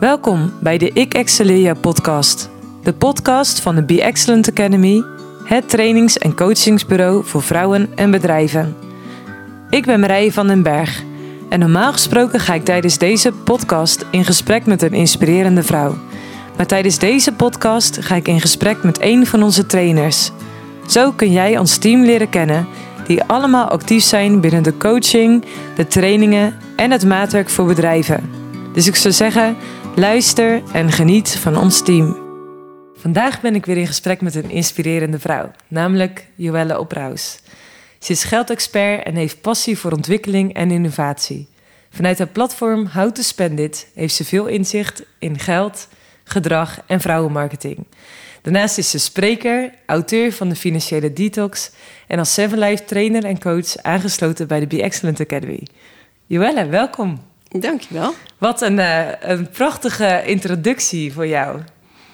Welkom 0.00 0.52
bij 0.60 0.78
de 0.78 0.90
Ik 0.92 1.14
Excelleer 1.14 1.76
podcast. 1.76 2.50
De 2.82 2.92
podcast 2.92 3.60
van 3.60 3.74
de 3.74 3.82
Be 3.82 4.02
Excellent 4.02 4.48
Academy, 4.48 5.04
het 5.44 5.68
trainings- 5.68 6.18
en 6.18 6.36
coachingsbureau 6.36 7.24
voor 7.24 7.42
vrouwen 7.42 7.88
en 7.96 8.10
bedrijven. 8.10 8.76
Ik 9.70 9.84
ben 9.84 10.00
Marije 10.00 10.32
van 10.32 10.46
den 10.46 10.62
Berg 10.62 11.02
en 11.48 11.58
normaal 11.58 11.92
gesproken 11.92 12.40
ga 12.40 12.54
ik 12.54 12.64
tijdens 12.64 12.98
deze 12.98 13.32
podcast 13.32 14.06
in 14.10 14.24
gesprek 14.24 14.66
met 14.66 14.82
een 14.82 14.92
inspirerende 14.92 15.62
vrouw. 15.62 15.94
Maar 16.56 16.66
tijdens 16.66 16.98
deze 16.98 17.32
podcast 17.32 17.98
ga 18.00 18.14
ik 18.14 18.28
in 18.28 18.40
gesprek 18.40 18.82
met 18.82 19.02
een 19.02 19.26
van 19.26 19.42
onze 19.42 19.66
trainers. 19.66 20.30
Zo 20.86 21.12
kun 21.12 21.32
jij 21.32 21.58
ons 21.58 21.76
team 21.76 22.02
leren 22.02 22.30
kennen, 22.30 22.66
die 23.06 23.24
allemaal 23.24 23.68
actief 23.68 24.02
zijn 24.02 24.40
binnen 24.40 24.62
de 24.62 24.76
coaching, 24.76 25.44
de 25.76 25.86
trainingen 25.86 26.56
en 26.76 26.90
het 26.90 27.06
maatwerk 27.06 27.50
voor 27.50 27.66
bedrijven. 27.66 28.40
Dus 28.72 28.86
ik 28.86 28.96
zou 28.96 29.14
zeggen, 29.14 29.56
luister 29.96 30.62
en 30.72 30.92
geniet 30.92 31.28
van 31.30 31.56
ons 31.56 31.82
team. 31.82 32.16
Vandaag 32.94 33.40
ben 33.40 33.54
ik 33.54 33.66
weer 33.66 33.76
in 33.76 33.86
gesprek 33.86 34.20
met 34.20 34.34
een 34.34 34.50
inspirerende 34.50 35.18
vrouw, 35.18 35.50
namelijk 35.68 36.26
Joelle 36.34 36.78
Opraus. 36.78 37.40
Ze 37.98 38.12
is 38.12 38.24
geldexpert 38.24 39.04
en 39.04 39.14
heeft 39.14 39.40
passie 39.40 39.78
voor 39.78 39.92
ontwikkeling 39.92 40.54
en 40.54 40.70
innovatie. 40.70 41.48
Vanuit 41.90 42.18
haar 42.18 42.26
platform 42.26 42.86
How 42.86 43.10
to 43.10 43.22
Spend 43.22 43.58
It 43.58 43.86
heeft 43.94 44.14
ze 44.14 44.24
veel 44.24 44.46
inzicht 44.46 45.02
in 45.18 45.38
geld, 45.38 45.88
gedrag 46.24 46.80
en 46.86 47.00
vrouwenmarketing. 47.00 47.86
Daarnaast 48.42 48.78
is 48.78 48.90
ze 48.90 48.98
spreker, 48.98 49.74
auteur 49.86 50.32
van 50.32 50.48
de 50.48 50.56
Financiële 50.56 51.12
Detox 51.12 51.70
en 52.06 52.18
als 52.18 52.34
Seven 52.34 52.58
Life 52.58 52.84
trainer 52.84 53.24
en 53.24 53.40
coach 53.40 53.76
aangesloten 53.76 54.48
bij 54.48 54.60
de 54.60 54.66
Be 54.66 54.82
Excellent 54.82 55.20
Academy. 55.20 55.62
Joelle, 56.26 56.66
welkom. 56.66 57.29
Dankjewel. 57.58 58.14
Wat 58.38 58.62
een, 58.62 58.78
uh, 58.78 59.08
een 59.20 59.50
prachtige 59.50 60.22
introductie 60.24 61.12
voor 61.12 61.26
jou. 61.26 61.60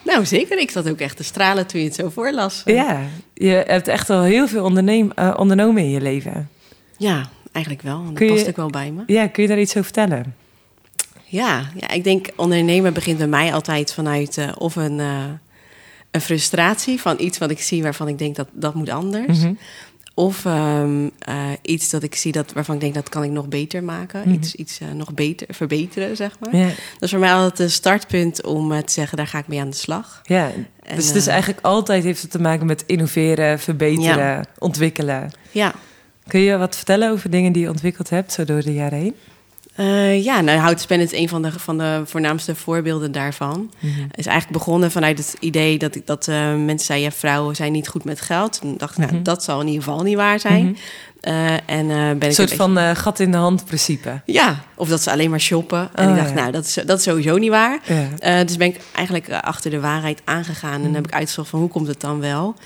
Nou, 0.05 0.27
zeker. 0.27 0.59
Ik 0.59 0.71
zat 0.71 0.89
ook 0.89 0.99
echt 0.99 1.17
te 1.17 1.25
stralen 1.25 1.67
toen 1.67 1.81
je 1.81 1.87
het 1.87 1.95
zo 1.95 2.09
voorlas. 2.09 2.63
Ja, 2.65 3.01
je 3.35 3.65
hebt 3.67 3.89
echt 3.89 4.11
al 4.11 4.23
heel 4.23 4.49
veel 4.49 4.65
onderneem, 4.65 5.13
uh, 5.17 5.35
ondernomen 5.37 5.83
in 5.83 5.91
je 5.91 6.01
leven. 6.01 6.51
Ja, 6.97 7.29
eigenlijk 7.53 7.85
wel. 7.85 8.05
Dat 8.05 8.15
kun 8.15 8.29
past 8.29 8.43
je, 8.43 8.49
ook 8.49 8.57
wel 8.57 8.71
bij 8.71 8.91
me. 8.91 9.03
Ja, 9.07 9.27
kun 9.27 9.43
je 9.43 9.49
daar 9.49 9.59
iets 9.59 9.71
over 9.71 9.85
vertellen? 9.85 10.35
Ja, 11.25 11.71
ja 11.77 11.89
ik 11.89 12.05
denk 12.05 12.29
ondernemen 12.37 12.95
begint 12.95 13.19
bij 13.19 13.27
mij 13.27 13.53
altijd 13.53 13.93
vanuit 13.93 14.37
uh, 14.37 14.49
of 14.59 14.77
een, 14.77 14.99
een 16.11 16.21
frustratie 16.21 17.01
van 17.01 17.17
iets 17.19 17.39
wat 17.39 17.51
ik 17.51 17.61
zie 17.61 17.83
waarvan 17.83 18.09
ik 18.09 18.19
denk 18.19 18.37
dat 18.37 18.49
dat 18.53 18.75
moet 18.75 18.91
anders. 18.91 19.39
Mm 19.39 19.45
-hmm. 19.45 19.59
Of 20.19 20.45
um, 20.45 21.11
uh, 21.29 21.45
iets 21.63 21.91
dat 21.91 22.03
ik 22.03 22.15
zie 22.15 22.33
dat, 22.33 22.53
waarvan 22.53 22.75
ik 22.75 22.81
denk 22.81 22.95
dat 22.95 23.09
kan 23.09 23.23
ik 23.23 23.31
nog 23.31 23.49
beter 23.49 23.85
maken. 23.85 24.19
Mm 24.19 24.25
-hmm. 24.25 24.35
Iets, 24.35 24.55
iets 24.55 24.81
uh, 24.81 24.91
nog 24.93 25.15
beter, 25.15 25.47
verbeteren, 25.51 26.17
zeg 26.17 26.37
maar. 26.41 26.57
Yeah. 26.57 26.69
Dat 26.69 27.03
is 27.03 27.11
voor 27.11 27.19
mij 27.19 27.33
altijd 27.33 27.59
een 27.59 27.71
startpunt 27.71 28.45
om 28.45 28.73
uh, 28.73 28.79
te 28.79 28.93
zeggen, 28.93 29.17
daar 29.17 29.27
ga 29.27 29.39
ik 29.39 29.49
mee 29.49 29.61
aan 29.61 29.71
de 29.71 29.77
slag. 29.77 30.21
Ja, 30.25 30.51
en, 30.83 30.97
dus 30.97 31.13
is 31.13 31.27
eigenlijk 31.27 31.67
altijd 31.67 32.05
heeft 32.05 32.23
het 32.23 32.31
te 32.31 32.41
maken 32.41 32.67
met 32.67 32.85
innoveren, 32.87 33.59
verbeteren, 33.59 34.17
ja. 34.17 34.45
ontwikkelen. 34.59 35.31
Ja. 35.51 35.75
Kun 36.27 36.41
je 36.41 36.57
wat 36.57 36.77
vertellen 36.77 37.11
over 37.11 37.31
dingen 37.31 37.53
die 37.53 37.63
je 37.63 37.71
ontwikkeld 37.71 38.11
hebt 38.11 38.33
zo 38.33 38.45
door 38.45 38.63
de 38.63 38.75
jaren 38.75 38.99
heen? 38.99 39.15
Uh, 39.77 40.25
ja, 40.25 40.41
nou, 40.41 40.59
Houtspan 40.59 40.99
is 40.99 41.13
een 41.13 41.29
van 41.29 41.43
de, 41.43 41.51
van 41.57 41.79
de 41.79 42.03
voornaamste 42.05 42.55
voorbeelden 42.55 43.13
daarvan. 43.13 43.59
Mm 43.59 43.91
-hmm. 43.91 44.09
is 44.15 44.27
eigenlijk 44.27 44.59
begonnen 44.59 44.91
vanuit 44.91 45.19
het 45.19 45.37
idee 45.41 45.79
dat, 45.79 45.99
dat 46.05 46.27
uh, 46.29 46.37
mensen 46.55 46.87
zeiden... 46.87 47.09
Ja, 47.09 47.17
vrouwen 47.17 47.57
zijn 47.57 47.73
niet 47.73 47.89
goed 47.89 48.05
met 48.05 48.21
geld. 48.21 48.61
En 48.63 48.75
dacht 48.77 48.93
ik, 48.93 48.99
nou, 48.99 49.11
mm 49.11 49.17
-hmm. 49.17 49.25
dat 49.25 49.45
zal 49.45 49.61
in 49.61 49.67
ieder 49.67 49.83
geval 49.83 50.03
niet 50.03 50.17
waar 50.17 50.41
zijn. 50.41 50.65
Mm 50.65 50.77
-hmm. 51.21 51.33
uh, 51.33 51.53
en, 51.67 52.19
ben 52.19 52.29
een 52.29 52.35
soort 52.35 52.55
van 52.55 52.75
beetje... 52.75 52.95
gat 52.95 53.21
in 53.21 53.31
de 53.31 53.37
hand 53.37 53.65
principe. 53.65 54.21
Ja, 54.25 54.61
of 54.75 54.89
dat 54.89 55.03
ze 55.03 55.11
alleen 55.11 55.31
maar 55.31 55.41
shoppen. 55.41 55.89
En 55.95 56.05
oh, 56.05 56.11
ik 56.11 56.17
dacht, 56.17 56.29
ja. 56.29 56.35
nou, 56.35 56.53
dat 56.53 56.65
is, 56.65 56.75
dat 56.75 56.99
is 56.99 57.05
sowieso 57.05 57.37
niet 57.37 57.51
waar. 57.51 57.79
Ja. 58.19 58.45
dus 58.45 58.57
ben 58.57 58.67
ik 58.67 58.81
eigenlijk 58.93 59.31
achter 59.33 59.71
de 59.71 59.81
waarheid 59.81 60.21
aangegaan... 60.25 60.85
en 60.85 60.95
heb 60.95 61.07
ik 61.07 61.13
uitgezocht 61.13 61.49
van 61.49 61.61
hoe 61.61 61.69
komt 61.69 61.87
het 61.87 62.01
dan 62.01 62.21
wel 62.21 62.57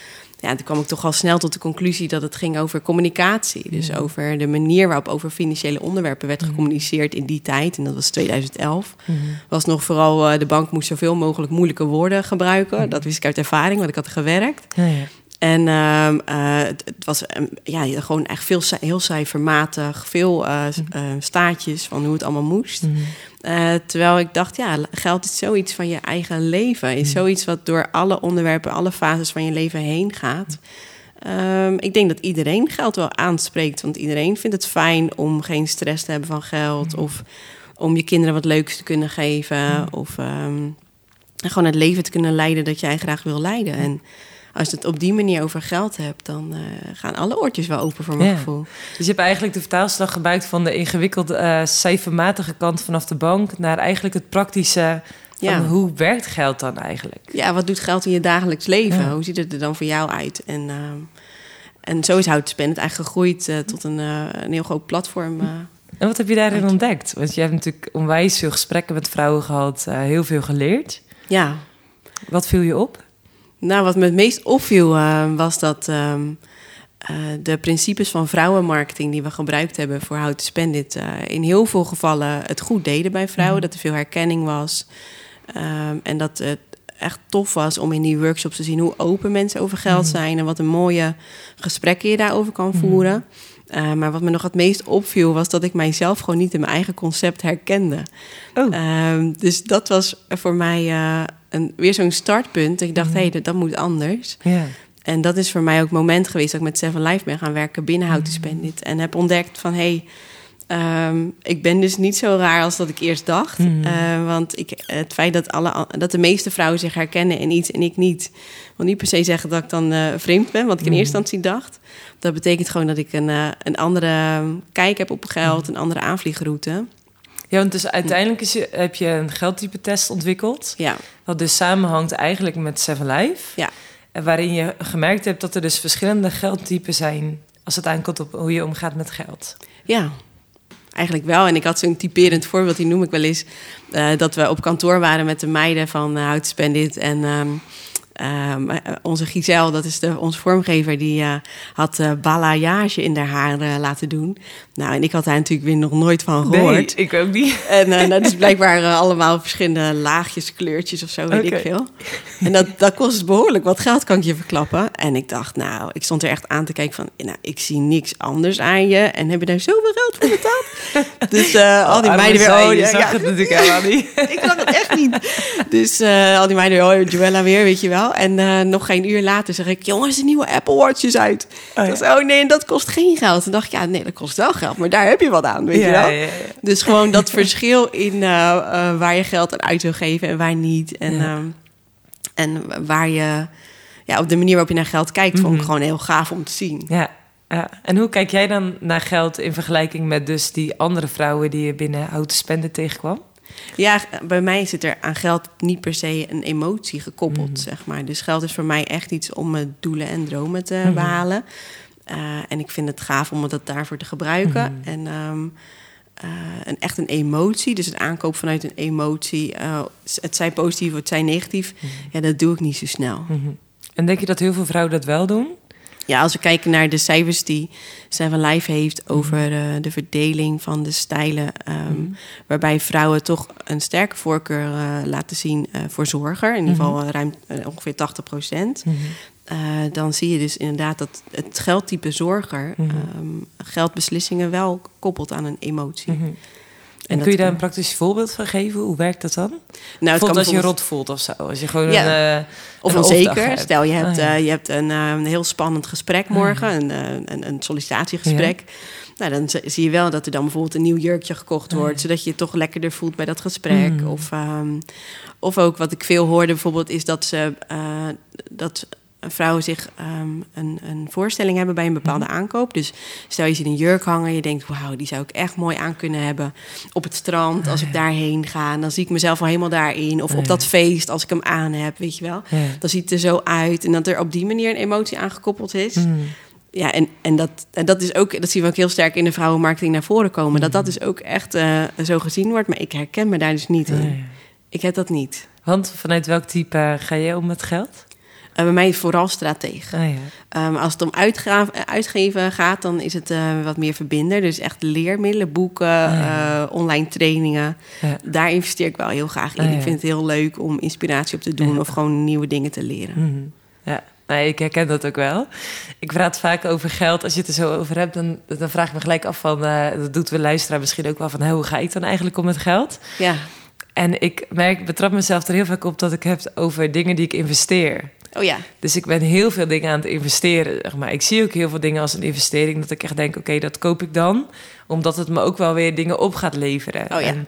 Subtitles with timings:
[0.40, 3.70] ja, toen kwam ik toch al snel tot de conclusie dat het ging over communicatie.
[3.70, 7.78] Dus over de manier waarop over financiële onderwerpen werd gecommuniceerd in die tijd.
[7.78, 8.96] En dat was 2011.
[9.04, 9.36] Mm -hmm.
[9.48, 12.88] Was nog vooral, uh, de bank moest zoveel mogelijk moeilijke woorden gebruiken.
[12.88, 14.74] Dat wist ik uit ervaring, want ik had gewerkt.
[14.76, 15.04] Ja, ja.
[15.40, 20.64] En uh, uh, het, het, was um, ja, gewoon echt veel, heel cijfermatig, veel uh,
[20.92, 21.20] mm.
[21.20, 22.82] staartjes van hoe het allemaal moest.
[22.82, 22.96] Mm.
[23.86, 26.96] terwijl ik dacht, ja, geld is zoiets van je eigen leven.
[26.96, 30.58] Is zoiets wat door alle onderwerpen, alle fases van je leven heen gaat.
[31.26, 33.80] Um, ik denk dat iedereen geld wel aanspreekt.
[33.80, 36.96] Want iedereen vindt het fijn om geen stress te hebben van geld.
[36.96, 37.22] Of
[37.76, 39.92] om je kinderen wat leuks te kunnen geven.
[39.92, 40.76] Of um,
[41.36, 43.74] gewoon het leven te kunnen leiden dat jij graag wil leiden.
[43.74, 44.02] En
[44.52, 46.58] als je het op die manier over geld hebt, dan uh,
[46.92, 48.36] gaan alle oortjes wel open voor mijn ja.
[48.36, 48.66] gevoel.
[48.96, 53.14] Dus je hebt eigenlijk de vertaalslag gebruikt van de ingewikkelde, uh, cijfermatige kant vanaf de
[53.14, 55.02] bank naar eigenlijk het praktische.
[55.38, 55.64] Ja.
[55.64, 57.28] hoe werkt geld dan eigenlijk?
[57.32, 59.00] Ja, wat doet geld in je dagelijks leven?
[59.00, 59.12] Ja.
[59.12, 60.42] Hoe ziet het er dan voor jou uit?
[60.46, 60.74] En, uh,
[61.80, 65.40] en zo is Houtspend eigenlijk gegroeid uh, tot een, uh, een heel groot platform.
[65.98, 66.70] en wat heb je daarin uit.
[66.70, 67.12] ontdekt?
[67.12, 71.02] Want je hebt natuurlijk onwijs veel gesprekken met vrouwen gehad, heel veel geleerd.
[71.26, 71.56] Ja.
[72.28, 73.02] Wat viel je op?
[73.60, 76.14] Nou, wat me het meest opviel uh, was dat uh,
[77.10, 81.42] uh, de principes van vrouwenmarketing die we gebruikt hebben voor How to Spend It, in
[81.42, 83.56] heel veel gevallen het goed deden bij vrouwen.
[83.56, 83.60] Mm.
[83.62, 84.86] Dat er veel herkenning was.
[85.54, 86.58] Ehm, en dat het
[86.98, 90.10] echt tof was om in die workshops te zien hoe open mensen over geld mm.
[90.10, 91.14] zijn en wat een mooie
[91.56, 93.14] gesprekken je daarover kan voeren.
[93.14, 93.48] Mm.
[93.74, 96.60] Uh, maar wat me nog het meest opviel was dat ik mijzelf gewoon niet in
[96.60, 98.02] mijn eigen concept herkende.
[98.54, 99.24] Oh.
[99.36, 100.92] Dus dat was voor mij
[101.50, 102.80] een, weer zo'n startpunt.
[102.80, 103.30] Ik dacht, hé, mm.
[103.30, 104.36] hey, dat moet anders.
[104.42, 104.62] Yeah.
[105.02, 107.38] En dat is voor mij ook het moment geweest dat ik met Seven Life ben
[107.38, 108.82] gaan werken binnen How to Spend It.
[108.82, 112.88] En heb ontdekt van, hé, hey, um, ik ben dus niet zo raar als dat
[112.88, 113.58] ik eerst dacht.
[113.58, 113.82] Mm.
[113.84, 117.70] Uh, want ik, het feit dat, alle, dat de meeste vrouwen zich herkennen in iets
[117.70, 118.30] en ik niet...
[118.76, 121.16] wil niet per se zeggen dat ik dan uh, vreemd ben, wat ik in eerste
[121.16, 121.80] instantie dacht.
[122.18, 126.00] Dat betekent gewoon dat ik een, uh, een andere kijk heb op geld, een andere
[126.00, 126.84] aanvliegroute.
[127.50, 130.74] Ja, want dus uiteindelijk is je, heb je een geldtype test ontwikkeld.
[130.76, 130.96] Ja.
[131.24, 133.60] Wat dus samenhangt eigenlijk met Seven Life.
[133.60, 133.70] Ja.
[134.22, 137.42] Waarin je gemerkt hebt dat er dus verschillende geldtypen zijn...
[137.64, 139.56] als het aankomt op hoe je omgaat met geld.
[139.84, 140.10] Ja,
[140.92, 141.46] eigenlijk wel.
[141.46, 143.44] En ik had zo'n typerend voorbeeld, die noem ik wel eens...
[143.92, 146.96] Uh, dat we op kantoor waren met de meiden van uh, How to Spend It.
[146.96, 147.24] En...
[147.24, 147.60] Um,
[148.20, 151.24] Ehm, onze Giselle, dat is de, onze vormgever, die
[151.74, 154.36] had uh, balayage in haar haar laten doen.
[154.74, 156.96] Nou, en ik had daar natuurlijk weer nog nooit van gehoord.
[156.96, 157.58] Nee, ik ook niet.
[157.68, 161.86] En uh, dat is blijkbaar allemaal verschillende laagjes, kleurtjes of zo, weet ik veel.
[162.40, 164.94] En dat, dat kost behoorlijk wat geld, kan ik je verklappen.
[164.94, 167.10] En ik dacht, nou, ik stond er echt aan te kijken van...
[167.16, 168.98] nou, ik zie niks anders aan je.
[168.98, 170.66] En heb je daar zoveel geld voor betaald?
[171.36, 171.56] dus
[171.86, 172.66] al die oh, meiden weer...
[172.66, 174.06] Oh, je zag ja, het natuurlijk helemaal niet.
[174.36, 175.18] ik zag het echt niet.
[175.70, 176.00] Dus
[176.36, 178.09] al die meiden weer, oh, Joella weer, weet je wel.
[178.14, 179.82] En uh, nog geen uur later zeg ik...
[179.82, 181.46] jongens, de nieuwe Apple Watch is uit.
[181.76, 182.16] Oh, ja.
[182.16, 183.44] oh nee, en dat kost geen geld.
[183.44, 184.76] En dacht ik, ja, nee, dat kost wel geld.
[184.76, 186.28] Maar daar heb je wat aan, weet je wel.
[186.60, 188.20] Dus gewoon dat verschil in
[188.98, 190.98] waar je geld aan uit wil geven en waar niet.
[190.98, 191.44] En, ehm,
[192.34, 193.46] en waar je
[194.10, 195.66] ja, op de manier waarop je naar geld kijkt, vond ik mhm.
[195.66, 196.82] gewoon heel gaaf om te zien.
[196.88, 197.10] Ja,
[197.48, 197.68] ja.
[197.82, 201.66] En hoe kijk jij dan naar geld in vergelijking met dus die andere vrouwen die
[201.66, 203.22] je binnen houten spenden tegenkwam?
[203.76, 207.60] Ja, bij mij zit er aan geld niet per se een emotie gekoppeld, mhm.
[207.60, 208.04] zeg maar.
[208.04, 210.94] Dus geld is voor mij echt iets om mijn doelen en dromen te mhm.
[210.94, 211.44] behalen.
[212.10, 212.16] Uh,
[212.48, 214.80] en ik vind het gaaf om het daarvoor te gebruiken.
[214.84, 215.52] En um,
[216.24, 216.30] uh,
[216.64, 219.82] een, echt een emotie, dus het aankoop vanuit een emotie, uh,
[220.20, 221.74] het zij positief of het zij negatief,
[222.10, 223.24] ja, dat doe ik niet zo snel.
[223.94, 225.48] En denk je dat heel veel vrouwen dat wel doen?
[226.10, 227.70] Ja, als we kijken naar de cijfers die
[228.08, 232.16] Seven Life heeft over uh, de verdeling van de stijlen, um,
[232.46, 236.96] waarbij vrouwen toch een sterke voorkeur uh, laten zien uh, voor zorger, in ieder geval
[236.96, 237.08] mhm.
[237.08, 237.34] ruim
[237.64, 238.84] ongeveer 80 procent.
[238.84, 239.92] Mm -hmm.
[239.92, 243.46] dan zie je dus inderdaad dat het geldtype zorger -hmm.
[243.58, 246.18] geldbeslissingen wel koppelt aan een emotie.
[247.10, 248.80] En, kun je daar een praktisch voorbeeld van geven?
[248.80, 249.54] Hoe werkt dat dan?
[250.00, 251.32] Nou, het als je rot voelt of zo.
[251.32, 252.36] Als je gewoon ja.
[252.36, 252.44] een, uh,
[252.80, 253.58] of onzeker.
[253.58, 254.36] Stel, je hebt, oh, ja.
[254.36, 256.90] uh, je hebt een, uh, een, heel spannend gesprek oh, morgen, een,
[257.32, 258.64] een, een, sollicitatiegesprek.
[259.16, 262.00] Nou, dan zie je wel dat er dan bijvoorbeeld een nieuw jurkje gekocht wordt, oh,
[262.00, 264.00] zodat je je toch lekkerder voelt bij dat gesprek.
[264.00, 264.06] Mm.
[264.06, 264.78] Of, um,
[265.38, 267.54] of ook wat ik veel hoorde bijvoorbeeld, is dat ze
[268.50, 268.86] dat
[269.20, 269.90] vrouwen zich
[270.20, 272.34] um, een, een, voorstelling hebben bij een bepaalde mhm.
[272.34, 272.74] aankoop.
[272.74, 272.92] Dus
[273.28, 275.96] stel je ziet een jurk hangen, je denkt, wauw, die zou ik echt mooi aan
[275.96, 276.54] kunnen hebben
[276.92, 278.76] op het strand als ik daarheen ga.
[278.76, 280.22] dan zie ik mezelf al helemaal daarin.
[280.22, 282.42] Of op dat feest als ik hem aan heb, weet je wel.
[282.78, 283.84] Dan ziet het er zo uit.
[283.84, 285.94] En dat er op die manier een emotie aangekoppeld is.
[285.94, 286.08] Mhm.
[286.70, 289.24] Ja, en, en, dat, en dat is ook, dat zien we ook heel sterk in
[289.24, 290.60] de vrouwenmarketing naar voren komen.
[290.60, 290.92] Dat dat mhm.
[290.92, 292.68] dus ook echt uh, zo gezien wordt.
[292.68, 294.24] Maar ik herken me daar dus niet in.
[294.68, 295.48] Ik heb dat niet.
[295.64, 298.06] Want vanuit welk type ga je om met geld?
[298.56, 299.94] Uh, bij mij vooral strateeg.
[299.94, 300.00] Oh,
[300.50, 300.66] ja.
[300.66, 301.12] um, als het om
[301.84, 304.40] uitgeven gaat, dan is het uh, wat meer verbinder.
[304.40, 306.62] Dus echt leermiddelen, boeken, oh, ja.
[306.62, 307.76] uh, online trainingen.
[308.00, 308.16] Ja.
[308.24, 309.64] Daar investeer ik wel heel graag in.
[309.64, 312.70] Oh, ik vind het heel leuk om inspiratie op te doen of gewoon nieuwe dingen
[312.70, 313.14] te leren.
[313.16, 313.52] Mm -hmm.
[313.82, 314.02] Ja.
[314.26, 315.46] Nee, ik herken dat ook wel.
[315.98, 317.24] Ik praat vaak over geld.
[317.24, 319.60] Als je het er zo over hebt, dan, dan vraag ik me gelijk af van...
[320.00, 321.48] dat doet we luisteraar misschien ook wel van...
[321.48, 322.98] hoe ga ik dan eigenlijk om met geld?
[323.18, 323.34] Ja.
[323.92, 327.24] En ik merk, betrap mezelf er heel vaak op dat ik heb over dingen die
[327.24, 328.10] ik investeer.
[328.32, 328.58] Oh ja.
[328.78, 330.78] Dus ik ben heel veel dingen aan het investeren.
[330.82, 331.12] Zeg maar.
[331.12, 332.80] Ik zie ook heel veel dingen als een investering.
[332.80, 334.46] Dat ik echt denk, oké, dat koop ik dan.
[334.86, 337.02] Omdat het me ook wel weer dingen op gaat leveren.
[337.02, 337.26] Oh ja.
[337.26, 337.46] En,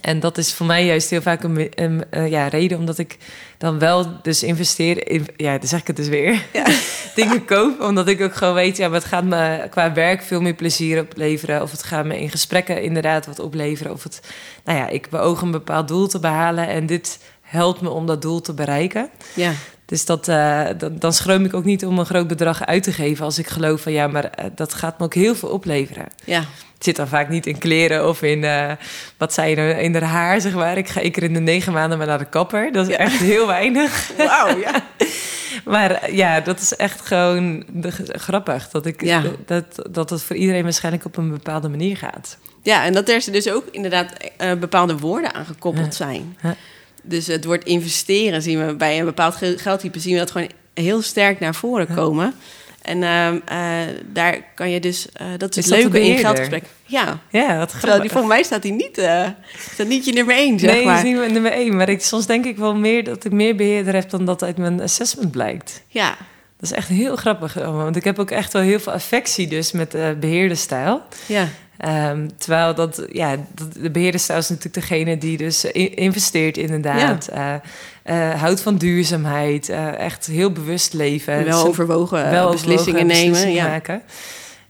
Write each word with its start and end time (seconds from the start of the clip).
en 0.00 0.20
dat 0.20 0.38
is 0.38 0.52
voor 0.52 0.66
mij 0.66 0.86
juist 0.86 1.10
heel 1.10 1.22
vaak 1.22 1.42
een, 1.42 1.70
een, 1.74 2.30
ja, 2.30 2.48
reden 2.48 2.78
omdat 2.78 2.98
ik 2.98 3.18
dan 3.58 3.78
wel 3.78 4.06
dus 4.22 4.42
investeer 4.42 5.08
in, 5.08 5.26
ja, 5.36 5.58
dan 5.58 5.68
zeg 5.68 5.80
ik 5.80 5.86
het 5.86 5.96
dus 5.96 6.08
weer, 6.08 6.44
ja. 6.52 6.66
dingen 7.14 7.44
koop. 7.44 7.80
Omdat 7.80 8.08
ik 8.08 8.20
ook 8.20 8.34
gewoon 8.34 8.54
weet, 8.54 8.76
ja, 8.76 8.90
het 8.90 9.04
gaat 9.04 9.24
me 9.24 9.66
qua 9.70 9.92
werk 9.92 10.22
veel 10.22 10.40
meer 10.40 10.54
plezier 10.54 11.00
opleveren. 11.00 11.62
Of 11.62 11.70
het 11.70 11.82
gaat 11.82 12.04
me 12.04 12.20
in 12.20 12.30
gesprekken 12.30 12.82
inderdaad 12.82 13.26
wat 13.26 13.38
opleveren. 13.38 13.92
Of 13.92 14.02
het, 14.02 14.20
nou 14.64 14.78
ja, 14.78 14.88
ik 14.88 15.10
beoog 15.10 15.40
een 15.40 15.50
bepaald 15.50 15.88
doel 15.88 16.06
te 16.06 16.20
behalen 16.20 16.68
en 16.68 16.86
dit 16.86 17.18
helpt 17.40 17.80
me 17.80 17.88
om 17.88 18.06
dat 18.06 18.22
doel 18.22 18.40
te 18.40 18.54
bereiken. 18.54 19.10
Ja. 19.34 19.52
Dus 19.92 20.04
dat, 20.04 20.28
uh, 20.28 20.64
dan, 20.78 20.98
dan 20.98 21.12
schroom 21.12 21.44
ik 21.44 21.54
ook 21.54 21.64
niet 21.64 21.86
om 21.86 21.98
een 21.98 22.06
groot 22.06 22.26
bedrag 22.26 22.66
uit 22.66 22.82
te 22.82 22.92
geven 22.92 23.24
als 23.24 23.38
ik 23.38 23.46
geloof 23.46 23.80
van 23.80 23.92
ja, 23.92 24.06
maar 24.06 24.24
uh, 24.24 24.44
dat 24.54 24.74
gaat 24.74 24.98
me 24.98 25.04
ook 25.04 25.14
heel 25.14 25.34
veel 25.34 25.48
opleveren. 25.48 26.06
Ja. 26.24 26.38
Het 26.38 26.84
zit 26.84 26.96
dan 26.96 27.08
vaak 27.08 27.28
niet 27.28 27.46
in 27.46 27.58
kleren 27.58 28.08
of 28.08 28.22
in, 28.22 28.42
uh, 28.42 28.72
wat 29.16 29.32
zei 29.32 29.56
je, 29.56 29.82
in 29.82 29.94
haar 29.94 30.02
haar, 30.02 30.40
zeg 30.40 30.54
maar. 30.54 30.76
Ik 30.76 30.88
ga 30.88 31.00
één 31.00 31.12
keer 31.12 31.22
in 31.22 31.32
de 31.32 31.40
negen 31.40 31.72
maanden 31.72 31.98
maar 31.98 32.06
naar 32.06 32.18
de 32.18 32.28
kapper. 32.28 32.72
Dat 32.72 32.88
is 32.88 32.96
echt 32.96 33.18
heel 33.18 33.46
weinig. 33.46 34.10
Wauw, 34.16 34.58
ja. 34.58 34.84
maar 35.72 36.12
ja, 36.12 36.40
dat 36.40 36.60
is 36.60 36.76
echt 36.76 37.06
gewoon 37.06 37.64
de, 37.68 37.90
grappig. 38.06 38.68
Dat, 38.68 38.86
ik, 38.86 39.02
ja. 39.02 39.22
dat, 39.46 39.88
dat 39.90 40.10
het 40.10 40.22
voor 40.22 40.36
iedereen 40.36 40.62
waarschijnlijk 40.62 41.04
op 41.04 41.16
een 41.16 41.30
bepaalde 41.30 41.68
manier 41.68 41.96
gaat. 41.96 42.38
Ja, 42.62 42.84
en 42.84 42.92
dat 42.92 43.08
er 43.08 43.32
dus 43.32 43.50
ook 43.50 43.64
inderdaad 43.70 44.12
bepaalde 44.60 44.96
woorden 44.96 45.34
aan 45.34 45.46
gekoppeld 45.46 45.94
zijn. 45.94 46.36
Dus 47.02 47.26
het 47.26 47.44
woord 47.44 47.64
investeren 47.64 48.42
zien 48.42 48.66
we 48.66 48.74
bij 48.74 48.98
een 48.98 49.04
bepaald 49.04 49.36
geldtype 49.56 50.00
zien 50.00 50.12
we 50.12 50.18
dat 50.18 50.30
gewoon 50.30 50.50
heel 50.74 51.02
sterk 51.02 51.40
naar 51.40 51.54
voren 51.54 51.94
komen. 51.94 52.34
En 52.82 53.02
uh, 53.02 53.32
uh, 53.32 53.94
daar 54.12 54.44
kan 54.54 54.70
je 54.70 54.80
dus, 54.80 55.06
uh, 55.22 55.26
dat 55.36 55.56
is, 55.56 55.64
is 55.64 55.70
het 55.70 55.82
leuke 55.82 56.00
in 56.00 56.18
geldgesprek. 56.18 56.64
Ja, 56.84 57.18
ja 57.30 57.58
wat 57.58 57.72
grappig. 57.72 58.00
Die, 58.00 58.10
volgens 58.10 58.32
mij 58.32 58.42
staat 58.42 58.62
hij 58.62 58.72
niet, 58.72 58.98
uh, 58.98 59.28
staat 59.72 59.86
niet 59.86 60.04
je 60.04 60.12
nummer 60.12 60.34
één, 60.34 60.58
zeg 60.58 60.70
nee, 60.70 60.84
maar. 60.84 61.02
Nee, 61.02 61.14
is 61.14 61.20
niet 61.20 61.32
nummer 61.32 61.52
één. 61.52 61.76
Maar 61.76 61.88
ik, 61.88 62.02
soms 62.02 62.26
denk 62.26 62.44
ik 62.44 62.56
wel 62.56 62.74
meer 62.74 63.04
dat 63.04 63.24
ik 63.24 63.32
meer 63.32 63.56
beheerder 63.56 63.94
heb 63.94 64.10
dan 64.10 64.24
dat 64.24 64.42
uit 64.42 64.56
mijn 64.56 64.80
assessment 64.80 65.30
blijkt. 65.30 65.82
Ja. 65.86 66.08
Dat 66.60 66.70
is 66.70 66.72
echt 66.72 66.88
heel 66.88 67.16
grappig. 67.16 67.54
Want 67.54 67.96
ik 67.96 68.04
heb 68.04 68.18
ook 68.18 68.30
echt 68.30 68.52
wel 68.52 68.62
heel 68.62 68.80
veel 68.80 68.92
affectie 68.92 69.46
dus 69.46 69.72
met 69.72 69.90
beheerderstijl. 70.20 71.02
Ja. 71.26 71.48
Um, 71.88 72.30
terwijl 72.38 72.74
dat, 72.74 73.06
ja, 73.12 73.36
de 73.80 73.90
beheerder 73.90 74.20
is 74.20 74.28
natuurlijk 74.28 74.74
degene 74.74 75.18
die 75.18 75.36
dus 75.36 75.64
investeert 75.94 76.56
inderdaad. 76.56 77.28
Ja. 77.32 77.62
Uh, 78.06 78.30
uh, 78.32 78.40
houdt 78.40 78.60
van 78.60 78.76
duurzaamheid, 78.76 79.68
uh, 79.68 79.98
echt 79.98 80.26
heel 80.26 80.52
bewust 80.52 80.92
leven. 80.92 81.44
Wel 81.44 81.66
overwogen 81.66 82.30
wel 82.30 82.50
beslissingen 82.50 83.06
nemen. 83.06 83.30
Beslissingen 83.30 83.64
ja. 83.64 83.68
maken. 83.68 84.02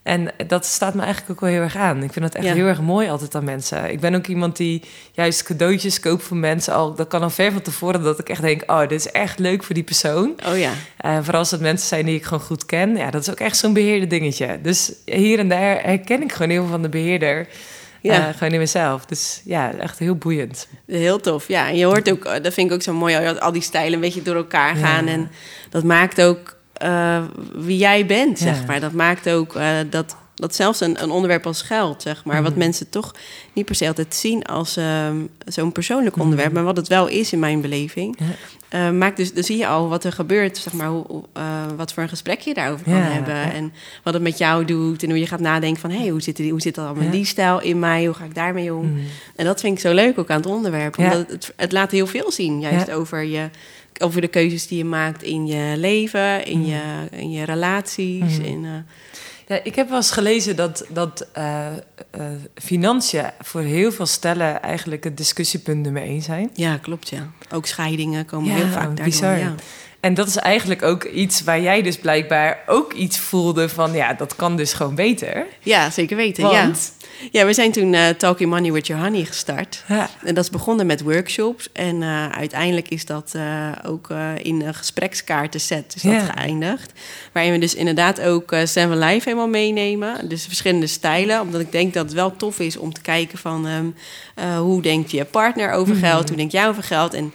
En 0.03 0.31
dat 0.47 0.65
staat 0.65 0.95
me 0.95 1.01
eigenlijk 1.01 1.31
ook 1.31 1.41
wel 1.41 1.51
heel 1.51 1.61
erg 1.61 1.77
aan. 1.77 2.03
Ik 2.03 2.13
vind 2.13 2.25
dat 2.33 2.35
echt 2.35 2.55
heel 2.55 2.67
erg 2.67 2.81
mooi 2.81 3.09
altijd 3.09 3.35
aan 3.35 3.45
mensen. 3.45 3.91
Ik 3.91 4.01
ben 4.01 4.15
ook 4.15 4.27
iemand 4.27 4.57
die 4.57 4.83
juist 5.13 5.43
cadeautjes 5.43 6.01
koopt 6.01 6.23
voor 6.23 6.37
mensen. 6.37 6.75
Al, 6.75 6.95
dat 6.95 7.09
kan 7.09 7.23
al 7.23 7.31
ver 7.31 7.53
van 7.53 7.63
tevoren 7.63 8.03
dat 8.03 8.19
ik 8.19 8.29
echt 8.29 8.41
denk... 8.41 8.63
oh, 8.67 8.81
dit 8.81 8.91
is 8.91 9.11
echt 9.11 9.39
leuk 9.39 9.63
voor 9.63 9.75
die 9.75 9.85
persoon. 9.85 10.35
Oh 10.47 10.59
ja. 10.59 10.73
Uh, 11.05 11.19
vooral 11.23 11.41
als 11.41 11.51
het 11.51 11.61
mensen 11.61 11.89
zijn 11.89 12.07
die 12.07 12.15
ik 12.15 12.25
gewoon 12.25 12.43
goed 12.43 12.67
ken. 12.67 12.97
Ja, 12.97 13.11
dat 13.11 13.23
is 13.23 13.31
ook 13.31 13.41
echt 13.41 13.57
zo'n 13.57 13.73
beheerde 13.73 14.07
dingetje. 14.07 14.59
Dus 14.63 14.93
hier 15.05 15.39
en 15.39 15.49
daar 15.49 15.83
herken 15.83 16.23
ik 16.23 16.33
gewoon 16.33 16.51
heel 16.51 16.63
veel 16.63 16.71
van 16.71 16.83
de 16.83 16.89
beheerder. 16.89 17.49
Ja. 18.01 18.33
gewoon 18.33 18.53
in 18.53 18.59
mezelf. 18.59 19.05
Dus 19.05 19.43
ja, 19.45 19.73
echt 19.75 19.99
heel 19.99 20.17
boeiend. 20.17 20.69
Heel 20.87 21.21
tof. 21.21 21.49
Ja, 21.49 21.69
en 21.69 21.77
je 21.77 21.85
hoort 21.85 22.11
ook, 22.11 22.25
dat 22.43 22.55
vind 22.55 22.69
ik 22.69 22.73
ook 22.73 22.83
zo 22.83 22.93
mooi, 22.93 23.37
al 23.39 23.53
die 23.53 23.63
stijlen 23.63 23.93
een 23.93 24.01
beetje 24.01 24.23
door 24.23 24.37
elkaar 24.37 24.75
gaan. 24.75 25.07
En 25.07 25.31
dat 25.71 25.85
maakt 25.85 26.23
ook 26.23 26.57
wie 27.55 27.77
jij 27.77 28.07
bent, 28.07 28.39
zeg 28.39 28.67
maar. 28.67 28.81
Dat 28.81 28.93
maakt 28.93 29.29
ook 29.29 29.57
dat 29.91 30.17
dat 30.35 30.55
zelfs 30.55 30.81
een, 30.81 31.03
een 31.03 31.11
onderwerp 31.11 31.47
als 31.47 31.63
geld, 31.63 32.03
zeg 32.03 32.25
maar, 32.25 32.43
wat 32.43 32.51
mhm. 32.51 32.61
mensen 32.61 32.89
toch 32.89 33.15
niet 33.53 33.65
per 33.65 33.75
se 33.75 33.87
altijd 33.87 34.15
zien 34.15 34.45
als 34.45 34.77
ehm, 34.77 35.17
zo'n 35.47 35.73
persoonlijk 35.73 36.15
mhm. 36.15 36.25
onderwerp, 36.25 36.53
maar 36.53 36.65
wat 36.65 36.77
het 36.77 36.89
wel 36.89 37.07
is 37.07 37.33
in 37.33 37.39
mijn 37.39 37.61
beleving, 37.61 38.19
ja. 38.19 38.27
Uh, 38.75 38.91
maakt 38.91 39.17
dus, 39.17 39.35
dan 39.35 39.45
zie 39.45 39.57
je 39.57 39.67
al 39.67 39.89
wat 39.89 40.05
er 40.05 40.13
gebeurt, 40.13 40.59
zeg 40.59 40.73
maar, 40.73 40.89
hoe, 40.89 41.23
wat 41.77 41.93
voor 41.93 42.03
een 42.03 42.09
gesprek 42.09 42.41
je 42.41 42.55
daarover 42.55 42.85
kan 42.85 42.95
hebben. 42.95 43.53
En 43.53 43.73
wat 44.03 44.15
het 44.15 44.23
met 44.23 44.39
jou 44.39 44.65
doet 44.65 45.03
en 45.03 45.09
hoe 45.09 45.19
je 45.19 45.27
gaat 45.27 45.41
nadenken 45.41 45.81
van, 45.81 45.91
hé, 45.91 45.99
hey, 45.99 46.09
hoe, 46.09 46.23
zit 46.23 46.37
die, 46.37 46.51
hoe 46.51 46.61
zit 46.61 46.75
dat 46.75 46.87
allemaal 46.87 47.11
die 47.11 47.25
stijl 47.25 47.61
in 47.61 47.79
mij? 47.79 48.05
Hoe 48.05 48.15
ga 48.15 48.25
ik 48.25 48.35
daarmee 48.35 48.75
om? 48.75 48.93
Mhm. 48.93 49.01
En 49.37 49.45
dat 49.45 49.61
vind 49.61 49.75
ik 49.75 49.81
zo 49.81 49.95
leuk 49.95 50.19
ook 50.19 50.31
aan 50.31 50.37
het 50.37 50.47
onderwerp, 50.47 50.99
omdat 50.99 51.31
het, 51.31 51.53
het 51.57 51.73
laat 51.73 51.91
heel 51.91 52.07
veel 52.07 52.31
zien, 52.31 52.61
juist 52.61 52.91
over 52.91 53.23
je 53.23 53.51
over 53.99 54.21
de 54.21 54.29
keuzes 54.29 54.67
die 54.67 54.79
je 54.79 54.85
maakt 54.85 55.23
in 55.23 55.47
je 55.47 55.75
leven, 55.77 56.45
in, 56.45 56.67
je, 56.67 56.81
in 57.11 57.31
je 57.31 57.45
relaties. 57.45 58.39
In, 58.39 58.65
uh, 58.65 58.71
ja, 59.47 59.61
ik 59.63 59.75
heb 59.75 59.89
wel 59.89 59.97
eens 59.97 60.11
gelezen 60.11 60.57
dat, 60.57 60.87
dat 60.89 61.27
uh, 61.39 61.67
uh, 62.19 62.27
financiën 62.55 63.31
voor 63.41 63.61
heel 63.61 63.93
veel 63.93 64.07
stellen 64.07 64.63
eigenlijk 64.63 65.05
het 65.05 65.17
discussiepunt 65.17 65.83
nummer 65.83 66.03
één 66.03 66.23
zijn. 66.23 66.51
Ja, 66.55 66.77
klopt 66.77 67.09
ja. 67.09 67.31
Ook 67.53 67.67
scheidingen 67.67 68.25
komen 68.25 68.55
heel 68.55 68.67
vaak 68.67 68.87
daardoor. 68.87 69.05
Bizar. 69.05 69.39
Ja. 69.39 69.55
En 70.03 70.15
dat 70.15 70.29
is 70.29 70.37
eigenlijk 70.37 70.83
ook 70.83 71.05
iets 71.05 71.43
waar 71.43 71.61
jij 71.61 71.83
dus 71.83 71.97
blijkbaar 71.97 72.59
ook 72.67 72.93
iets 72.93 73.19
voelde 73.19 73.69
van... 73.69 73.93
ja, 73.93 74.15
dat 74.15 74.37
kan 74.37 74.57
dus 74.57 74.73
gewoon 74.73 74.95
beter. 74.95 75.47
Ja, 75.61 75.91
zeker 75.91 76.17
weten, 76.17 76.43
Want... 76.43 76.93
Ja, 77.31 77.47
we 77.47 77.53
zijn 77.53 77.73
toen 77.73 77.93
uh, 77.93 78.09
Talking 78.09 78.51
Money 78.51 78.73
with 78.73 78.87
Your 78.87 79.03
Honey 79.03 79.25
gestart. 79.25 79.85
Ja. 79.89 80.11
En 80.25 80.35
dat 80.35 80.45
is 80.45 80.51
begonnen 80.51 80.87
met 80.87 81.03
workshops. 81.03 81.69
En 81.73 82.01
uh, 82.01 82.29
uiteindelijk 82.29 82.89
is 82.89 83.07
dat 83.07 83.33
uh, 83.37 83.69
ook 83.87 84.09
in 84.43 84.63
een 84.63 84.75
gesprekskaartenset 84.75 85.93
is 85.97 86.03
dat 86.03 86.23
geëindigd. 86.35 86.93
Waarin 87.33 87.53
we 87.53 87.59
dus 87.59 87.75
inderdaad 87.75 88.21
ook 88.21 88.55
Seven 88.65 88.99
Life 88.99 89.29
helemaal 89.29 89.49
meenemen. 89.49 90.29
Dus 90.29 90.45
verschillende 90.45 90.87
stijlen. 90.87 91.41
Omdat 91.41 91.61
ik 91.61 91.73
denk 91.73 91.95
dat 91.95 92.05
het 92.05 92.15
wel 92.15 92.37
tof 92.37 92.59
is 92.59 92.77
om 92.77 92.93
te 92.93 93.01
kijken 93.01 93.39
van... 93.39 93.67
Um, 93.67 93.95
hoe 94.59 94.83
denkt 94.83 95.11
je 95.11 95.25
partner 95.25 95.71
over 95.71 95.95
geld? 95.95 96.23
Mm. 96.23 96.29
Hoe 96.29 96.37
denk 96.37 96.51
jij 96.51 96.69
over 96.69 96.83
geld? 96.83 97.15
En 97.15 97.33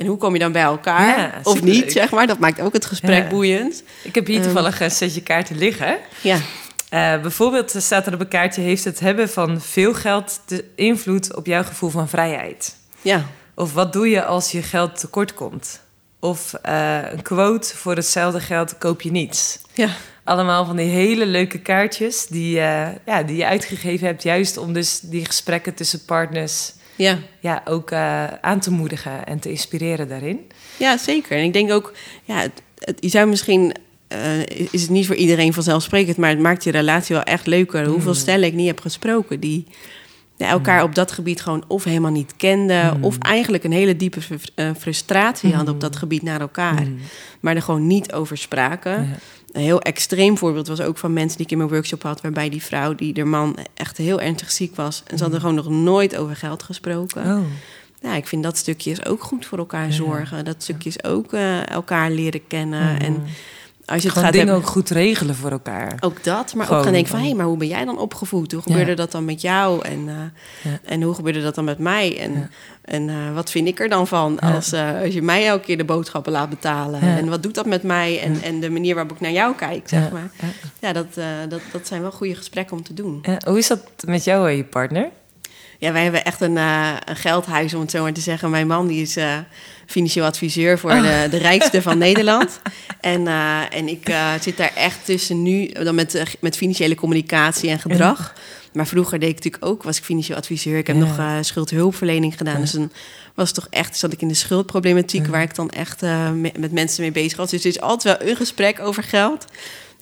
en 0.00 0.06
hoe 0.06 0.16
kom 0.16 0.32
je 0.32 0.38
dan 0.38 0.52
bij 0.52 0.62
elkaar? 0.62 1.18
Ja, 1.18 1.40
of 1.42 1.62
niet, 1.62 1.92
zeg 1.92 2.10
maar. 2.10 2.26
Dat 2.26 2.38
maakt 2.38 2.60
ook 2.60 2.72
het 2.72 2.86
gesprek 2.86 3.28
boeiend. 3.28 3.82
Ik 4.02 4.14
heb 4.14 4.26
hier 4.26 4.36
um, 4.36 4.42
toevallig 4.42 4.80
een 4.80 4.90
setje 4.90 5.22
kaarten 5.22 5.58
liggen. 5.58 5.98
Ja. 6.20 6.36
Uh, 6.36 7.22
bijvoorbeeld 7.22 7.74
staat 7.78 8.06
er 8.06 8.14
op 8.14 8.20
een 8.20 8.28
kaartje... 8.28 8.60
heeft 8.60 8.84
het 8.84 9.00
hebben 9.00 9.28
van 9.28 9.60
veel 9.60 9.94
geld 9.94 10.40
de 10.46 10.64
invloed 10.74 11.36
op 11.36 11.46
jouw 11.46 11.62
gevoel 11.62 11.90
van 11.90 12.08
vrijheid? 12.08 12.76
Ja. 13.02 13.24
Of 13.54 13.72
wat 13.72 13.92
doe 13.92 14.08
je 14.08 14.24
als 14.24 14.52
je 14.52 14.62
geld 14.62 15.00
tekort 15.00 15.34
komt? 15.34 15.80
Of 16.18 16.54
uh, 16.66 17.12
een 17.12 17.22
quote, 17.22 17.76
voor 17.76 17.94
hetzelfde 17.94 18.40
geld 18.40 18.78
koop 18.78 19.00
je 19.00 19.10
niets. 19.10 19.60
Ja. 19.72 19.88
Allemaal 20.24 20.64
van 20.64 20.76
die 20.76 20.88
hele 20.88 21.26
leuke 21.26 21.58
kaartjes 21.58 22.26
die, 22.26 22.56
uh, 22.56 22.88
ja, 23.06 23.22
die 23.22 23.36
je 23.36 23.46
uitgegeven 23.46 24.06
hebt... 24.06 24.22
juist 24.22 24.56
om 24.56 24.72
dus 24.72 25.00
die 25.00 25.24
gesprekken 25.24 25.74
tussen 25.74 26.04
partners... 26.04 26.72
Ja. 27.02 27.18
Ja, 27.40 27.62
ook 27.64 27.92
aan 28.40 28.60
te 28.60 28.70
moedigen 28.70 29.26
en 29.26 29.38
te 29.38 29.50
inspireren 29.50 30.08
daarin. 30.08 30.40
Ja, 30.76 30.96
zeker. 30.96 31.38
En 31.38 31.44
ik 31.44 31.52
denk 31.52 31.72
ook, 31.72 31.92
ja, 32.24 32.40
het, 32.40 32.62
het, 32.78 32.96
je 33.00 33.08
zou 33.08 33.28
misschien 33.28 33.74
uh, 34.12 34.68
is 34.70 34.82
het 34.82 34.90
niet 34.90 35.06
voor 35.06 35.14
iedereen 35.14 35.52
vanzelfsprekend, 35.52 36.16
maar 36.16 36.30
het 36.30 36.38
maakt 36.38 36.64
je 36.64 36.70
relatie 36.70 37.14
wel 37.14 37.24
echt 37.24 37.46
leuker. 37.46 37.86
Hoeveel 37.86 38.12
mm. 38.12 38.18
stellen 38.18 38.46
ik 38.46 38.54
niet 38.54 38.66
heb 38.66 38.80
gesproken 38.80 39.40
die 39.40 39.66
elkaar 40.36 40.78
mm. 40.78 40.84
op 40.84 40.94
dat 40.94 41.12
gebied 41.12 41.40
gewoon 41.40 41.64
of 41.68 41.84
helemaal 41.84 42.10
niet 42.10 42.36
kenden, 42.36 42.96
mm. 42.96 43.04
of 43.04 43.18
eigenlijk 43.18 43.64
een 43.64 43.72
hele 43.72 43.96
diepe 43.96 44.20
uh, 44.56 44.70
frustratie 44.78 45.54
hadden 45.54 45.74
op 45.74 45.80
dat 45.80 45.96
gebied 45.96 46.22
naar 46.22 46.40
elkaar, 46.40 46.86
maar 47.40 47.56
er 47.56 47.62
gewoon 47.62 47.86
niet 47.86 48.12
over 48.12 48.38
spraken. 48.38 49.08
Een 49.52 49.62
heel 49.62 49.80
extreem 49.80 50.38
voorbeeld 50.38 50.68
was 50.68 50.80
ook 50.80 50.98
van 50.98 51.12
mensen 51.12 51.36
die 51.36 51.46
ik 51.46 51.52
in 51.52 51.58
mijn 51.58 51.70
workshop 51.70 52.02
had, 52.02 52.20
waarbij 52.20 52.48
die 52.48 52.62
vrouw 52.62 52.94
die 52.94 53.12
de 53.12 53.24
man 53.24 53.56
echt 53.74 53.96
heel 53.96 54.20
ernstig 54.20 54.50
ziek 54.50 54.76
was 54.76 55.02
en 55.06 55.16
ze 55.16 55.22
hadden 55.22 55.40
gewoon 55.40 55.54
nog 55.54 55.68
nooit 55.68 56.16
over 56.16 56.36
geld 56.36 56.62
gesproken. 56.62 57.36
Oh. 57.36 57.44
Ja, 58.02 58.14
ik 58.14 58.26
vind 58.26 58.42
dat 58.42 58.56
stukje 58.56 58.90
is 58.90 59.04
ook 59.04 59.22
goed 59.22 59.46
voor 59.46 59.58
elkaar 59.58 59.92
zorgen. 59.92 60.44
Dat 60.44 60.62
stukje 60.62 60.88
is 60.88 61.04
ook 61.04 61.32
uh, 61.32 61.68
elkaar 61.68 62.10
leren 62.10 62.46
kennen. 62.46 63.00
En 63.00 63.22
als 63.90 64.02
je 64.02 64.08
het 64.08 64.18
gaat 64.18 64.32
dingen 64.32 64.54
ook 64.54 64.66
goed 64.66 64.90
regelen 64.90 65.34
voor 65.34 65.50
elkaar. 65.50 65.96
Ook 66.00 66.24
dat, 66.24 66.54
maar 66.54 66.70
ook 66.70 66.82
gaan 66.82 66.92
denken 66.92 67.10
van... 67.10 67.18
hé, 67.18 67.26
hey, 67.26 67.34
maar 67.34 67.46
hoe 67.46 67.56
ben 67.56 67.68
jij 67.68 67.84
dan 67.84 67.98
opgevoed? 67.98 68.52
Hoe 68.52 68.62
gebeurde 68.62 68.94
dat 68.94 69.12
dan 69.12 69.24
met 69.24 69.40
jou? 69.40 69.84
En, 69.84 70.08
uh, 70.08 70.72
en 70.84 71.02
hoe 71.02 71.14
gebeurde 71.14 71.42
dat 71.42 71.54
dan 71.54 71.64
met 71.64 71.78
mij? 71.78 72.18
En, 72.18 72.50
en 72.84 73.08
uh, 73.08 73.34
wat 73.34 73.50
vind 73.50 73.68
ik 73.68 73.80
er 73.80 73.88
dan 73.88 74.06
van 74.06 74.38
als, 74.38 74.72
uh, 74.72 75.00
als 75.00 75.14
je 75.14 75.22
mij 75.22 75.46
elke 75.46 75.64
keer 75.64 75.76
de 75.76 75.84
boodschappen 75.84 76.32
laat 76.32 76.48
betalen? 76.48 77.00
En 77.00 77.28
wat 77.28 77.42
doet 77.42 77.54
dat 77.54 77.66
met 77.66 77.82
mij? 77.82 78.20
En, 78.20 78.42
en 78.42 78.60
de 78.60 78.70
manier 78.70 78.94
waarop 78.94 79.12
ik 79.12 79.20
naar 79.20 79.32
jou 79.32 79.54
kijk, 79.54 79.88
zeg 79.88 80.10
maar. 80.10 80.30
Ja, 80.78 80.92
dat, 80.92 81.14
dat, 81.48 81.60
dat 81.72 81.86
zijn 81.86 82.00
wel 82.00 82.12
goede 82.12 82.34
gesprekken 82.34 82.76
om 82.76 82.82
te 82.82 82.94
doen. 82.94 83.24
Hoe 83.46 83.58
is 83.58 83.66
dat 83.66 83.82
met 84.04 84.24
jou 84.24 84.48
en 84.48 84.56
je 84.56 84.64
partner? 84.64 85.10
Ja, 85.80 85.92
wij 85.92 86.02
hebben 86.02 86.24
echt 86.24 86.40
een, 86.40 86.56
een 86.56 87.16
geldhuis, 87.16 87.74
om 87.74 87.80
het 87.80 87.90
zo 87.90 88.02
maar 88.02 88.12
te 88.12 88.20
zeggen. 88.20 88.50
Mijn 88.50 88.66
man 88.66 88.86
die 88.86 89.02
is 89.02 89.16
financieel 89.86 90.24
adviseur 90.24 90.78
voor 90.78 90.90
de, 90.90 91.26
de 91.30 91.36
rijkste 91.36 91.82
van 91.82 91.98
Nederland. 92.08 92.60
En, 93.00 93.20
uh, 93.20 93.74
en 93.74 93.88
ik 93.88 94.14
zit 94.40 94.56
daar 94.56 94.72
echt 94.74 95.04
tussen 95.04 95.42
nu, 95.42 95.66
dan 95.66 95.94
met, 95.94 96.36
met 96.40 96.56
financiële 96.56 96.94
communicatie 96.94 97.70
en 97.70 97.78
gedrag. 97.78 98.34
Maar 98.72 98.86
vroeger 98.86 99.18
deed 99.18 99.28
ik 99.28 99.34
natuurlijk 99.34 99.64
ook, 99.64 99.82
was 99.82 99.98
ik 99.98 100.04
financieel 100.04 100.38
adviseur. 100.38 100.78
Ik 100.78 100.86
heb 100.86 100.96
nog 100.96 101.20
schuldhulpverlening 101.40 102.36
gedaan. 102.36 102.60
Dus 102.60 102.70
dan 102.70 102.92
was 103.34 103.52
toch 103.52 103.66
echt, 103.70 103.96
zat 103.96 104.12
ik 104.12 104.22
in 104.22 104.28
de 104.28 104.34
schuldproblematiek... 104.34 105.26
waar 105.26 105.42
ik 105.42 105.54
dan 105.54 105.70
echt 105.70 106.02
met, 106.34 106.58
met 106.58 106.72
mensen 106.72 107.02
mee 107.02 107.12
bezig 107.12 107.36
was. 107.36 107.50
Dus 107.50 107.60
er 107.60 107.68
is 107.68 107.80
altijd 107.80 108.18
wel 108.18 108.28
een 108.28 108.36
gesprek 108.36 108.80
over 108.80 109.02
geld. 109.02 109.44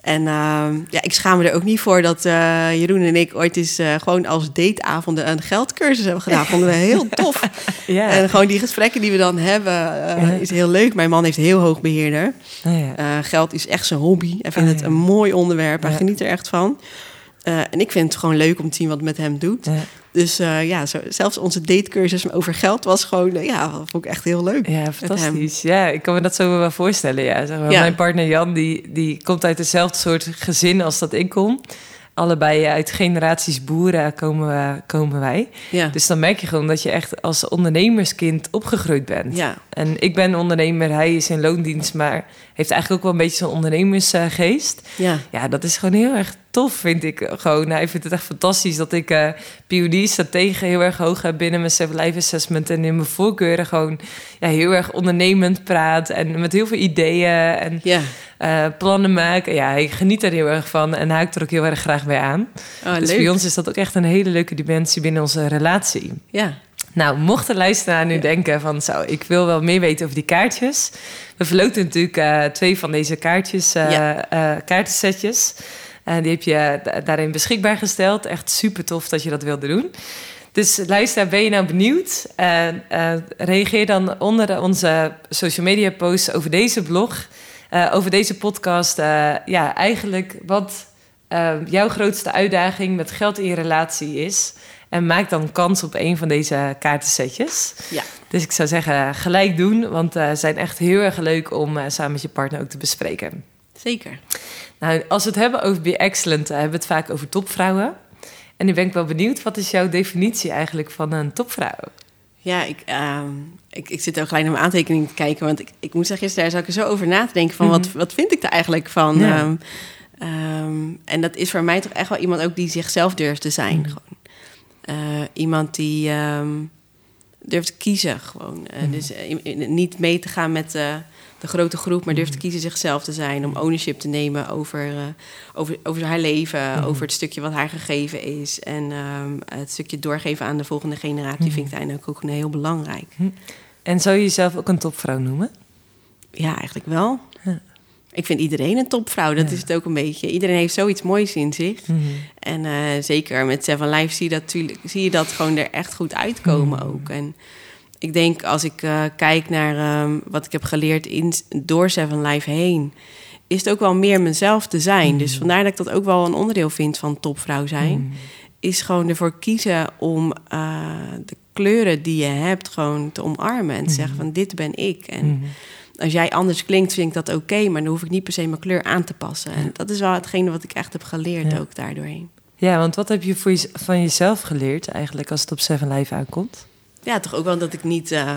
En 0.01 0.23
uh, 0.23 0.67
ja, 0.91 1.03
ik 1.03 1.13
schaam 1.13 1.39
me 1.39 1.49
er 1.49 1.55
ook 1.55 1.65
niet 1.65 1.81
voor 1.81 2.03
dat 2.03 2.25
uh, 2.25 2.81
Jeroen 2.81 3.03
en 3.03 3.17
ik 3.17 3.35
ooit 3.35 3.57
eens 3.57 3.81
uh, 3.81 3.95
gewoon 3.95 4.27
als 4.27 4.53
dateavonden 4.53 5.29
een 5.29 5.43
geldcursus 5.43 6.05
hebben 6.05 6.23
gedaan. 6.23 6.47
Vonden 6.53 6.69
we 6.69 6.75
heel 6.75 7.09
tof. 7.09 7.49
ja. 7.87 8.09
En 8.09 8.29
gewoon 8.29 8.47
die 8.47 8.59
gesprekken 8.59 9.01
die 9.01 9.11
we 9.11 9.17
dan 9.17 9.39
hebben 9.39 9.73
uh, 9.73 10.41
is 10.41 10.51
heel 10.51 10.69
leuk. 10.69 10.95
Mijn 10.95 11.11
man 11.11 11.25
heeft 11.25 11.37
heel 11.37 11.61
hoog 11.61 11.81
beheerder. 11.81 12.33
Ja. 12.63 13.23
geld 13.23 13.53
is 13.53 13.67
echt 13.67 13.87
zijn 13.87 14.01
hobby. 14.01 14.37
Hij 14.39 14.53
vindt 14.53 14.71
het 14.71 14.83
een 14.83 14.93
mooi 14.93 15.33
onderwerp. 15.33 15.83
Hij 15.83 15.93
geniet 15.93 16.21
er 16.21 16.29
echt 16.29 16.49
van. 16.49 16.81
en 17.43 17.81
ik 17.81 17.93
vind 17.93 18.13
het 18.13 18.21
gewoon 18.21 18.37
leuk 18.37 18.61
om 18.61 18.71
te 18.71 18.77
zien 18.77 18.89
wat 18.89 18.97
het 18.97 19.07
met 19.07 19.17
hem 19.17 19.39
doet. 19.39 19.67
Dus 20.19 20.41
uh, 20.41 20.69
ja, 20.69 20.87
zo, 20.87 21.01
zelfs 21.09 21.39
onze 21.39 21.61
datecursus 21.61 22.33
over 22.33 22.55
geld 22.55 22.85
was 22.85 23.05
gewoon, 23.05 23.37
uh, 23.37 23.45
ja, 23.45 23.71
vond 23.71 24.05
ik 24.05 24.11
echt 24.11 24.25
heel 24.25 24.45
leuk. 24.45 24.69
Ja, 24.69 24.93
fantastisch. 24.93 25.63
Ja, 25.63 25.89
ik 25.89 26.03
kan 26.03 26.15
me 26.15 26.21
dat 26.21 26.35
zo 26.35 26.59
wel 26.59 26.71
voorstellen. 26.71 27.25
Ja. 27.25 27.47
Zeg 27.47 27.59
maar, 27.59 27.71
ja. 27.71 27.81
Mijn 27.81 27.95
partner 27.95 28.27
Jan, 28.27 28.53
die, 28.53 28.93
die 28.93 29.23
komt 29.23 29.45
uit 29.45 29.59
hetzelfde 29.59 29.99
soort 29.99 30.29
gezin 30.31 30.81
als 30.81 30.99
dat 30.99 31.13
ik 31.13 31.29
kom 31.29 31.61
allebei 32.19 32.65
uit 32.65 32.91
generaties 32.91 33.65
boeren 33.65 34.15
komen, 34.15 34.83
komen 34.87 35.21
wij. 35.21 35.49
Ja. 35.71 35.89
Dus 35.89 36.07
dan 36.07 36.19
merk 36.19 36.41
je 36.41 36.47
gewoon 36.47 36.67
dat 36.67 36.83
je 36.83 36.91
echt 36.91 37.23
als 37.23 37.49
ondernemerskind 37.49 38.49
opgegroeid 38.51 39.05
bent. 39.05 39.37
Ja. 39.37 39.57
En 39.69 40.01
ik 40.01 40.15
ben 40.15 40.35
ondernemer, 40.35 40.91
hij 40.91 41.15
is 41.15 41.31
in 41.31 41.41
loondienst, 41.41 41.95
maar 41.95 42.27
heeft 42.55 42.71
eigenlijk 42.71 42.93
ook 42.93 43.03
wel 43.03 43.21
een 43.21 43.27
beetje 43.27 43.45
zo'n 43.45 43.55
ondernemersgeest. 43.55 44.89
Ja. 44.97 45.19
ja, 45.31 45.49
dat 45.49 45.65
is 45.65 45.77
gewoon 45.77 45.95
heel 45.95 46.15
erg 46.15 46.35
tof, 46.59 46.73
vind 46.73 47.05
ik 47.05 47.31
gewoon. 47.37 47.71
Hij 47.71 47.89
vindt 47.89 48.05
het 48.05 48.13
echt 48.13 48.25
fantastisch 48.25 48.77
dat 48.77 48.93
ik 48.93 49.11
uh, 49.11 49.29
POD 49.67 50.09
strategie 50.09 50.69
heel 50.69 50.81
erg 50.81 50.97
hoog 50.97 51.23
heb 51.23 51.39
binnen 51.39 51.61
mijn 51.61 51.73
Seven 51.73 51.97
Life 51.97 52.19
Assessment. 52.19 52.71
En 52.71 52.85
in 52.85 52.95
mijn 52.97 53.09
voorkeuren 53.09 53.67
gewoon 53.67 54.01
ja, 54.41 54.49
heel 54.49 54.75
erg 54.75 54.93
ondernemend 54.93 55.65
praat 55.65 56.11
en 56.11 56.41
met 56.41 56.53
heel 56.53 56.67
veel 56.67 56.79
ideeën. 56.79 57.31
En 57.59 57.81
ja. 57.83 58.01
Uh, 58.39 58.67
plannen 58.79 59.13
maken. 59.13 59.55
Ja, 59.55 59.73
ik 59.73 59.91
geniet 59.91 60.23
er 60.23 60.33
heel 60.33 60.47
erg 60.47 60.69
van 60.69 60.95
en 60.95 61.11
haak 61.11 61.35
er 61.35 61.43
ook 61.43 61.51
heel 61.51 61.67
erg 61.67 61.81
graag 61.81 62.05
bij 62.05 62.19
aan. 62.19 62.49
Oh, 62.87 62.99
dus 62.99 63.17
bij 63.17 63.29
ons 63.29 63.45
is 63.45 63.55
dat 63.55 63.69
ook 63.69 63.77
echt 63.77 63.95
een 63.95 64.05
hele 64.05 64.31
leuke 64.31 64.55
dimensie 64.55 65.03
binnen 65.03 65.23
onze 65.23 65.47
relatie. 65.47 66.13
Ja. 66.31 66.55
Nou, 66.93 67.19
mocht 67.19 67.47
de 67.47 67.55
luisteraar 67.55 68.07
nu 68.07 68.19
denken 68.19 68.61
van 68.61 68.83
zo, 68.83 69.03
ik 69.07 69.23
wil 69.23 69.47
wel 69.47 69.63
meer 69.63 69.81
weten 69.81 70.05
over 70.05 70.15
die 70.17 70.25
kaartjes. 70.25 70.91
We 71.37 71.45
verloten 71.45 71.85
natuurlijk 71.85 72.17
uh, 72.17 72.45
twee 72.45 72.79
van 72.79 72.91
deze 72.91 73.17
kaartjes, 73.17 73.77
uh, 73.77 73.91
ja. 73.91 74.63
kaartensetjes. 74.65 75.55
Die 76.23 76.31
heb 76.31 76.43
je 76.43 76.81
daarin 77.05 77.33
beschikbaar 77.33 77.77
gesteld. 77.77 78.27
Echt 78.27 78.51
super 78.51 78.85
tof 78.85 79.09
dat 79.09 79.23
je 79.23 79.31
dat 79.31 79.43
wilde 79.43 79.67
doen. 79.67 79.91
Dus 80.53 80.81
luister, 80.87 81.29
ben 81.29 81.43
je 81.43 81.51
nou 81.51 81.67
benieuwd? 81.67 82.27
reageer 83.37 83.87
dan 83.87 84.21
onder 84.21 84.61
onze 84.61 85.13
social 85.29 85.67
media 85.67 85.91
posts 85.91 86.33
over 86.33 86.51
deze 86.51 86.83
blog. 86.83 87.29
Uh, 87.71 87.91
over 87.93 88.11
deze 88.11 88.37
podcast. 88.37 88.97
Ja, 89.45 89.75
eigenlijk 89.75 90.37
wat 90.47 90.87
jouw 91.65 91.89
grootste 91.89 92.33
uitdaging 92.33 92.97
met 92.97 93.11
geld 93.11 93.39
in 93.39 93.45
je 93.45 93.55
relatie 93.55 94.15
is. 94.15 94.55
En 94.89 95.07
maak 95.07 95.31
dan 95.31 95.53
kans 95.53 95.83
op 95.83 95.95
een 95.95 96.17
van 96.17 96.29
deze 96.29 96.77
kaartensetjes. 96.79 97.75
Ja. 97.91 98.03
Dus 98.29 98.43
ik 98.43 98.53
zou 98.53 98.69
zeggen, 98.69 99.15
gelijk 99.15 99.57
doen. 99.57 99.89
Want 99.89 100.13
ze 100.13 100.31
zijn 100.35 100.57
echt 100.57 100.79
heel 100.79 101.01
erg 101.01 101.17
leuk 101.17 101.53
om 101.53 101.79
samen 101.91 102.13
met 102.13 102.23
je 102.23 102.29
partner 102.29 102.61
ook 102.61 102.69
te 102.69 102.79
bespreken. 102.79 103.45
Zeker. 103.83 104.19
Nou, 104.79 105.03
als 105.09 105.25
we 105.25 105.31
het 105.31 105.39
hebben 105.39 105.63
over 105.63 105.83
Be 105.83 105.97
Excellent, 105.97 106.49
hebben 106.49 106.71
we 106.71 106.77
het 106.77 106.87
vaak 106.87 107.11
over 107.11 107.29
topvrouwen. 107.29 107.97
En 108.57 108.67
nu 108.67 108.75
ben 108.75 108.87
ik 108.87 108.93
wel 108.93 109.05
benieuwd, 109.05 109.43
wat 109.43 109.57
is 109.57 109.71
jouw 109.71 109.89
definitie 109.89 110.51
eigenlijk 110.51 110.91
van 110.91 111.13
een 111.13 111.33
topvrouw? 111.33 111.79
Ja, 112.37 112.65
ik, 112.65 112.83
uh, 112.89 113.23
ik, 113.71 113.91
ik 113.91 114.01
zit 114.01 114.21
ook 114.21 114.29
gelijk 114.29 114.45
naar 114.45 114.53
mijn 114.53 114.65
aantekeningen 114.65 115.09
te 115.09 115.15
kijken. 115.15 115.47
Want 115.47 115.61
ik, 115.61 115.71
ik 115.79 115.95
moet 115.95 116.07
zeggen, 116.07 116.27
gisteren 116.27 116.51
zou 116.51 116.63
ik 116.63 116.69
er 116.69 116.75
zo 116.75 116.85
over 116.85 117.07
na 117.07 117.27
te 117.27 117.33
denken 117.33 117.57
van... 117.57 117.69
wat, 117.69 117.87
mhm. 117.87 117.99
wat 117.99 118.13
vind 118.13 118.33
ik 118.33 118.43
er 118.43 118.51
eigenlijk 118.51 118.89
van? 118.89 119.19
Ja. 119.19 119.41
Um, 119.41 119.61
um, 120.23 121.01
en 121.05 121.21
dat 121.21 121.37
is 121.37 121.51
voor 121.51 121.63
mij 121.63 121.81
toch 121.81 121.93
echt 121.93 122.09
wel 122.09 122.19
iemand 122.19 122.43
ook 122.43 122.57
die 122.57 122.69
zichzelf 122.69 123.15
durft 123.15 123.41
te 123.41 123.51
zijn. 123.51 123.79
Mhm. 123.79 123.89
Gewoon. 123.89 124.17
Uh, 124.85 125.25
iemand 125.33 125.75
die 125.75 126.11
um, 126.11 126.71
durft 127.43 127.67
te 127.67 127.77
kiezen 127.77 128.21
gewoon. 128.21 128.67
Uh, 128.75 128.83
mm. 128.83 128.91
Dus 128.91 129.13
uh, 129.45 129.69
niet 129.69 129.99
mee 129.99 130.19
te 130.19 130.29
gaan 130.29 130.53
met 130.53 130.79
de 131.39 131.47
grote 131.47 131.77
groep, 131.77 132.05
maar 132.05 132.15
durft 132.15 132.33
te 132.33 132.39
kiezen 132.39 132.61
zichzelf 132.61 133.05
te 133.05 133.13
zijn. 133.13 133.45
Om 133.45 133.57
ownership 133.57 133.99
te 134.01 134.09
nemen 134.09 134.49
over, 134.49 135.15
over, 135.55 135.77
over 135.83 136.05
haar 136.05 136.19
leven, 136.19 136.85
over 136.85 137.03
het 137.03 137.13
stukje 137.13 137.41
wat 137.41 137.53
haar 137.53 137.69
gegeven 137.69 138.23
is. 138.23 138.61
En 138.61 138.91
het 139.55 139.71
stukje 139.71 139.99
doorgeven 139.99 140.47
aan 140.47 140.57
de 140.57 140.65
volgende 140.65 140.97
generatie 140.97 141.53
vind 141.53 141.67
ik 141.67 141.73
uiteindelijk 141.73 142.09
ook 142.09 142.23
een 142.23 142.29
heel 142.29 142.51
belangrijk. 142.51 143.17
En 143.83 144.01
zou 144.01 144.17
je 144.17 144.23
jezelf 144.23 144.57
ook 144.57 144.69
een 144.69 144.79
topvrouw 144.79 145.19
noemen? 145.19 145.51
Ja, 146.31 146.57
eigenlijk 146.57 146.87
wel. 146.87 147.21
Ik 148.13 148.27
vind 148.27 148.41
iedereen 148.41 148.77
een 148.77 148.89
topvrouw, 148.89 149.35
dat 149.35 149.51
is 149.51 149.61
het 149.61 149.73
ook 149.73 149.85
een 149.85 149.95
beetje. 149.95 150.31
Iedereen 150.31 150.57
heeft 150.57 150.75
zoiets 150.75 151.03
moois 151.03 151.35
in 151.35 151.53
zich. 151.53 151.87
Mhm. 151.87 152.01
En 152.39 152.65
uh, 152.65 152.73
zeker 153.01 153.47
met 153.47 153.65
Seven 153.65 153.89
Life 153.89 154.15
zie 154.15 154.31
je, 154.31 154.41
dat, 154.41 154.51
zie 154.85 155.03
je 155.03 155.11
dat 155.11 155.27
gewoon 155.27 155.57
er 155.57 155.71
echt 155.71 155.95
goed 155.95 156.15
uitkomen 156.15 156.79
mhm. 156.79 156.89
ook. 156.89 157.09
En 157.09 157.35
ik 157.99 158.13
denk 158.13 158.45
als 158.45 158.65
ik 158.65 158.83
uh, 158.83 159.05
kijk 159.17 159.49
naar 159.49 160.03
um, 160.03 160.23
wat 160.27 160.47
ik 160.47 160.53
heb 160.53 160.63
geleerd 160.63 161.07
in, 161.07 161.33
door 161.57 161.91
Seven 161.91 162.23
Life 162.23 162.51
heen... 162.51 162.93
is 163.47 163.59
het 163.59 163.71
ook 163.71 163.81
wel 163.81 163.95
meer 163.95 164.21
mezelf 164.21 164.67
te 164.67 164.81
zijn. 164.81 165.19
Dus 165.19 165.31
mhm. 165.31 165.39
vandaar 165.39 165.63
dat 165.63 165.73
ik 165.73 165.85
dat 165.85 165.91
ook 165.91 166.05
wel 166.05 166.27
een 166.27 166.35
onderdeel 166.35 166.71
vind 166.71 166.99
van 166.99 167.21
topvrouw 167.21 167.67
zijn. 167.67 168.13
Is 168.61 168.83
gewoon 168.83 169.09
ervoor 169.09 169.39
kiezen 169.39 169.87
om 169.99 170.33
uh, 170.53 170.81
de 171.25 171.37
kleuren 171.53 172.03
die 172.03 172.17
je 172.17 172.27
hebt 172.27 172.69
gewoon 172.69 173.13
te 173.13 173.25
omarmen. 173.25 173.77
En 173.77 173.87
te 173.87 173.93
zeggen 173.93 174.17
van 174.17 174.33
dit 174.33 174.55
ben 174.55 174.77
ik. 174.77 175.07
En 175.07 175.43
als 175.97 176.13
jij 176.13 176.31
anders 176.31 176.65
klinkt, 176.65 176.95
vind 176.95 177.09
ik 177.17 177.25
dat 177.25 177.37
oké, 177.37 177.69
maar 177.69 177.83
dan 177.83 177.91
hoef 177.91 178.03
ik 178.03 178.11
niet 178.11 178.25
per 178.25 178.33
se 178.33 178.47
mijn 178.47 178.61
kleur 178.61 178.83
aan 178.83 179.05
te 179.05 179.15
passen. 179.15 179.53
En 179.53 179.71
dat 179.73 179.91
is 179.91 180.01
wel 180.01 180.13
hetgene 180.13 180.51
wat 180.51 180.63
ik 180.63 180.73
echt 180.73 180.93
heb 180.93 181.03
geleerd 181.03 181.59
ook 181.59 181.75
daardoorheen. 181.75 182.31
Ja, 182.57 182.79
want 182.79 182.95
wat 182.95 183.09
heb 183.09 183.23
je 183.23 183.35
voor 183.35 183.51
je, 183.51 183.71
van 183.73 184.01
jezelf 184.01 184.41
geleerd 184.41 184.89
eigenlijk 184.89 185.31
als 185.31 185.41
het 185.41 185.53
op 185.53 185.61
Seven 185.61 185.93
Live 185.93 186.15
aankomt? 186.15 186.67
Ja, 187.03 187.21
toch 187.21 187.35
ook 187.35 187.45
wel 187.45 187.59
dat 187.59 187.73
ik 187.73 187.85
niet, 187.85 188.13
uh, 188.13 188.33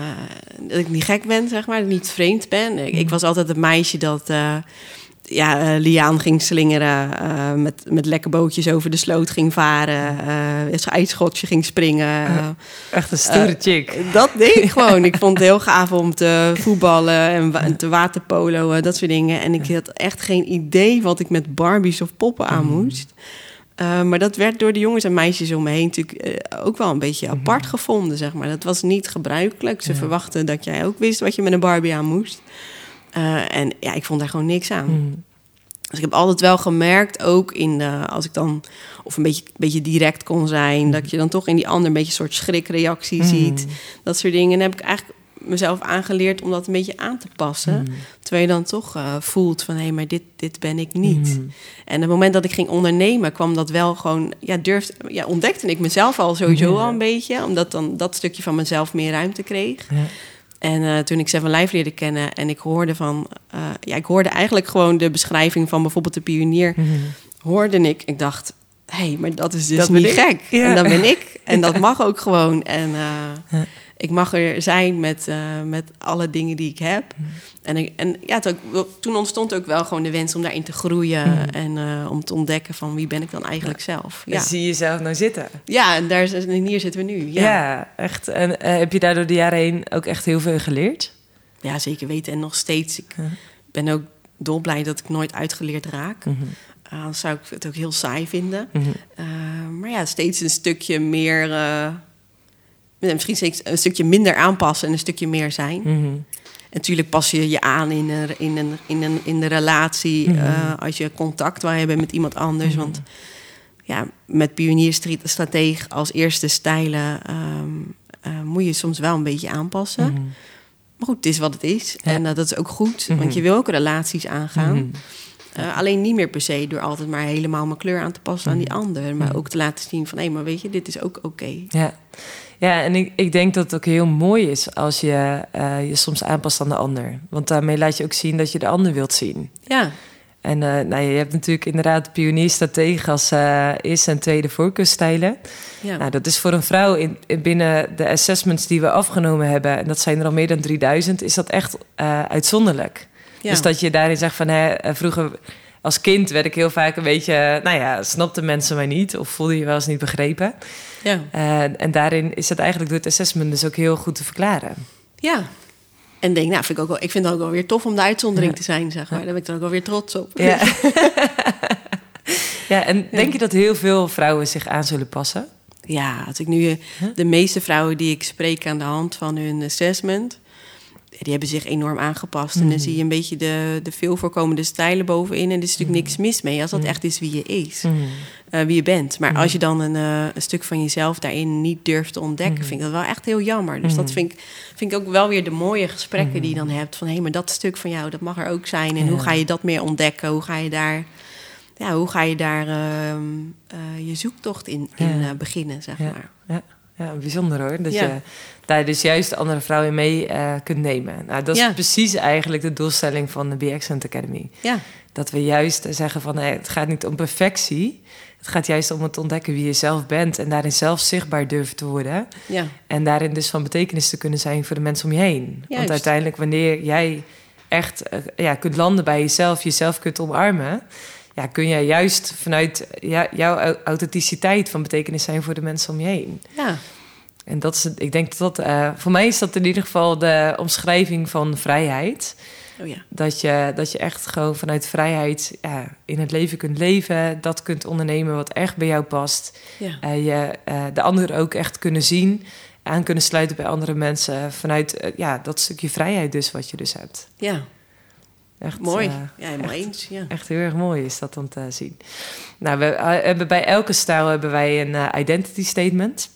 dat 0.60 0.78
ik 0.78 0.88
niet 0.88 1.04
gek 1.04 1.24
ben, 1.24 1.48
zeg 1.48 1.66
maar, 1.66 1.76
dat 1.76 1.86
ik 1.86 1.92
niet 1.92 2.10
vreemd 2.10 2.48
ben. 2.48 2.78
Ik, 2.78 2.94
ik 2.94 3.10
was 3.10 3.22
altijd 3.22 3.48
het 3.48 3.56
meisje 3.56 3.98
dat... 3.98 4.30
Uh, 4.30 4.56
ja, 5.24 5.74
uh, 5.74 5.80
Liaan 5.80 6.20
ging 6.20 6.42
slingeren, 6.42 7.10
uh, 7.22 7.52
met, 7.52 7.82
met 7.88 8.06
lekke 8.06 8.28
bootjes 8.28 8.68
over 8.68 8.90
de 8.90 8.96
sloot 8.96 9.30
ging 9.30 9.52
varen, 9.52 10.14
uh, 10.14 10.72
het 10.72 10.86
ijsschotje 10.86 11.46
ging 11.46 11.64
springen. 11.64 12.26
Echt 12.90 13.12
een 13.12 13.18
stoere 13.18 13.56
chick. 13.58 13.98
Dat 14.12 14.30
deed 14.36 14.56
ik 14.56 14.70
gewoon. 14.70 15.04
ik 15.04 15.16
vond 15.16 15.38
het 15.38 15.46
heel 15.46 15.60
gaaf 15.60 15.92
om 15.92 16.14
te 16.14 16.52
voetballen 16.54 17.52
en, 17.54 17.76
te 17.76 17.88
waterpolo, 17.88 18.80
dat 18.80 18.96
soort 18.96 19.10
dingen. 19.10 19.40
En 19.40 19.54
ik 19.54 19.74
had 19.74 19.88
echt 19.88 20.22
geen 20.22 20.52
idee 20.52 21.02
wat 21.02 21.20
ik 21.20 21.30
met 21.30 21.54
Barbies 21.54 22.00
of 22.00 22.16
poppen 22.16 22.48
aan 22.48 22.66
mm. 22.66 22.90
Moest. 23.88 24.04
maar 24.04 24.18
dat 24.18 24.36
werd 24.36 24.58
door 24.58 24.72
de 24.72 24.78
jongens 24.78 25.04
en 25.04 25.14
meisjes 25.14 25.52
om 25.52 25.62
me 25.62 25.70
heen 25.70 25.84
natuurlijk 25.84 26.46
ook 26.64 26.76
wel 26.76 26.90
een 26.90 26.98
beetje 26.98 27.26
mm-hmm. 27.26 27.40
apart 27.40 27.66
gevonden, 27.66 28.16
zeg 28.16 28.32
maar. 28.32 28.48
Dat 28.48 28.64
was 28.64 28.82
niet 28.82 29.08
gebruikelijk. 29.08 29.82
Ze 29.82 29.94
verwachten 29.94 30.46
dat 30.46 30.64
jij 30.64 30.86
ook 30.86 30.98
wist 30.98 31.20
wat 31.20 31.34
je 31.34 31.42
met 31.42 31.52
een 31.52 31.60
Barbie 31.60 31.94
aan 31.94 32.04
moest. 32.04 32.42
Uh, 33.16 33.56
en 33.56 33.72
ja, 33.80 33.94
ik 33.94 34.04
vond 34.04 34.20
daar 34.20 34.28
gewoon 34.28 34.46
niks 34.46 34.70
aan. 34.70 34.90
Mm. 34.90 35.24
Dus 35.92 36.00
ik 36.00 36.06
heb 36.06 36.14
altijd 36.14 36.40
wel 36.40 36.58
gemerkt, 36.58 37.22
ook 37.22 37.52
in 37.52 37.78
de, 37.78 38.06
als 38.06 38.24
ik 38.24 38.34
dan 38.34 38.64
of 39.04 39.16
een 39.16 39.22
beetje, 39.22 39.44
beetje 39.56 39.80
direct 39.80 40.22
kon 40.22 40.48
zijn, 40.48 40.90
dat 40.90 41.10
je 41.10 41.16
dan 41.16 41.28
toch 41.28 41.48
in 41.48 41.56
die 41.56 41.68
ander 41.68 41.86
een 41.86 41.92
beetje 41.92 42.08
een 42.08 42.14
soort 42.14 42.34
schrikreactie 42.34 43.24
ziet. 43.24 43.66
Dat 44.02 44.18
soort 44.18 44.32
dingen. 44.32 44.52
En 44.52 44.60
heb 44.60 44.72
ik 44.72 44.80
eigenlijk 44.80 45.18
mezelf 45.44 45.80
aangeleerd 45.80 46.42
om 46.42 46.50
dat 46.50 46.66
een 46.66 46.72
beetje 46.72 46.96
aan 46.96 47.18
te 47.18 47.26
passen. 47.36 47.78
Mm. 47.78 47.94
Terwijl 48.20 48.42
je 48.42 48.52
dan 48.52 48.62
toch 48.62 48.96
uh, 48.96 49.16
voelt 49.20 49.62
van 49.62 49.74
hé, 49.74 49.82
hey, 49.82 49.92
maar 49.92 50.08
dit, 50.08 50.22
dit 50.36 50.60
ben 50.60 50.78
ik 50.78 50.92
niet. 50.92 51.38
Mm. 51.38 51.52
En 51.84 51.94
op 51.94 52.00
het 52.00 52.10
moment 52.10 52.32
dat 52.32 52.44
ik 52.44 52.52
ging 52.52 52.68
ondernemen, 52.68 53.32
kwam 53.32 53.54
dat 53.54 53.70
wel 53.70 53.94
gewoon, 53.94 54.32
ja, 54.38 54.56
durfde, 54.56 54.94
ja, 55.08 55.24
ontdekte 55.26 55.66
ik 55.66 55.78
mezelf 55.78 56.18
al 56.18 56.34
sowieso 56.34 56.76
al 56.76 56.88
een 56.88 56.98
beetje, 56.98 57.44
omdat 57.44 57.70
dan 57.70 57.96
dat 57.96 58.14
stukje 58.14 58.42
van 58.42 58.54
mezelf 58.54 58.94
meer 58.94 59.10
ruimte 59.10 59.42
kreeg. 59.42 59.86
Ja. 59.90 60.04
En 60.58 60.82
uh, 60.82 60.98
toen 60.98 61.18
ik 61.18 61.28
Seven 61.28 61.50
Life 61.50 61.74
leerde 61.74 61.90
kennen 61.90 62.32
en 62.32 62.48
ik 62.48 62.58
hoorde 62.58 62.94
van... 62.94 63.26
Uh, 63.54 63.60
ja, 63.80 63.96
ik 63.96 64.04
hoorde 64.04 64.28
eigenlijk 64.28 64.66
gewoon 64.66 64.96
de 64.96 65.10
beschrijving 65.10 65.68
van 65.68 65.82
bijvoorbeeld 65.82 66.14
de 66.14 66.20
pionier... 66.20 66.72
Mm 66.76 66.84
-hmm. 66.84 67.00
hoorde 67.38 67.78
ik, 67.78 68.02
ik 68.06 68.18
dacht... 68.18 68.54
hé, 68.86 69.06
hey, 69.06 69.16
maar 69.20 69.34
dat 69.34 69.54
is 69.54 69.66
dus 69.66 69.78
dat 69.78 69.88
niet 69.88 70.06
gek. 70.06 70.40
Ja. 70.50 70.68
En 70.68 70.74
dat 70.74 70.88
ben 70.88 71.04
ik. 71.04 71.40
En 71.44 71.60
dat 71.60 71.78
mag 71.88 72.02
ook 72.02 72.20
gewoon. 72.20 72.62
En 72.62 72.88
uh, 72.88 72.96
ja 73.50 73.66
ik 74.02 74.10
mag 74.10 74.32
er 74.32 74.62
zijn 74.62 75.00
met, 75.00 75.26
uh, 75.28 75.62
met 75.64 75.90
alle 75.98 76.30
dingen 76.30 76.56
die 76.56 76.70
ik 76.70 76.78
heb. 76.78 77.04
Mm. 77.16 77.26
En, 77.62 77.76
ik, 77.76 77.92
en 77.96 78.16
ja, 78.26 78.40
toen 79.00 79.16
ontstond 79.16 79.54
ook 79.54 79.66
wel 79.66 79.84
gewoon 79.84 80.02
de 80.02 80.10
wens 80.10 80.34
om 80.34 80.42
daarin 80.42 80.62
te 80.62 80.72
groeien 80.72 81.28
mm. 81.28 81.38
en 81.38 81.76
uh, 81.76 82.10
om 82.10 82.24
te 82.24 82.34
ontdekken 82.34 82.74
van 82.74 82.94
wie 82.94 83.06
ben 83.06 83.22
ik 83.22 83.30
dan 83.30 83.44
eigenlijk 83.44 83.78
ja. 83.78 83.84
zelf. 83.84 84.22
Ja. 84.26 84.40
zie 84.40 84.60
je 84.60 84.66
jezelf 84.66 85.00
nou 85.00 85.14
zitten. 85.14 85.48
Ja, 85.64 85.96
en 85.96 86.08
daar, 86.08 86.26
hier 86.46 86.80
zitten 86.80 87.06
we 87.06 87.12
nu. 87.12 87.30
Ja, 87.30 87.42
ja 87.42 87.88
echt. 87.96 88.28
En 88.28 88.50
uh, 88.50 88.56
heb 88.78 88.92
je 88.92 88.98
daar 88.98 89.14
door 89.14 89.26
de 89.26 89.34
jaren 89.34 89.58
heen 89.58 89.90
ook 89.90 90.06
echt 90.06 90.24
heel 90.24 90.40
veel 90.40 90.58
geleerd? 90.58 91.12
Ja, 91.60 91.78
zeker 91.78 92.06
weten. 92.06 92.32
En 92.32 92.38
nog 92.38 92.54
steeds. 92.54 92.98
Ik 92.98 93.14
ben 93.72 93.88
ook 93.88 94.02
dolblij 94.36 94.82
dat 94.82 94.98
ik 94.98 95.08
nooit 95.08 95.34
uitgeleerd 95.34 95.86
raak. 95.86 96.24
Mm 96.24 96.36
-hmm. 96.38 96.48
anders 97.00 97.20
zou 97.20 97.34
ik 97.34 97.40
het 97.48 97.66
ook 97.66 97.74
heel 97.74 97.92
saai 97.92 98.26
vinden. 98.26 98.68
-hmm. 98.72 99.80
maar 99.80 99.90
ja, 99.90 100.04
steeds 100.04 100.40
een 100.40 100.50
stukje 100.50 101.00
meer 101.00 101.48
misschien 103.10 103.52
een 103.64 103.78
stukje 103.78 104.04
minder 104.04 104.34
aanpassen 104.34 104.86
en 104.86 104.92
een 104.92 104.98
stukje 104.98 105.28
meer 105.28 105.52
zijn. 105.52 105.80
Mm 105.84 106.02
-hmm. 106.02 106.24
Natuurlijk 106.72 107.10
pas 107.10 107.30
je 107.30 107.48
je 107.48 107.60
aan 107.60 107.90
in, 107.90 108.10
een, 108.10 108.38
in, 108.38 108.56
een, 108.56 108.78
in, 108.86 109.02
een, 109.02 109.20
in 109.24 109.40
de 109.40 109.46
relatie 109.46 110.28
mm 110.28 110.36
-hmm. 110.36 110.46
uh, 110.46 110.74
als 110.78 110.96
je 110.96 111.10
contact 111.14 111.62
wil 111.62 111.70
hebben 111.70 111.98
met 111.98 112.12
iemand 112.12 112.34
anders. 112.34 112.74
Mm 112.74 112.80
-hmm. 112.80 112.92
Want 112.92 113.02
ja, 113.84 114.06
met 114.26 114.54
pionierstrateeg 114.54 115.88
als 115.88 116.12
eerste 116.12 116.48
stijlen 116.48 117.20
um, 117.30 117.94
uh, 118.26 118.42
moet 118.42 118.64
je 118.64 118.72
soms 118.72 118.98
wel 118.98 119.14
een 119.14 119.22
beetje 119.22 119.50
aanpassen. 119.50 120.12
Maar 120.96 121.06
goed, 121.06 121.16
het 121.16 121.26
is 121.26 121.38
wat 121.38 121.54
het 121.54 121.62
is. 121.62 121.96
Ja. 122.04 122.12
En 122.12 122.24
uh, 122.24 122.34
dat 122.34 122.44
is 122.44 122.56
ook 122.56 122.68
goed, 122.68 123.06
want 123.18 123.34
je 123.34 123.42
wil 123.42 123.54
ook 123.54 123.68
relaties 123.68 124.26
aangaan. 124.26 124.92
Uh, 125.58 125.76
alleen 125.76 126.00
niet 126.00 126.14
meer 126.14 126.28
per 126.28 126.40
se 126.40 126.66
door 126.68 126.80
altijd 126.80 127.08
maar 127.08 127.22
helemaal 127.22 127.66
mijn 127.66 127.78
kleur 127.78 128.00
aan 128.00 128.12
te 128.12 128.20
passen 128.20 128.50
aan 128.50 128.58
die 128.58 128.72
ander. 128.72 129.16
Maar 129.16 129.36
ook 129.36 129.48
te 129.48 129.56
laten 129.56 129.88
zien 129.88 130.06
van 130.06 130.18
hé, 130.18 130.24
hey, 130.24 130.32
maar 130.32 130.44
weet 130.44 130.60
je, 130.60 130.70
dit 130.70 130.88
is 130.88 131.00
ook 131.00 131.16
oké. 131.16 131.26
Okay. 131.26 131.64
Ja. 131.68 131.94
Ja, 132.62 132.82
en 132.82 132.94
ik, 132.94 133.12
ik 133.16 133.32
denk 133.32 133.54
dat 133.54 133.64
het 133.64 133.74
ook 133.74 133.84
heel 133.84 134.06
mooi 134.06 134.50
is 134.50 134.74
als 134.74 135.00
je 135.00 135.40
uh, 135.56 135.88
je 135.88 135.94
soms 135.94 136.24
aanpast 136.24 136.60
aan 136.60 136.68
de 136.68 136.74
ander. 136.74 137.18
Want 137.30 137.48
daarmee 137.48 137.78
laat 137.78 137.96
je 137.96 138.04
ook 138.04 138.12
zien 138.12 138.36
dat 138.36 138.52
je 138.52 138.58
de 138.58 138.68
ander 138.68 138.92
wilt 138.92 139.12
zien. 139.12 139.50
Ja. 139.64 139.90
En 140.40 140.60
uh, 140.60 140.80
nou, 140.80 141.02
je 141.02 141.16
hebt 141.16 141.32
natuurlijk 141.32 141.64
inderdaad 141.64 142.12
pionierstratege 142.12 143.10
als 143.10 143.32
uh, 143.32 143.70
eerste 143.80 144.10
en 144.10 144.18
tweede 144.18 144.48
voorkeurstijlen. 144.48 145.36
Ja. 145.80 145.96
Nou, 145.96 146.10
dat 146.10 146.26
is 146.26 146.38
voor 146.38 146.52
een 146.52 146.62
vrouw 146.62 146.94
in, 146.94 147.18
in, 147.26 147.42
binnen 147.42 147.96
de 147.96 148.08
assessments 148.08 148.66
die 148.66 148.80
we 148.80 148.90
afgenomen 148.90 149.48
hebben... 149.48 149.78
en 149.78 149.86
dat 149.86 150.00
zijn 150.00 150.18
er 150.18 150.24
al 150.24 150.32
meer 150.32 150.48
dan 150.48 150.60
3000, 150.60 151.22
is 151.22 151.34
dat 151.34 151.50
echt 151.50 151.76
uitzonderlijk. 152.28 153.08
Ja. 153.40 153.50
Dus 153.50 153.62
dat 153.62 153.80
je 153.80 153.90
daarin 153.90 154.16
zegt 154.16 154.34
van... 154.34 154.48
Hè, 154.48 154.94
vroeger 154.94 155.30
als 155.82 156.00
kind 156.00 156.30
werd 156.30 156.46
ik 156.46 156.54
heel 156.54 156.70
vaak 156.70 156.96
een 156.96 157.02
beetje... 157.02 157.60
nou 157.62 157.76
ja, 157.76 158.02
snapten 158.02 158.44
mensen 158.44 158.76
mij 158.76 158.86
niet 158.86 159.16
of 159.16 159.28
voelde 159.28 159.58
je 159.58 159.64
wel 159.64 159.74
eens 159.74 159.86
niet 159.86 159.98
begrepen... 159.98 160.54
Ja. 161.02 161.20
Uh, 161.34 161.80
en 161.80 161.90
daarin 161.90 162.34
is 162.34 162.48
het 162.48 162.58
eigenlijk 162.58 162.90
door 162.90 162.98
het 162.98 163.08
assessment 163.08 163.50
dus 163.50 163.64
ook 163.64 163.76
heel 163.76 163.96
goed 163.96 164.14
te 164.14 164.24
verklaren. 164.24 164.74
Ja. 165.16 165.44
En 166.20 166.34
denk, 166.34 166.50
nou, 166.50 166.64
vind 166.64 166.78
ik, 166.78 166.84
ook 166.84 166.90
wel, 166.90 167.02
ik 167.02 167.10
vind 167.10 167.24
het 167.24 167.34
ook 167.34 167.40
wel 167.40 167.50
weer 167.50 167.66
tof 167.66 167.86
om 167.86 167.94
de 167.94 168.02
uitzondering 168.02 168.52
ja. 168.52 168.58
te 168.58 168.64
zijn, 168.64 168.90
zeg 168.90 169.10
maar. 169.10 169.18
Daar 169.18 169.28
ben 169.28 169.36
ik 169.36 169.46
dan 169.46 169.54
ook 169.54 169.60
wel 169.60 169.70
weer 169.70 169.82
trots 169.82 170.14
op. 170.14 170.30
Ja, 170.34 170.58
ja 172.68 172.84
en 172.84 173.08
denk 173.10 173.32
je 173.32 173.38
dat 173.38 173.52
heel 173.52 173.74
veel 173.74 174.08
vrouwen 174.08 174.48
zich 174.48 174.66
aan 174.66 174.84
zullen 174.84 175.08
passen? 175.08 175.48
Ja, 175.84 176.24
als 176.26 176.40
ik 176.40 176.46
nu 176.46 176.78
huh? 176.98 177.08
de 177.14 177.24
meeste 177.24 177.60
vrouwen 177.60 177.96
die 177.96 178.10
ik 178.10 178.22
spreek 178.22 178.66
aan 178.66 178.78
de 178.78 178.84
hand 178.84 179.14
van 179.14 179.36
hun 179.36 179.62
assessment 179.62 180.38
die 181.22 181.30
hebben 181.30 181.48
zich 181.48 181.64
enorm 181.64 181.98
aangepast. 181.98 182.54
En 182.54 182.62
dan 182.62 182.70
mm. 182.70 182.78
zie 182.78 182.96
je 182.96 183.02
een 183.02 183.08
beetje 183.08 183.36
de, 183.36 183.80
de 183.82 183.92
veel 183.92 184.16
voorkomende 184.16 184.62
stijlen 184.62 185.06
bovenin. 185.06 185.50
En 185.50 185.56
er 185.56 185.62
is 185.62 185.70
natuurlijk 185.70 185.98
mm. 185.98 186.04
niks 186.04 186.16
mis 186.16 186.42
mee 186.42 186.62
als 186.62 186.70
dat 186.70 186.80
mm. 186.80 186.86
echt 186.86 187.04
is 187.04 187.18
wie 187.18 187.34
je 187.34 187.42
is. 187.42 187.84
Uh, 187.84 188.60
wie 188.60 188.76
je 188.76 188.82
bent. 188.82 189.18
Maar 189.18 189.34
als 189.34 189.52
je 189.52 189.58
dan 189.58 189.80
een, 189.80 189.94
uh, 189.94 190.34
een, 190.34 190.42
stuk 190.42 190.64
van 190.64 190.82
jezelf 190.82 191.18
daarin 191.18 191.60
niet 191.60 191.84
durft 191.84 192.12
te 192.12 192.20
ontdekken, 192.20 192.64
vind 192.64 192.80
ik 192.80 192.86
dat 192.86 192.90
wel 192.90 193.02
echt 193.02 193.24
heel 193.24 193.40
jammer. 193.40 193.82
Dus 193.82 193.94
dat 193.94 194.12
vind 194.12 194.32
ik, 194.32 194.38
vind 194.74 194.92
ik 194.92 194.98
ook 194.98 195.08
wel 195.08 195.28
weer 195.28 195.44
de 195.44 195.50
mooie 195.50 195.88
gesprekken 195.88 196.40
die 196.40 196.50
je 196.50 196.56
dan 196.56 196.68
hebt. 196.68 196.96
Van 196.96 197.06
hé, 197.06 197.12
hey, 197.12 197.22
maar 197.22 197.30
dat 197.30 197.50
stuk 197.50 197.76
van 197.76 197.90
jou, 197.90 198.10
dat 198.10 198.20
mag 198.20 198.38
er 198.38 198.46
ook 198.46 198.66
zijn. 198.66 198.96
En 198.96 199.08
hoe 199.08 199.18
ga 199.18 199.32
je 199.32 199.44
dat 199.44 199.62
meer 199.62 199.82
ontdekken? 199.82 200.28
Hoe 200.28 200.42
ga 200.42 200.56
je 200.56 200.70
daar, 200.70 201.04
ja, 201.76 201.94
hoe 201.94 202.08
ga 202.08 202.22
je 202.22 202.36
daar 202.36 202.66
uh, 202.68 204.06
je 204.06 204.14
zoektocht 204.14 204.68
in, 204.68 204.90
in 204.96 205.36
beginnen, 205.38 205.82
zeg 205.82 205.98
maar. 205.98 206.30
Ja. 206.48 206.62
Ja, 207.02 207.12
bijzonder 207.14 207.60
hoor. 207.60 207.82
Dat 207.82 207.92
ja. 207.92 208.02
je 208.02 208.20
daar 208.64 208.84
dus 208.84 209.02
juist 209.02 209.36
andere 209.36 209.60
vrouwen 209.60 209.94
mee 209.94 210.28
uh, 210.28 210.54
kunt 210.64 210.78
nemen. 210.78 211.24
Nou, 211.26 211.42
dat 211.42 211.56
is 211.56 211.62
ja. 211.62 211.72
precies 211.72 212.14
eigenlijk 212.14 212.62
de 212.62 212.72
doelstelling 212.72 213.30
van 213.30 213.58
de 213.58 213.70
Excellent 213.70 214.04
Academy. 214.04 214.50
Ja. 214.60 214.78
Dat 215.12 215.30
we 215.30 215.44
juist 215.44 215.86
zeggen 215.90 216.20
van 216.20 216.36
hey, 216.36 216.52
het 216.52 216.68
gaat 216.68 216.88
niet 216.88 217.06
om 217.06 217.16
perfectie. 217.16 218.02
Het 218.38 218.48
gaat 218.48 218.66
juist 218.66 218.90
om 218.90 219.02
het 219.02 219.18
ontdekken 219.18 219.52
wie 219.52 219.64
je 219.64 219.72
zelf 219.72 220.06
bent 220.06 220.38
en 220.38 220.48
daarin 220.48 220.72
zelf 220.72 221.00
zichtbaar 221.00 221.48
durven 221.48 221.76
te 221.76 221.84
worden. 221.84 222.28
Ja. 222.46 222.66
En 222.86 223.04
daarin 223.04 223.32
dus 223.32 223.50
van 223.50 223.62
betekenis 223.62 224.08
te 224.08 224.16
kunnen 224.16 224.38
zijn 224.38 224.64
voor 224.64 224.76
de 224.76 224.82
mensen 224.82 225.04
om 225.04 225.12
je 225.12 225.20
heen. 225.20 225.64
Want 225.68 225.90
uiteindelijk, 225.90 226.36
wanneer 226.36 226.82
jij 226.82 227.22
echt 227.68 228.02
eh, 228.02 228.18
ja, 228.36 228.54
kunt 228.54 228.76
landen 228.76 229.04
bij 229.04 229.20
jezelf, 229.20 229.62
jezelf 229.62 229.98
kunt 229.98 230.20
omarmen, 230.20 230.82
ja, 231.34 231.46
kun 231.46 231.68
jij 231.68 231.84
juist 231.84 232.34
vanuit 232.34 232.88
ja, 233.00 233.28
jouw 233.34 233.76
authenticiteit 233.84 234.70
van 234.70 234.82
betekenis 234.82 235.22
zijn 235.22 235.42
voor 235.42 235.54
de 235.54 235.62
mensen 235.62 235.92
om 235.92 236.00
je 236.00 236.06
heen. 236.06 236.42
Ja. 236.56 236.76
En 237.44 237.58
dat 237.58 237.74
is, 237.74 237.84
ik 237.84 238.12
denk 238.12 238.36
dat 238.36 238.56
dat, 238.56 238.66
uh, 238.66 238.90
voor 238.96 239.12
mij 239.12 239.26
is 239.26 239.38
dat 239.38 239.56
in 239.56 239.64
ieder 239.64 239.82
geval 239.82 240.18
de 240.18 240.54
omschrijving 240.56 241.30
van 241.30 241.56
vrijheid. 241.56 242.36
Oh 242.80 242.86
ja. 242.86 243.02
dat, 243.08 243.40
je, 243.40 243.72
dat 243.74 243.92
je 243.92 243.98
echt 243.98 244.26
gewoon 244.26 244.56
vanuit 244.56 244.86
vrijheid 244.86 245.58
ja, 245.60 245.96
in 246.04 246.18
het 246.18 246.30
leven 246.30 246.58
kunt 246.58 246.78
leven. 246.78 247.40
Dat 247.40 247.62
kunt 247.62 247.84
ondernemen 247.84 248.34
wat 248.34 248.52
echt 248.52 248.76
bij 248.76 248.88
jou 248.88 249.02
past. 249.02 249.58
Ja. 249.78 249.98
Uh, 250.04 250.24
je 250.24 250.54
uh, 250.68 250.84
de 250.94 251.02
ander 251.02 251.34
ook 251.34 251.54
echt 251.54 251.78
kunnen 251.78 252.02
zien. 252.02 252.44
Aan 252.82 253.02
kunnen 253.02 253.22
sluiten 253.22 253.56
bij 253.56 253.66
andere 253.66 253.94
mensen. 253.94 254.52
Vanuit 254.52 255.04
uh, 255.04 255.10
ja, 255.16 255.38
dat 255.38 255.60
stukje 255.60 255.90
vrijheid 255.90 256.32
dus 256.32 256.50
wat 256.50 256.70
je 256.70 256.76
dus 256.76 256.92
hebt. 256.92 257.28
Ja. 257.36 257.64
Echt, 258.62 258.80
mooi. 258.80 259.06
ja, 259.06 259.46
helemaal 259.46 259.70
echt, 259.70 259.84
eens. 259.84 260.06
Ja. 260.10 260.24
Echt 260.28 260.48
heel 260.48 260.58
erg 260.58 260.74
mooi 260.74 261.04
is 261.04 261.18
dat 261.18 261.36
om 261.36 261.48
te 261.48 261.66
zien. 261.68 261.96
Nou, 262.58 262.78
we 262.78 262.84
hebben 263.24 263.48
bij 263.48 263.64
elke 263.64 263.92
stijl 263.92 264.26
hebben 264.26 264.50
wij 264.50 264.80
een 264.80 265.18
identity 265.18 265.64
statement. 265.64 266.30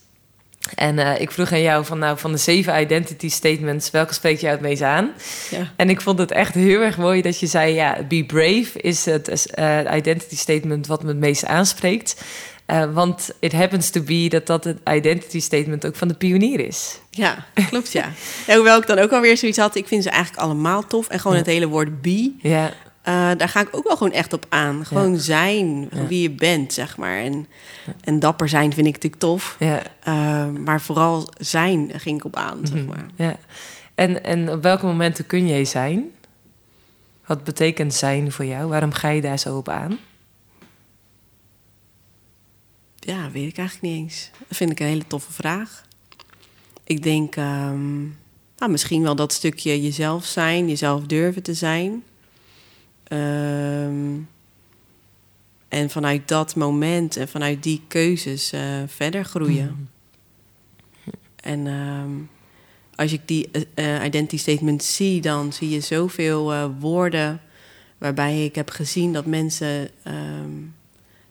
En 0.75 0.97
uh, 0.97 1.19
ik 1.19 1.31
vroeg 1.31 1.51
aan 1.51 1.61
jou 1.61 1.85
van, 1.85 1.99
nou, 1.99 2.17
van 2.17 2.31
de 2.31 2.37
zeven 2.37 2.81
identity 2.81 3.29
statements, 3.29 3.91
welke 3.91 4.13
spreekt 4.13 4.41
jou 4.41 4.53
het 4.53 4.61
meest 4.61 4.81
aan? 4.81 5.11
Ja. 5.49 5.71
En 5.75 5.89
ik 5.89 6.01
vond 6.01 6.19
het 6.19 6.31
echt 6.31 6.53
heel 6.53 6.81
erg 6.81 6.97
mooi 6.97 7.21
dat 7.21 7.39
je 7.39 7.47
zei, 7.47 7.73
ja, 7.73 8.03
be 8.07 8.23
brave 8.25 8.69
is 8.81 9.05
het 9.05 9.53
identity 9.93 10.35
statement 10.35 10.87
wat 10.87 11.03
me 11.03 11.07
het 11.07 11.17
meest 11.17 11.45
aanspreekt. 11.45 12.23
Uh, 12.67 12.93
want 12.93 13.29
it 13.39 13.53
happens 13.53 13.89
to 13.89 14.01
be 14.01 14.29
dat 14.29 14.47
dat 14.47 14.63
het 14.63 14.79
identity 14.93 15.39
statement 15.39 15.85
ook 15.85 15.95
van 15.95 16.07
de 16.07 16.13
pionier 16.13 16.59
is. 16.59 16.99
Ja, 17.09 17.45
klopt 17.69 17.91
ja. 17.91 18.11
ja 18.47 18.55
hoewel 18.55 18.77
ik 18.79 18.87
dan 18.87 18.99
ook 18.99 19.11
alweer 19.11 19.37
zoiets 19.37 19.57
had, 19.57 19.75
ik 19.75 19.87
vind 19.87 20.03
ze 20.03 20.09
eigenlijk 20.09 20.43
allemaal 20.43 20.87
tof. 20.87 21.07
En 21.07 21.19
gewoon 21.19 21.37
ja. 21.37 21.43
het 21.43 21.51
hele 21.51 21.67
woord 21.67 22.01
be. 22.01 22.31
Ja. 22.41 22.65
Uh, 23.07 23.31
daar 23.37 23.49
ga 23.49 23.59
ik 23.59 23.67
ook 23.71 23.87
wel 23.87 23.97
gewoon 23.97 24.13
echt 24.13 24.33
op 24.33 24.45
aan. 24.49 24.85
Gewoon 24.85 25.11
ja. 25.11 25.19
zijn 25.19 25.89
wie 26.07 26.21
je 26.21 26.31
bent, 26.31 26.73
zeg 26.73 26.97
maar. 26.97 27.17
En, 27.17 27.47
en 28.01 28.19
dapper 28.19 28.49
zijn 28.49 28.73
vind 28.73 28.87
ik 28.87 28.93
natuurlijk 28.93 29.21
tof. 29.21 29.55
Ja. 29.59 29.81
Uh, 30.07 30.59
maar 30.59 30.81
vooral 30.81 31.29
zijn 31.37 31.91
ging 31.95 32.17
ik 32.17 32.25
op 32.25 32.35
aan, 32.35 32.59
zeg 32.63 32.85
maar. 32.85 33.05
Ja. 33.15 33.37
En, 33.95 34.23
en 34.23 34.51
op 34.51 34.63
welke 34.63 34.85
momenten 34.85 35.25
kun 35.25 35.47
jij 35.47 35.65
zijn? 35.65 36.05
Wat 37.25 37.43
betekent 37.43 37.93
zijn 37.93 38.31
voor 38.31 38.45
jou? 38.45 38.67
Waarom 38.67 38.91
ga 38.91 39.09
je 39.09 39.21
daar 39.21 39.39
zo 39.39 39.57
op 39.57 39.69
aan? 39.69 39.99
Ja, 43.07 43.31
weet 43.31 43.47
ik 43.47 43.57
eigenlijk 43.57 43.93
niet 43.93 44.03
eens. 44.03 44.29
Dat 44.47 44.57
vind 44.57 44.71
ik 44.71 44.79
een 44.79 44.85
hele 44.85 45.07
toffe 45.07 45.31
vraag. 45.31 45.85
Ik 46.83 47.03
denk 47.03 47.35
um, 47.35 48.17
nou, 48.57 48.71
misschien 48.71 49.01
wel 49.01 49.15
dat 49.15 49.33
stukje 49.33 49.81
jezelf 49.81 50.25
zijn, 50.25 50.67
jezelf 50.67 51.05
durven 51.05 51.43
te 51.43 51.53
zijn. 51.53 52.03
Um, 53.11 54.29
en 55.67 55.89
vanuit 55.89 56.27
dat 56.27 56.55
moment 56.55 57.17
en 57.17 57.27
vanuit 57.27 57.63
die 57.63 57.81
keuzes 57.87 58.53
uh, 58.53 58.61
verder 58.87 59.25
groeien. 59.25 59.75
Mm. 59.77 59.87
En 61.35 61.67
um, 61.67 62.29
als 62.95 63.13
ik 63.13 63.21
die 63.25 63.49
uh, 63.75 64.03
identity 64.03 64.37
statement 64.37 64.83
zie, 64.83 65.21
dan 65.21 65.53
zie 65.53 65.69
je 65.69 65.79
zoveel 65.79 66.53
uh, 66.53 66.65
woorden 66.79 67.41
waarbij 67.97 68.45
ik 68.45 68.55
heb 68.55 68.69
gezien 68.69 69.13
dat 69.13 69.25
mensen 69.25 69.89
um, 70.07 70.75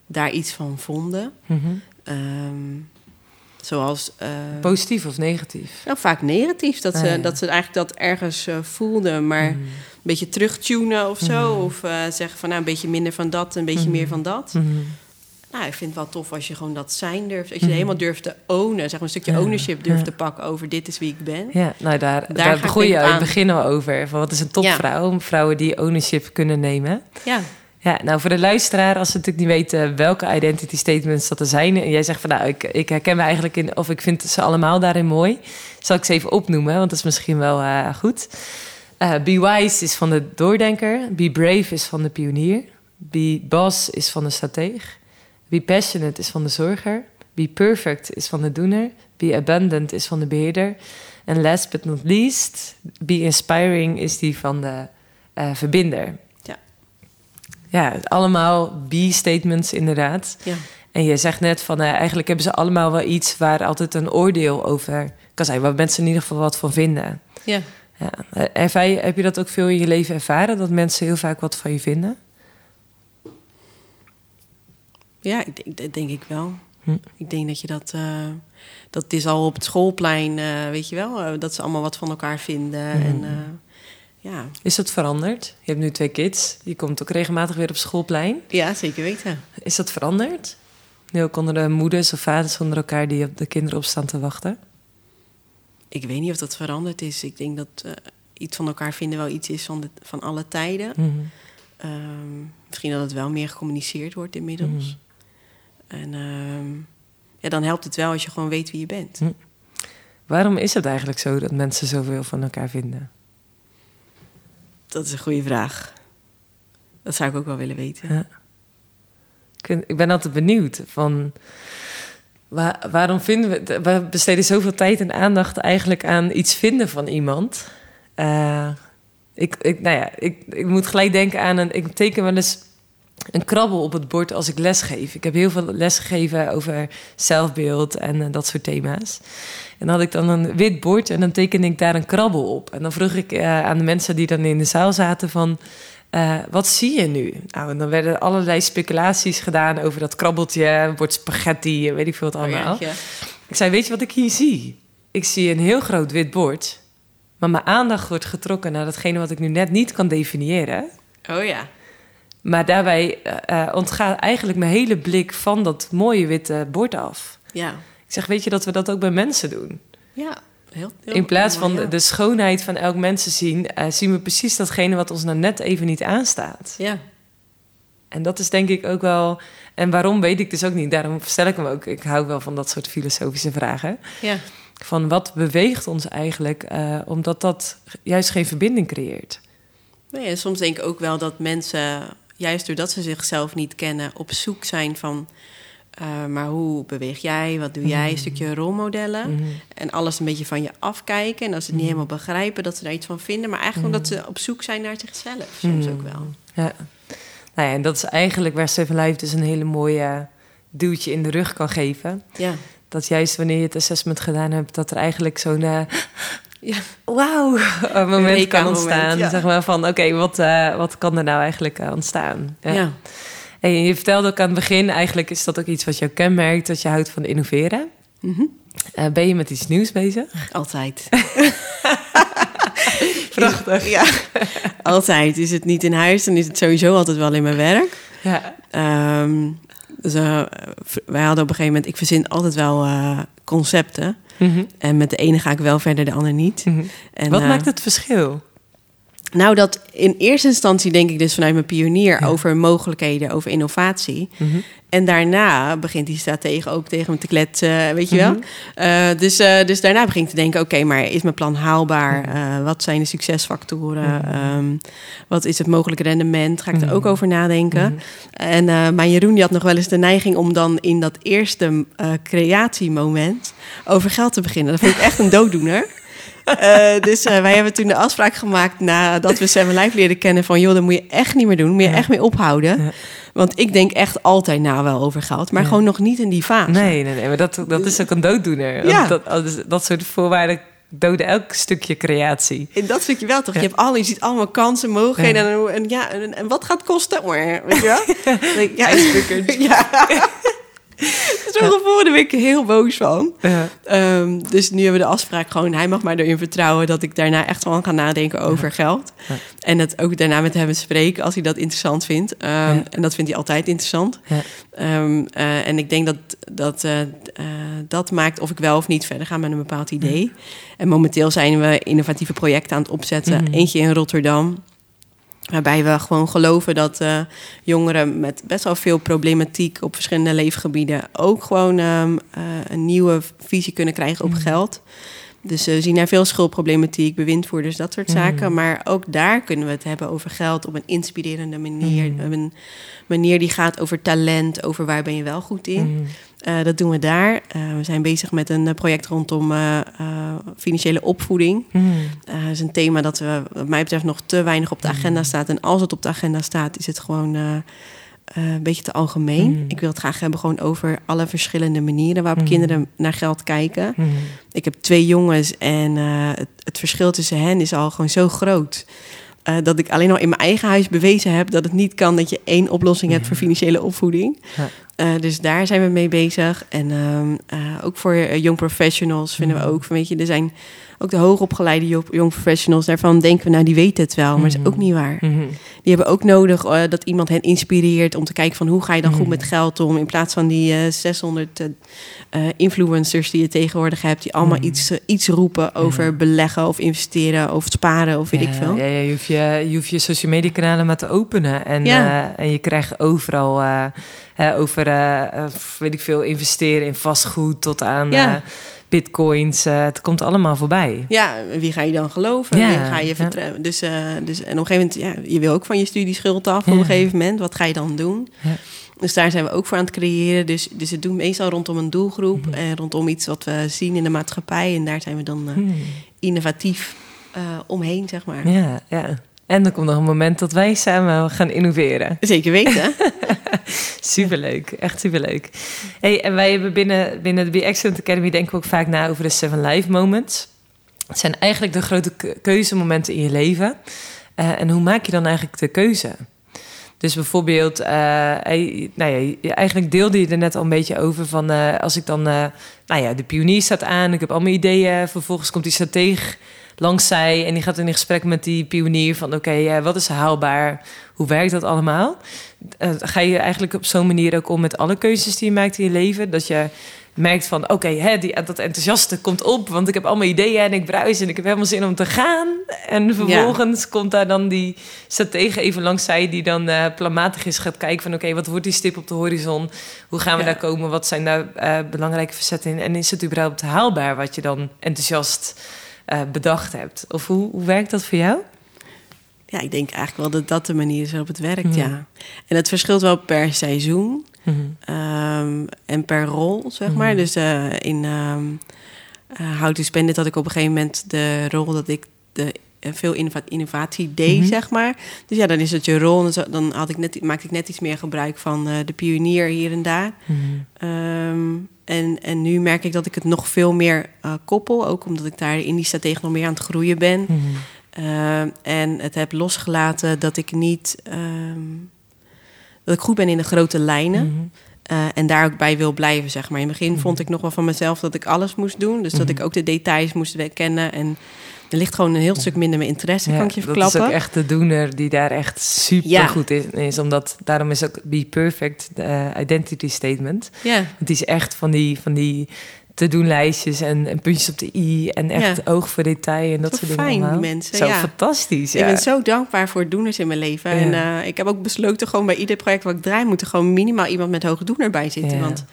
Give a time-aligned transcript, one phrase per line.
[0.06, 1.32] daar iets van vonden.
[1.46, 1.82] Mm -hmm.
[2.14, 2.88] um,
[3.62, 4.12] zoals.
[4.22, 4.28] Uh,
[4.60, 5.70] Positief of negatief?
[5.84, 6.80] Nou, vaak negatief.
[6.80, 7.16] Dat, Ah, ze, ja.
[7.16, 9.60] dat ze eigenlijk dat ergens uh, voelden, maar Mm.
[9.62, 9.68] een
[10.02, 11.54] beetje terugtunen of zo.
[11.54, 11.64] Mhm.
[11.64, 14.52] Of uh, zeggen van nou, een beetje minder van dat, een beetje meer van dat.
[14.54, 14.64] Mhm.
[15.52, 17.50] Nou, ik vind het wel tof als je gewoon dat zijn durft.
[17.50, 17.74] Als je Mhm.
[17.74, 18.80] helemaal durft te ownen.
[18.80, 20.04] Zeg maar een stukje Ja, ownership durft ja.
[20.04, 21.48] te pakken over dit is wie ik ben.
[21.52, 23.18] Ja, nou daar, Daar daar, begon je aan.
[23.18, 24.08] begin al over.
[24.08, 25.20] Van wat is een topvrouw?
[25.20, 27.02] Vrouwen die ownership kunnen nemen.
[27.24, 27.40] Ja,
[27.86, 31.46] Ja, nou voor de luisteraar, als ze natuurlijk niet weten welke identity statements dat er
[31.46, 31.76] zijn.
[31.76, 34.42] En jij zegt van nou, ik, ik herken me eigenlijk in, of ik vind ze
[34.42, 35.38] allemaal daarin mooi.
[35.78, 38.28] Zal ik ze even opnoemen, want dat is misschien wel uh, goed.
[38.98, 41.14] Uh, be wise is van de doordenker.
[41.14, 42.62] Be brave is van de pionier.
[42.96, 44.98] Be boss is van de strateeg.
[45.48, 47.04] Be passionate is van de zorger.
[47.34, 48.90] Be perfect is van de doener.
[49.16, 50.76] Be abundant is van de beheerder.
[51.24, 54.86] En last but not least, be inspiring is die van de
[55.34, 56.14] uh, verbinder.
[57.68, 57.96] Ja.
[58.02, 60.36] Allemaal be-statements inderdaad.
[60.42, 60.54] ja.
[60.92, 64.10] En je zegt net van uh, eigenlijk hebben ze allemaal wel iets waar altijd een
[64.10, 67.20] oordeel over kan zijn, waar mensen in ieder geval wat van vinden.
[67.44, 67.60] ja.
[67.98, 68.10] Ja.
[68.52, 71.40] Ervaar je, heb je dat ook veel in je leven ervaren, dat mensen heel vaak
[71.40, 72.16] wat van je vinden?
[75.20, 76.52] Ja, ik denk, dat denk ik wel.
[76.82, 76.96] Hm.
[77.16, 77.92] Ik denk dat je dat...
[77.94, 78.02] Uh,
[78.90, 81.38] dat is al op het schoolplein, uh, weet je wel...
[81.38, 82.90] Dat ze allemaal wat van elkaar vinden.
[82.90, 83.06] Hm.
[83.06, 83.24] En,
[84.30, 84.48] ja.
[84.62, 85.44] Is dat veranderd?
[85.46, 86.56] Je hebt nu twee kids.
[86.64, 88.40] Je komt ook regelmatig weer op schoolplein.
[88.48, 89.40] ja, zeker weten.
[89.62, 90.56] Is dat veranderd?
[91.12, 94.06] Nu ook onder de moeders of vaders onder elkaar die op de kinderen op staan
[94.06, 94.58] te wachten?
[95.88, 97.24] Ik weet niet of dat veranderd is.
[97.24, 97.92] Ik denk dat uh,
[98.32, 100.92] iets van elkaar vinden wel iets is van, de, van alle tijden.
[100.96, 101.30] Mm
[101.84, 104.98] um, misschien dat het wel meer gecommuniceerd wordt inmiddels.
[105.88, 106.00] Mm.
[106.00, 106.86] En um,
[107.38, 109.20] ja, dan helpt het wel als je gewoon weet wie je bent.
[109.20, 109.34] Mm.
[110.26, 113.10] Waarom is het eigenlijk zo dat mensen zoveel van elkaar vinden?
[114.96, 115.92] Dat is een goede vraag.
[117.02, 118.14] Dat zou ik ook wel willen weten.
[118.14, 118.26] Ja.
[119.86, 121.32] Ik ben altijd benieuwd van
[122.48, 127.06] waar, waarom vinden we, we besteden zoveel tijd en aandacht eigenlijk aan iets vinden van
[127.06, 127.68] iemand.
[128.16, 128.68] Uh,
[129.34, 131.72] ik, ik, nou ja, ik, ik moet gelijk denken aan een.
[131.72, 132.58] Ik teken wel eens
[133.30, 135.14] een krabbel op het bord als ik lesgeef.
[135.14, 139.20] Ik heb heel veel lesgegeven over zelfbeeld en uh, dat soort thema's.
[139.78, 142.54] En dan had ik dan een wit bord en dan teken ik daar een krabbel
[142.54, 142.70] op.
[142.70, 145.58] En dan vroeg ik uh, aan de mensen die dan in de zaal zaten van...
[146.10, 147.34] Uh, wat zie je nu?
[147.46, 152.30] Nou, en dan werden allerlei speculaties gedaan over dat krabbeltje, bord spaghetti, weet ik veel
[152.30, 152.74] wat allemaal.
[152.74, 152.92] Oh ja, ja.
[153.46, 154.78] Ik zei, weet je wat ik hier zie?
[155.10, 156.80] Ik zie een heel groot wit bord,
[157.38, 160.84] maar mijn aandacht wordt getrokken naar datgene wat ik nu net niet kan definiëren.
[161.30, 161.68] Oh ja.
[162.42, 163.18] Maar daarbij
[163.50, 167.38] uh, ontgaat eigenlijk mijn hele blik van dat mooie witte bord af.
[167.52, 167.74] Ja.
[168.06, 169.80] Ik zeg, weet je dat we dat ook bij mensen doen?
[170.12, 170.38] Ja.
[170.72, 174.18] Heel, heel in plaats van de, de, schoonheid van elk mensen zien, uh, zien we
[174.18, 176.74] precies datgene wat ons nou net even niet aanstaat.
[176.78, 176.98] Ja.
[178.08, 179.40] En dat is denk ik ook wel.
[179.74, 180.90] En waarom weet ik dus ook niet.
[180.90, 181.86] Daarom stel ik hem ook.
[181.86, 183.98] Ik hou wel van dat soort filosofische vragen.
[184.20, 184.38] Ja.
[184.74, 189.40] Van wat beweegt ons eigenlijk, uh, omdat dat juist geen verbinding creëert.
[190.10, 194.32] Nee, soms denk ik ook wel dat mensen, juist doordat ze zichzelf niet kennen, op
[194.32, 195.28] zoek zijn van.
[196.02, 197.58] Uh, maar hoe beweeg jij?
[197.58, 198.04] Wat doe jij?
[198.04, 198.16] Een mhm.
[198.16, 199.30] stukje rolmodellen.
[199.30, 199.60] Mm -hmm.
[199.74, 201.46] En alles een beetje van je afkijken.
[201.46, 201.98] En als ze het niet mhm.
[201.98, 203.50] helemaal begrijpen, dat ze daar iets van vinden.
[203.50, 205.48] Maar eigenlijk omdat ze op zoek zijn naar zichzelf.
[205.58, 206.26] Soms ook wel.
[206.54, 206.72] Ja.
[207.54, 210.26] Nou ja, en dat is eigenlijk waar Seven Life dus een hele mooie
[210.70, 212.22] duwtje in de rug kan geven.
[212.36, 212.52] Ja.
[212.88, 215.80] Dat juist wanneer je het assessment gedaan hebt, dat er eigenlijk zo'n uh,
[216.60, 216.76] ja.
[217.04, 217.58] wauw
[218.06, 219.18] moment kan ontstaan.
[219.18, 222.56] Zeg maar van oké, wat, uh, wat kan er nou eigenlijk ontstaan?
[222.60, 222.72] Ja.
[222.72, 222.92] ja.
[223.74, 226.66] En je vertelde ook aan het begin, eigenlijk is dat ook iets wat jou kenmerkt,
[226.66, 227.88] dat je houdt van innoveren.
[228.20, 229.12] Mm -hmm.
[229.12, 230.52] ben je met iets nieuws bezig?
[230.52, 231.08] Altijd.
[233.34, 233.88] Prachtig.
[233.88, 234.04] Ja,
[234.82, 235.38] altijd.
[235.38, 237.96] Is het niet in huis, dan is het sowieso altijd wel in mijn werk.
[238.22, 238.54] Ja.
[239.22, 239.58] Um,
[240.00, 240.42] dus, uh,
[241.06, 241.86] wij hadden op een gegeven moment...
[241.86, 244.16] Ik verzin altijd wel uh, concepten.
[244.36, 244.66] Mm -hmm.
[244.78, 246.64] En met de ene ga ik wel verder, de ander niet.
[246.64, 246.90] Mm -hmm.
[247.12, 248.42] en, Wat maakt het verschil?
[249.36, 252.26] Nou, dat in eerste instantie denk ik dus vanuit mijn pionier ja.
[252.26, 254.28] over mogelijkheden, over innovatie.
[254.36, 254.62] Mm -hmm.
[254.88, 258.32] En daarna begint die stratege ook tegen me te kletsen, weet je wel.
[258.32, 258.42] Mm
[258.74, 258.84] -hmm.
[258.84, 261.54] uh, dus, uh, dus daarna begin ik te denken, oké, okay, maar is mijn plan
[261.54, 262.34] haalbaar?
[262.34, 264.22] Uh, wat zijn de succesfactoren?
[264.24, 264.58] Mm -hmm.
[264.58, 264.80] um,
[265.28, 266.62] wat is het mogelijke rendement?
[266.62, 268.00] Ga ik er ook over nadenken?
[268.30, 271.84] En maar Jeroen die had nog wel eens de neiging om dan in dat eerste
[272.22, 274.72] creatiemoment over geld te beginnen.
[274.72, 275.86] Dat vond ik echt een dooddoener.
[276.46, 280.44] Uh, dus uh, wij hebben toen de afspraak gemaakt nadat we Seven Life leren kennen
[280.44, 282.82] van joh, dat moet je echt niet meer doen, moet je echt mee ophouden.
[282.82, 282.90] Ja.
[283.32, 285.68] Want ik denk echt altijd na wel over geld, maar ja.
[285.68, 286.70] gewoon nog niet in die fase.
[286.70, 288.86] Nee, nee, nee, maar dat, dat is ook een dooddoener.
[288.86, 289.20] Ja.
[289.66, 292.68] Dat, soort voorwaarden doden elk stukje creatie.
[292.72, 293.54] In dat stukje wel toch?
[293.54, 293.60] Ja.
[293.60, 295.44] Je, hebt al, je ziet allemaal kansen, mogelijkheden.
[295.44, 295.66] Ja.
[295.66, 297.28] En, en, ja, en, en, wat gaat het kosten?
[297.28, 298.02] Weet je wel?
[298.76, 298.88] ja,
[299.68, 300.28] ja.
[301.54, 303.32] Zo gevoel daar ben ik heel boos van.
[303.40, 303.68] Ja.
[304.20, 305.74] Um, dus nu hebben we de afspraak gewoon...
[305.74, 308.70] hij mag maar erin vertrouwen dat ik daarna echt wel ga nadenken over ja.
[308.70, 309.12] geld.
[309.28, 309.34] Ja.
[309.60, 312.32] En dat ook daarna met hem spreken als hij dat interessant vindt.
[312.32, 314.20] Um, en dat vindt hij altijd interessant.
[314.80, 316.16] Um, uh, en ik denk dat
[316.52, 317.06] dat, uh, uh,
[317.88, 320.32] dat maakt of ik wel of niet verder ga met een bepaald idee.
[320.76, 323.38] En momenteel zijn we innovatieve projecten aan het opzetten.
[323.38, 323.54] Mm -hmm.
[323.54, 324.62] Eentje in Rotterdam...
[325.50, 327.20] Waarbij we gewoon geloven dat uh,
[327.62, 333.20] jongeren met best wel veel problematiek op verschillende leefgebieden ook gewoon um, uh, een nieuwe
[333.38, 334.36] visie kunnen krijgen op mm.
[334.36, 334.82] geld.
[335.42, 338.14] Dus we zien er veel schuldproblematiek, bewindvoerders, dat soort mm.
[338.14, 338.54] zaken.
[338.54, 342.12] Maar ook daar kunnen we het hebben over geld op een inspirerende manier.
[342.12, 342.32] Mm.
[342.32, 342.52] Een
[343.06, 346.06] manier die gaat over talent, over waar ben je wel goed in.
[346.48, 347.32] Uh, dat doen we daar.
[347.32, 349.78] Uh, we zijn bezig met een project rondom uh,
[350.56, 351.64] financiële opvoeding.
[351.72, 351.92] Mm.
[352.24, 355.22] dat is een thema dat we, wat mij betreft nog te weinig op de agenda
[355.22, 355.48] staat.
[355.48, 359.50] En als het op de agenda staat, is het gewoon een beetje te algemeen.
[359.50, 359.64] Mm.
[359.68, 362.48] Ik wil het graag hebben gewoon over alle verschillende manieren waarop mm.
[362.48, 363.94] kinderen naar geld kijken.
[364.52, 368.86] Ik heb twee jongens en het, het verschil tussen hen is al gewoon zo groot.
[369.48, 372.16] Uh, dat ik alleen al in mijn eigen huis bewezen heb dat het niet kan
[372.16, 374.40] dat je één oplossing hebt voor financiële opvoeding.
[374.56, 374.68] Ja.
[374.96, 376.64] Uh, dus daar zijn we mee bezig.
[376.68, 380.52] En uh, ook voor young professionals vinden we ook van, weet je, er zijn
[380.98, 382.86] ook de hoogopgeleide young professionals.
[382.86, 385.18] Daarvan denken we, nou, die weten het wel, maar dat is ook niet waar.
[385.20, 385.48] Mm -hmm.
[385.82, 389.02] Die hebben ook nodig dat iemand hen inspireert om te kijken van hoe ga je
[389.02, 389.96] dan goed met geld om.
[389.96, 391.68] In plaats van die 600
[392.56, 397.64] influencers die je tegenwoordig hebt, die allemaal iets, iets roepen over beleggen of investeren of
[397.68, 398.76] sparen of weet ja, ik veel.
[398.76, 401.66] Ja, ja, je, hoeft je, je hoeft je social media kanalen maar te openen.
[401.66, 402.32] En, ja.
[402.36, 403.62] en je krijgt overal
[404.56, 404.84] over,
[405.78, 408.42] weet ik veel, investeren in vastgoed tot aan ja.
[408.88, 409.64] Bitcoins.
[409.64, 411.04] het komt allemaal voorbij.
[411.08, 412.58] Ja, wie ga je dan geloven?
[412.58, 412.68] Ja.
[412.68, 413.62] Wie ga je vertrouwen?
[413.62, 413.78] Dus,
[414.24, 416.72] dus, en op een gegeven moment, ja, je wil ook van je studieschuld af op
[416.72, 417.38] een gegeven moment.
[417.38, 418.28] Wat ga je dan doen?
[418.98, 420.46] Dus daar zijn we ook voor aan het creëren.
[420.46, 422.52] Dus, dus het doen meestal rondom een doelgroep mm.
[422.52, 424.74] en rondom iets wat we zien in de maatschappij.
[424.74, 425.74] En daar zijn we dan mm.
[426.18, 426.96] innovatief
[427.66, 428.48] omheen, zeg maar.
[428.48, 429.18] Ja, ja.
[429.46, 432.16] En dan komt nog een moment dat wij samen gaan innoveren.
[432.20, 432.94] Zeker weten.
[434.14, 435.50] superleuk, echt superleuk.
[436.00, 439.08] Hey, en wij hebben binnen, binnen de Be Excellent Academy denken we ook vaak na
[439.08, 440.48] over de Seven Life Moments.
[441.06, 443.76] Het zijn eigenlijk de grote keuzemomenten in je leven.
[444.36, 446.10] Uh, en hoe maak je dan eigenlijk de keuze?
[446.98, 451.50] Dus bijvoorbeeld, hey, nou ja, eigenlijk deelde je er net al een beetje over van
[451.50, 452.52] uh, als ik dan, nou
[453.02, 456.36] ja, de pionier staat aan, ik heb allemaal ideeën, vervolgens komt die stratege
[456.76, 459.96] langs zij en die gaat in gesprek met die pionier van oké, okay, uh, wat
[459.96, 460.82] is haalbaar?
[461.14, 462.16] Hoe werkt dat allemaal?
[462.78, 465.78] Uh, ga je eigenlijk op zo'n manier ook om met alle keuzes die je maakt
[465.78, 466.30] in je leven?
[466.30, 466.68] Dat je
[467.14, 467.70] merkt van...
[467.70, 470.60] oké, hè, die dat enthousiaste komt op, want ik heb allemaal ideeën...
[470.60, 472.48] en ik bruis en ik heb helemaal zin om te gaan.
[472.88, 476.28] En vervolgens komt daar dan die stratege even langs zij...
[476.28, 478.14] die dan uh, planmatig is gaat kijken van...
[478.14, 479.70] oké, wat wordt die stip op de horizon?
[480.08, 480.90] Hoe gaan we daar komen?
[480.90, 482.80] Wat zijn daar uh, belangrijke verzetten in?
[482.80, 485.60] En is het überhaupt haalbaar wat je dan enthousiast
[486.12, 487.04] uh, bedacht hebt?
[487.08, 488.38] Of hoe, hoe werkt dat voor jou?
[489.46, 492.06] Ja, ik denk eigenlijk wel dat dat de manier is waarop het werkt, ja.
[492.46, 494.76] En het verschilt wel per seizoen mm
[495.84, 497.08] en per rol, zeg maar.
[497.08, 497.16] Mhm.
[497.16, 498.60] Dus uh, in um,
[499.40, 502.06] uh, How to Spend It had ik op een gegeven moment de rol dat ik
[502.32, 502.54] de
[502.94, 504.46] veel innovatie deed, mhm.
[504.46, 504.96] zeg maar.
[505.26, 506.30] Dus ja, dan is het je rol.
[506.50, 509.72] Dan had ik net, maakte ik net iets meer gebruik van uh, de pionier hier
[509.72, 510.12] en daar.
[510.82, 514.86] Um, en, en nu merk ik dat ik het nog veel meer uh, koppel.
[514.86, 517.26] Ook omdat ik daar in die strategie nog meer aan het groeien ben.
[517.98, 520.96] Uh, en het heb losgelaten dat ik niet...
[521.12, 521.90] Um,
[522.84, 524.52] dat ik goed ben in de grote lijnen.
[524.92, 526.60] Uh, en daar ook bij wil blijven, zeg maar.
[526.60, 527.02] In het begin mm -hmm.
[527.02, 529.02] vond ik nog wel van mezelf dat ik alles moest doen.
[529.02, 529.26] Dus mm -hmm.
[529.26, 530.92] dat ik ook de details moest kennen.
[530.92, 531.16] En
[531.70, 534.00] er ligt gewoon een heel stuk minder mijn interesse, ja, kan ik je verklappen.
[534.00, 536.26] Dat is ook echt de doener die daar echt super ja.
[536.26, 536.98] goed in is.
[536.98, 540.50] Omdat, daarom is ook Be Perfect de uh, identity statement.
[540.62, 540.84] Ja.
[540.98, 542.00] Het is echt van die...
[542.00, 542.48] Van die
[542.96, 545.72] te doen lijstjes en, en, puntjes op de i en echt ja.
[545.72, 547.20] oog voor detail en dat zo soort dingen.
[547.20, 547.76] Fijn, die mensen.
[547.76, 547.98] Zo ja.
[547.98, 548.72] fantastisch.
[548.72, 548.80] Ja.
[548.80, 550.70] Ik ben zo dankbaar voor doeners in mijn leven.
[550.70, 553.46] En uh, ik heb ook besloten, gewoon bij ieder project wat ik draai, moet er
[553.46, 555.40] gewoon minimaal iemand met hoge doener bij zitten.
[555.40, 555.64] Want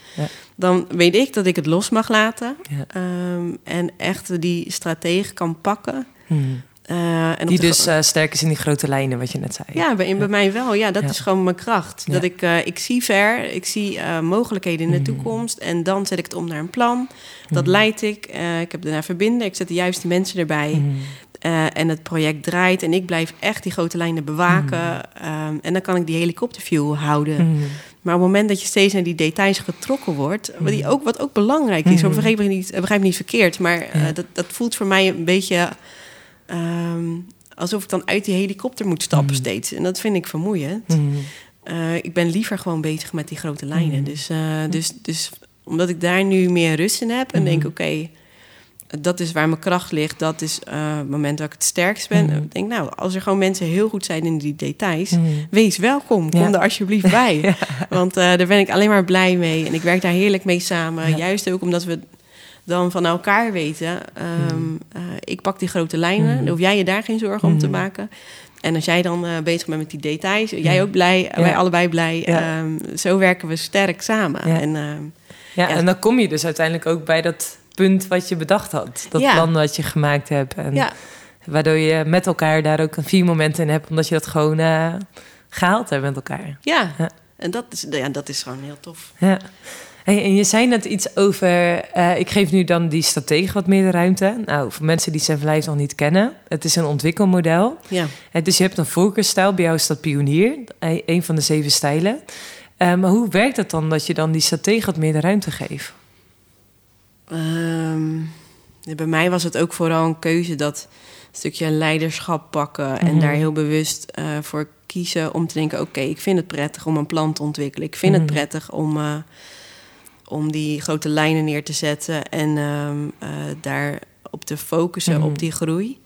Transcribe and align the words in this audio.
dan 0.55 0.87
weet 0.89 1.15
ik 1.15 1.33
dat 1.33 1.45
ik 1.45 1.55
het 1.55 1.65
los 1.65 1.89
mag 1.89 2.09
laten 2.09 2.55
um, 2.95 3.57
en 3.63 3.91
echt 3.97 4.41
die 4.41 4.71
stratege 4.71 5.33
kan 5.33 5.61
pakken. 5.61 6.07
Hmm. 6.27 6.61
Uh, 6.91 7.41
en 7.41 7.47
die 7.47 7.59
dus 7.59 7.87
uh, 7.87 7.97
sterk 8.01 8.33
is 8.33 8.41
in 8.41 8.47
die 8.47 8.57
grote 8.57 8.87
lijnen, 8.87 9.19
wat 9.19 9.31
je 9.31 9.39
net 9.39 9.53
zei. 9.53 9.67
Ja, 9.73 9.95
bij, 9.95 10.17
bij 10.17 10.27
mij 10.27 10.53
wel. 10.53 10.73
Ja, 10.73 10.91
dat 10.91 11.03
ja. 11.03 11.09
is 11.09 11.19
gewoon 11.19 11.43
mijn 11.43 11.55
kracht. 11.55 12.11
Dat 12.11 12.23
ik, 12.23 12.41
uh, 12.41 12.65
ik 12.65 12.79
zie 12.79 13.03
ver, 13.03 13.53
ik 13.53 13.65
zie 13.65 13.99
mogelijkheden 14.21 14.85
in 14.85 14.91
de 14.91 14.97
mm. 14.97 15.03
toekomst. 15.03 15.57
En 15.57 15.83
dan 15.83 16.05
zet 16.05 16.17
ik 16.17 16.23
het 16.23 16.33
om 16.33 16.47
naar 16.47 16.59
een 16.59 16.69
plan. 16.69 17.07
Dat 17.49 17.65
mm. 17.65 17.71
leid 17.71 18.01
ik. 18.01 18.25
ik 18.61 18.71
heb 18.71 18.81
daarna 18.81 19.03
verbinden. 19.03 19.47
Ik 19.47 19.55
zet 19.55 19.67
de 19.67 19.73
juiste 19.73 20.07
mensen 20.07 20.39
erbij. 20.39 20.73
Mm. 20.73 20.95
en 21.73 21.89
het 21.89 22.03
project 22.03 22.43
draait. 22.43 22.83
En 22.83 22.93
ik 22.93 23.05
blijf 23.05 23.33
echt 23.39 23.63
die 23.63 23.71
grote 23.71 23.97
lijnen 23.97 24.23
bewaken. 24.23 25.01
Um, 25.25 25.59
en 25.61 25.73
dan 25.73 25.81
kan 25.81 25.95
ik 25.95 26.07
die 26.07 26.17
helikopterview 26.17 26.95
houden. 26.95 27.57
Maar 28.01 28.15
op 28.15 28.21
het 28.21 28.29
moment 28.29 28.49
dat 28.49 28.61
je 28.61 28.67
steeds 28.67 28.93
naar 28.93 29.03
die 29.03 29.15
details 29.15 29.59
getrokken 29.59 30.13
wordt, 30.13 30.51
wat, 30.59 30.71
die 30.71 30.87
ook, 30.87 31.03
wat 31.03 31.19
ook 31.19 31.33
belangrijk 31.33 31.85
is, 31.85 32.01
mm. 32.01 32.09
begrijp, 32.09 32.39
ik 32.39 32.47
niet, 32.47 32.71
begrijp 32.79 33.01
niet 33.01 33.15
verkeerd, 33.15 33.59
maar 33.59 33.85
dat, 34.13 34.25
dat 34.31 34.45
voelt 34.47 34.75
voor 34.75 34.87
mij 34.87 35.07
een 35.07 35.25
beetje 35.25 35.69
Um, 36.51 37.25
alsof 37.55 37.83
ik 37.83 37.89
dan 37.89 38.07
uit 38.07 38.25
die 38.25 38.35
helikopter 38.35 38.87
moet 38.87 39.03
stappen 39.03 39.29
mm. 39.29 39.39
steeds. 39.39 39.73
En 39.73 39.83
dat 39.83 39.99
vind 39.99 40.15
ik 40.15 40.27
vermoeiend. 40.27 40.87
Mm. 40.87 41.13
Uh, 41.65 41.95
ik 41.95 42.13
ben 42.13 42.29
liever 42.29 42.57
gewoon 42.57 42.81
bezig 42.81 43.13
met 43.13 43.27
die 43.27 43.37
grote 43.37 43.65
lijnen. 43.65 43.99
Mm. 43.99 44.03
Dus, 44.03 44.29
uh, 44.29 44.37
dus, 44.69 44.93
dus 45.01 45.29
omdat 45.63 45.89
ik 45.89 46.01
daar 46.01 46.23
nu 46.23 46.49
meer 46.49 46.75
rust 46.75 47.01
in 47.01 47.09
heb 47.09 47.31
en 47.31 47.43
denk, 47.43 47.57
oké, 47.57 47.67
okay, 47.67 48.11
dat 48.99 49.19
is 49.19 49.31
waar 49.31 49.49
mijn 49.49 49.61
kracht 49.61 49.91
ligt. 49.91 50.19
Dat 50.19 50.41
is 50.41 50.59
uh, 50.67 50.97
het 50.97 51.09
moment 51.09 51.37
dat 51.37 51.47
ik 51.47 51.53
het 51.53 51.63
sterkst 51.63 52.09
ben. 52.09 52.29
Ik 52.29 52.53
denk, 52.53 52.69
nou, 52.69 52.91
als 52.95 53.15
er 53.15 53.21
gewoon 53.21 53.37
mensen 53.37 53.65
heel 53.65 53.89
goed 53.89 54.05
zijn 54.05 54.25
in 54.25 54.37
die 54.37 54.55
details, 54.55 55.15
wees 55.49 55.77
welkom. 55.77 56.29
Kom 56.29 56.39
ja. 56.39 56.53
er 56.53 56.59
alsjeblieft 56.59 57.11
bij. 57.21 57.39
ja. 57.41 57.55
Want 57.89 58.13
daar 58.13 58.47
ben 58.47 58.59
ik 58.59 58.69
alleen 58.69 58.89
maar 58.89 59.05
blij 59.05 59.37
mee. 59.37 59.65
En 59.65 59.73
ik 59.73 59.81
werk 59.81 60.01
daar 60.01 60.11
heerlijk 60.11 60.45
mee 60.45 60.59
samen. 60.59 61.09
Ja. 61.09 61.17
Juist 61.17 61.51
ook 61.51 61.61
omdat 61.61 61.83
we 61.83 61.99
dan 62.63 62.91
van 62.91 63.05
elkaar 63.05 63.51
weten. 63.51 63.99
Um, 64.51 64.79
uh, 64.95 65.01
ik 65.19 65.41
pak 65.41 65.59
die 65.59 65.67
grote 65.67 65.97
lijnen, 65.97 66.37
dan 66.37 66.47
hoef 66.47 66.59
jij 66.59 66.77
je 66.77 66.83
daar 66.83 67.03
geen 67.03 67.19
zorgen 67.19 67.47
om 67.47 67.59
te 67.59 67.69
maken. 67.69 68.09
En 68.61 68.75
als 68.75 68.85
jij 68.85 69.01
dan 69.01 69.25
uh, 69.25 69.31
bezig 69.43 69.67
bent 69.67 69.79
met 69.79 69.89
die 69.89 69.99
details, 69.99 70.49
jij 70.49 70.81
ook 70.81 70.91
blij, 70.91 71.31
ja. 71.35 71.41
wij 71.41 71.55
allebei 71.55 71.89
blij. 71.89 72.23
Ja. 72.25 72.59
Um, 72.59 72.79
zo 72.97 73.17
werken 73.17 73.47
we 73.47 73.55
sterk 73.55 74.01
samen. 74.01 74.49
Ja. 74.49 74.59
En, 74.59 74.75
uh, 74.75 74.93
ja, 75.53 75.69
en 75.69 75.85
dan 75.85 75.99
kom 75.99 76.19
je 76.19 76.27
dus 76.27 76.45
uiteindelijk 76.45 76.85
ook 76.85 77.05
bij 77.05 77.21
dat 77.21 77.57
punt 77.75 78.07
wat 78.07 78.29
je 78.29 78.35
bedacht 78.35 78.71
had. 78.71 79.07
Dat 79.09 79.21
plan 79.21 79.53
wat 79.53 79.75
je 79.75 79.83
gemaakt 79.83 80.29
hebt. 80.29 80.53
En 80.53 80.91
Waardoor 81.45 81.77
je 81.77 82.03
met 82.05 82.27
elkaar 82.27 82.61
daar 82.61 82.79
ook 82.79 82.95
een 82.95 83.03
vier 83.03 83.25
momenten 83.25 83.63
in 83.63 83.69
hebt, 83.69 83.89
omdat 83.89 84.07
je 84.07 84.13
dat 84.13 84.27
gewoon 84.27 84.59
uh, 84.59 84.93
gehaald 85.49 85.89
hebt 85.89 86.03
met 86.03 86.15
elkaar. 86.15 86.57
Ja, 86.61 86.91
en 87.35 87.51
dat 87.51 87.65
is, 87.69 87.85
ja, 87.89 88.09
dat 88.09 88.29
is 88.29 88.43
gewoon 88.43 88.63
heel 88.63 88.77
tof. 88.79 89.11
Ja. 89.17 89.39
Hey, 90.03 90.23
en 90.23 90.35
je 90.35 90.43
zei 90.43 90.67
net 90.67 90.85
iets 90.85 91.15
over, 91.15 91.81
uh, 91.97 92.19
ik 92.19 92.29
geef 92.29 92.51
nu 92.51 92.63
dan 92.63 92.89
die 92.89 93.01
stratege 93.01 93.53
wat 93.53 93.67
meer 93.67 93.83
de 93.83 93.91
ruimte. 93.91 94.41
Nou, 94.45 94.71
voor 94.71 94.85
mensen 94.85 95.11
die 95.11 95.21
zijn 95.21 95.37
verblijf 95.37 95.65
nog 95.65 95.75
niet 95.75 95.95
kennen, 95.95 96.33
het 96.47 96.65
is 96.65 96.75
een 96.75 96.85
ontwikkelmodel. 96.85 97.77
Ja. 97.87 98.05
Uh, 98.33 98.43
dus 98.43 98.57
je 98.57 98.63
hebt 98.63 98.77
een 98.77 98.85
voorkeurstijl, 98.85 99.53
bij 99.53 99.63
jou 99.63 99.75
is 99.75 99.87
dat 99.87 100.01
pionier, 100.01 100.57
een 101.05 101.23
van 101.23 101.35
de 101.35 101.41
zeven 101.41 101.71
stijlen. 101.71 102.19
Uh, 102.77 102.93
maar 102.93 103.09
hoe 103.09 103.29
werkt 103.29 103.57
het 103.57 103.69
dan 103.69 103.89
dat 103.89 104.05
je 104.05 104.13
dan 104.13 104.31
die 104.31 104.41
stratege 104.41 104.85
wat 104.85 104.97
meer 104.97 105.13
de 105.13 105.19
ruimte 105.19 105.51
geeft? 105.51 105.93
Um, 107.31 108.31
bij 108.95 109.05
mij 109.05 109.29
was 109.29 109.43
het 109.43 109.57
ook 109.57 109.73
vooral 109.73 110.05
een 110.05 110.19
keuze 110.19 110.55
dat 110.55 110.87
stukje 111.31 111.69
leiderschap 111.69 112.51
pakken 112.51 112.89
mm 112.89 112.95
-hmm. 112.95 113.07
en 113.07 113.19
daar 113.19 113.33
heel 113.33 113.51
bewust 113.51 114.11
voor 114.41 114.67
kiezen 114.85 115.33
om 115.33 115.47
te 115.47 115.53
denken: 115.53 115.79
oké, 115.79 115.89
okay, 115.89 116.09
ik 116.09 116.19
vind 116.19 116.37
het 116.37 116.47
prettig 116.47 116.85
om 116.85 116.97
een 116.97 117.05
plan 117.05 117.33
te 117.33 117.43
ontwikkelen. 117.43 117.87
Ik 117.87 117.95
vind 117.95 118.11
mm 118.11 118.19
-hmm. 118.19 118.27
het 118.27 118.35
prettig 118.35 118.71
om 118.71 118.97
om 120.27 120.51
die 120.51 120.81
grote 120.81 121.09
lijnen 121.09 121.43
neer 121.43 121.63
te 121.63 121.73
zetten 121.73 122.29
en 122.29 122.57
um, 122.57 123.11
uh, 123.23 123.29
daar 123.61 123.99
op 124.31 124.45
te 124.45 124.57
focussen 124.57 125.17
mm. 125.17 125.23
op 125.23 125.39
die 125.39 125.51
groei. 125.51 126.01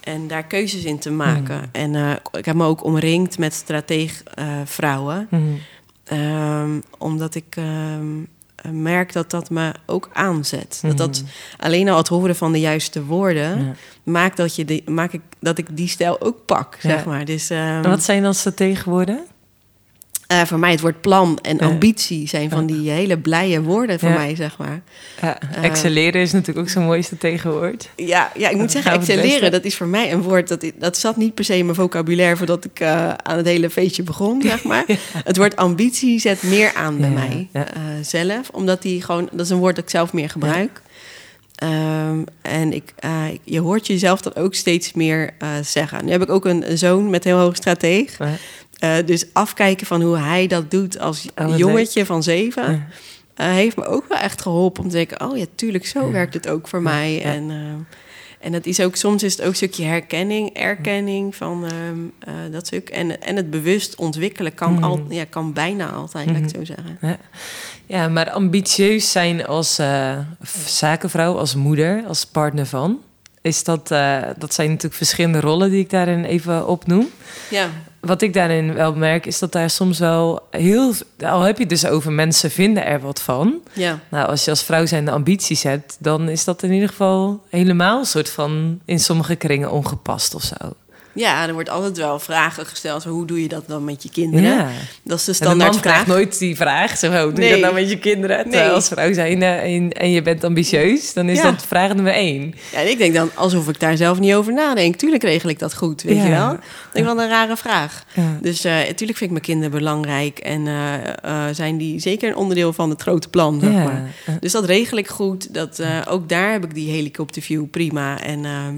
En 0.00 0.28
daar 0.28 0.46
keuzes 0.46 0.84
in 0.84 0.98
te 0.98 1.10
maken. 1.10 1.56
Mm. 1.56 1.68
En 1.72 1.94
uh, 1.94 2.12
ik 2.32 2.44
heb 2.44 2.54
me 2.54 2.64
ook 2.64 2.84
omringd 2.84 3.38
met 3.38 3.54
strateeg 3.54 4.22
uh, 4.38 4.44
vrouwen. 4.64 5.28
Mm. 5.30 5.58
Um, 6.12 6.82
omdat 6.98 7.34
ik 7.34 7.56
um, 7.56 8.28
merk 8.70 9.12
dat 9.12 9.30
dat 9.30 9.50
me 9.50 9.72
ook 9.86 10.10
aanzet. 10.12 10.80
Dat 10.82 10.96
dat 10.96 11.24
alleen 11.58 11.88
al 11.88 11.96
het 11.96 12.08
horen 12.08 12.36
van 12.36 12.52
de 12.52 12.60
juiste 12.60 13.04
woorden 13.04 13.64
ja. 13.64 13.74
maakt 14.02 14.36
dat, 14.36 14.56
je 14.56 14.82
maak 14.86 15.12
ik, 15.12 15.20
dat 15.40 15.58
ik 15.58 15.76
die 15.76 15.88
stijl 15.88 16.20
ook 16.20 16.46
pak, 16.46 16.78
ja. 16.80 16.90
zeg 16.90 17.04
maar. 17.04 17.24
Dus, 17.24 17.50
wat 17.82 18.02
zijn 18.02 18.22
dan 18.22 18.34
strategenwoorden? 18.34 19.24
Uh, 20.32 20.42
voor 20.42 20.58
mij 20.58 20.70
het 20.70 20.80
woord 20.80 21.00
plan 21.00 21.38
en 21.42 21.58
ambitie 21.58 22.28
zijn 22.28 22.50
van 22.50 22.66
die 22.66 22.90
hele 22.90 23.18
blije 23.18 23.62
woorden 23.62 23.98
voor 23.98 24.08
ja. 24.08 24.14
mij, 24.14 24.36
zeg 24.36 24.58
maar. 24.58 24.82
Ja, 25.20 25.38
excelleren 25.62 26.14
uh, 26.14 26.22
is 26.22 26.32
natuurlijk 26.32 26.66
ook 26.66 26.72
zo'n 26.72 26.84
mooiste 26.84 27.18
tegenwoord. 27.18 27.88
Ja, 27.96 28.32
ja 28.36 28.48
ik 28.48 28.56
moet 28.56 28.70
zeggen, 28.70 28.92
excelleren, 28.92 29.50
dat 29.50 29.64
is 29.64 29.76
voor 29.76 29.86
mij 29.86 30.12
een 30.12 30.22
woord... 30.22 30.48
dat, 30.48 30.64
dat 30.78 30.98
zat 30.98 31.16
niet 31.16 31.34
per 31.34 31.44
se 31.44 31.56
in 31.56 31.64
mijn 31.64 31.76
vocabulaire... 31.76 32.36
voordat 32.36 32.64
ik 32.64 32.80
uh, 32.80 33.08
aan 33.08 33.36
het 33.36 33.46
hele 33.46 33.70
feestje 33.70 34.02
begon, 34.02 34.42
zeg 34.50 34.64
maar. 34.64 34.84
Het 35.24 35.36
woord 35.36 35.56
ambitie 35.56 36.18
zet 36.18 36.42
meer 36.42 36.74
aan 36.74 36.98
bij 36.98 37.10
mij 37.10 37.48
zelf. 38.02 38.48
Omdat 38.48 38.82
die 38.82 39.02
gewoon... 39.02 39.28
Dat 39.32 39.40
is 39.40 39.50
een 39.50 39.58
woord 39.58 39.74
dat 39.74 39.84
ik 39.84 39.90
zelf 39.90 40.12
meer 40.12 40.30
gebruik. 40.30 40.82
Um, 41.62 42.24
en 42.42 42.72
ik, 42.72 42.94
je 43.44 43.60
hoort 43.60 43.86
jezelf 43.86 44.20
dan 44.20 44.34
ook 44.34 44.54
steeds 44.54 44.92
meer 44.92 45.34
zeggen. 45.62 46.04
Nu 46.04 46.10
heb 46.10 46.22
ik 46.22 46.30
ook 46.30 46.44
een, 46.44 46.70
een 46.70 46.78
zoon 46.78 47.10
met 47.10 47.24
heel 47.24 47.38
hoog 47.38 47.56
strateeg... 47.56 48.18
Uh, 48.20 48.28
dus 49.04 49.26
afkijken 49.32 49.86
van 49.86 50.02
hoe 50.02 50.18
hij 50.18 50.46
dat 50.46 50.70
doet 50.70 50.98
als 50.98 51.26
oh, 51.36 51.56
jongetje 51.56 51.98
leuk. 51.98 52.08
van 52.08 52.22
zeven... 52.22 52.72
Ja. 52.72 52.86
Uh, 53.36 53.46
heeft 53.52 53.76
me 53.76 53.84
ook 53.84 54.08
wel 54.08 54.18
echt 54.18 54.42
geholpen 54.42 54.82
om 54.82 54.88
te 54.88 54.96
denken... 54.96 55.20
oh 55.20 55.36
ja, 55.36 55.44
tuurlijk, 55.54 55.86
zo 55.86 56.06
ja. 56.06 56.10
werkt 56.10 56.34
het 56.34 56.48
ook 56.48 56.68
voor 56.68 56.82
mij. 56.82 57.12
Ja. 57.12 57.20
En, 57.20 57.50
uh, 57.50 57.56
en 58.40 58.52
dat 58.52 58.66
is 58.66 58.80
ook, 58.80 58.96
soms 58.96 59.22
is 59.22 59.32
het 59.32 59.42
ook 59.42 59.48
een 59.48 59.56
stukje 59.56 59.84
herkenning, 59.84 60.50
erkenning 60.52 61.36
van 61.36 61.70
dat 62.50 62.66
stuk. 62.66 62.88
En, 62.88 63.22
en 63.22 63.36
het 63.36 63.50
bewust 63.50 63.94
ontwikkelen 63.94 64.54
kan, 64.54 64.72
mm. 64.72 64.84
al, 64.84 65.06
ja, 65.08 65.24
kan 65.24 65.52
bijna 65.52 65.90
altijd, 65.90 66.26
mm. 66.26 66.32
laat 66.32 66.42
ik 66.42 66.56
zo 66.56 66.64
zeggen. 66.64 66.98
Ja. 67.00 67.16
ja, 67.86 68.08
maar 68.08 68.30
ambitieus 68.30 69.10
zijn 69.10 69.46
als 69.46 69.80
zakenvrouw, 70.64 71.38
als 71.38 71.54
moeder, 71.54 72.04
als 72.06 72.26
partner 72.26 72.66
van... 72.66 73.00
is 73.40 73.64
dat, 73.64 73.88
dat 74.38 74.54
zijn 74.54 74.68
natuurlijk 74.68 74.94
verschillende 74.94 75.40
rollen 75.40 75.70
die 75.70 75.80
ik 75.80 75.90
daarin 75.90 76.24
even 76.24 76.68
opnoem. 76.68 77.08
Ja. 77.50 77.70
Wat 78.02 78.22
ik 78.22 78.32
daarin 78.32 78.74
wel 78.74 78.94
merk, 78.94 79.26
is 79.26 79.38
dat 79.38 79.52
daar 79.52 79.70
soms 79.70 79.98
wel 79.98 80.46
heel. 80.50 80.92
Al 81.24 81.40
heb 81.40 81.56
je 81.56 81.60
het 81.60 81.70
dus 81.70 81.86
over 81.86 82.12
mensen 82.12 82.50
vinden 82.50 82.86
er 82.86 83.00
wat 83.00 83.20
van. 83.20 83.60
Ja. 83.72 83.98
Nou, 84.10 84.28
als 84.28 84.44
je 84.44 84.50
als 84.50 84.62
vrouw 84.62 84.86
zijn 84.86 85.04
de 85.04 85.10
ambities 85.10 85.62
hebt, 85.62 85.96
dan 85.98 86.28
is 86.28 86.44
dat 86.44 86.62
in 86.62 86.72
ieder 86.72 86.88
geval 86.88 87.42
helemaal 87.48 87.98
een 87.98 88.04
soort 88.04 88.30
van 88.30 88.80
in 88.84 89.00
sommige 89.00 89.36
kringen 89.36 89.70
ongepast 89.70 90.34
of 90.34 90.42
zo. 90.42 90.72
Ja, 91.14 91.46
er 91.46 91.52
wordt 91.52 91.68
altijd 91.68 91.96
wel 91.96 92.18
vragen 92.18 92.66
gesteld. 92.66 93.04
Hoe 93.04 93.26
doe 93.26 93.42
je 93.42 93.48
dat 93.48 93.64
dan 93.66 93.84
met 93.84 94.02
je 94.02 94.10
kinderen? 94.10 94.50
Ja. 94.50 94.68
Dat 95.02 95.18
is 95.18 95.24
de 95.24 95.32
standaard 95.32 95.76
vraag. 95.76 95.82
krijgt 95.82 96.06
nooit 96.06 96.38
die 96.38 96.56
vraag. 96.56 96.98
Zo, 96.98 97.22
hoe 97.22 97.32
doe 97.32 97.44
je 97.44 97.50
dat 97.50 97.60
nou 97.60 97.74
met 97.74 97.90
je 97.90 97.98
kinderen? 97.98 98.48
Nee. 98.48 98.68
als 98.68 98.88
vrouw 98.88 99.12
zijn 99.12 99.42
en, 99.42 99.92
en, 99.92 100.10
je 100.10 100.22
bent 100.22 100.44
ambitieus, 100.44 101.12
dan 101.12 101.28
is 101.28 101.42
dat 101.42 101.66
vraag 101.66 101.94
nummer 101.94 102.12
één. 102.12 102.54
Ja, 102.72 102.78
en 102.78 102.90
ik 102.90 102.98
denk 102.98 103.14
dan 103.14 103.30
alsof 103.34 103.68
ik 103.68 103.80
daar 103.80 103.96
zelf 103.96 104.18
niet 104.18 104.34
over 104.34 104.52
nadenk. 104.52 104.96
Tuurlijk 104.96 105.22
regel 105.22 105.48
ik 105.48 105.58
dat 105.58 105.74
goed, 105.74 106.02
weet 106.02 106.22
je 106.22 106.28
wel? 106.28 106.52
Ik 106.52 106.58
denk 106.92 107.06
wel 107.06 107.20
een 107.20 107.28
rare 107.28 107.56
vraag. 107.56 108.04
Dus 108.40 108.64
uh, 108.64 108.78
tuurlijk 108.80 109.18
vind 109.18 109.20
ik 109.20 109.30
mijn 109.30 109.40
kinderen 109.42 109.70
belangrijk. 109.70 110.38
En 110.38 110.66
uh, 110.66 110.92
uh, 111.24 111.44
zijn 111.52 111.76
die 111.76 112.00
zeker 112.00 112.28
een 112.28 112.36
onderdeel 112.36 112.72
van 112.72 112.90
het 112.90 113.02
grote 113.02 113.28
plan, 113.28 113.60
zeg 113.60 113.72
maar. 113.72 114.02
Dus 114.40 114.52
dat 114.52 114.64
regel 114.64 114.98
ik 114.98 115.08
goed. 115.08 115.54
Dat, 115.54 115.82
ook 116.08 116.28
daar 116.28 116.52
heb 116.52 116.64
ik 116.64 116.74
die 116.74 116.90
helikopterview 116.90 117.70
prima. 117.70 118.20
En... 118.20 118.44
Ehm, 118.44 118.76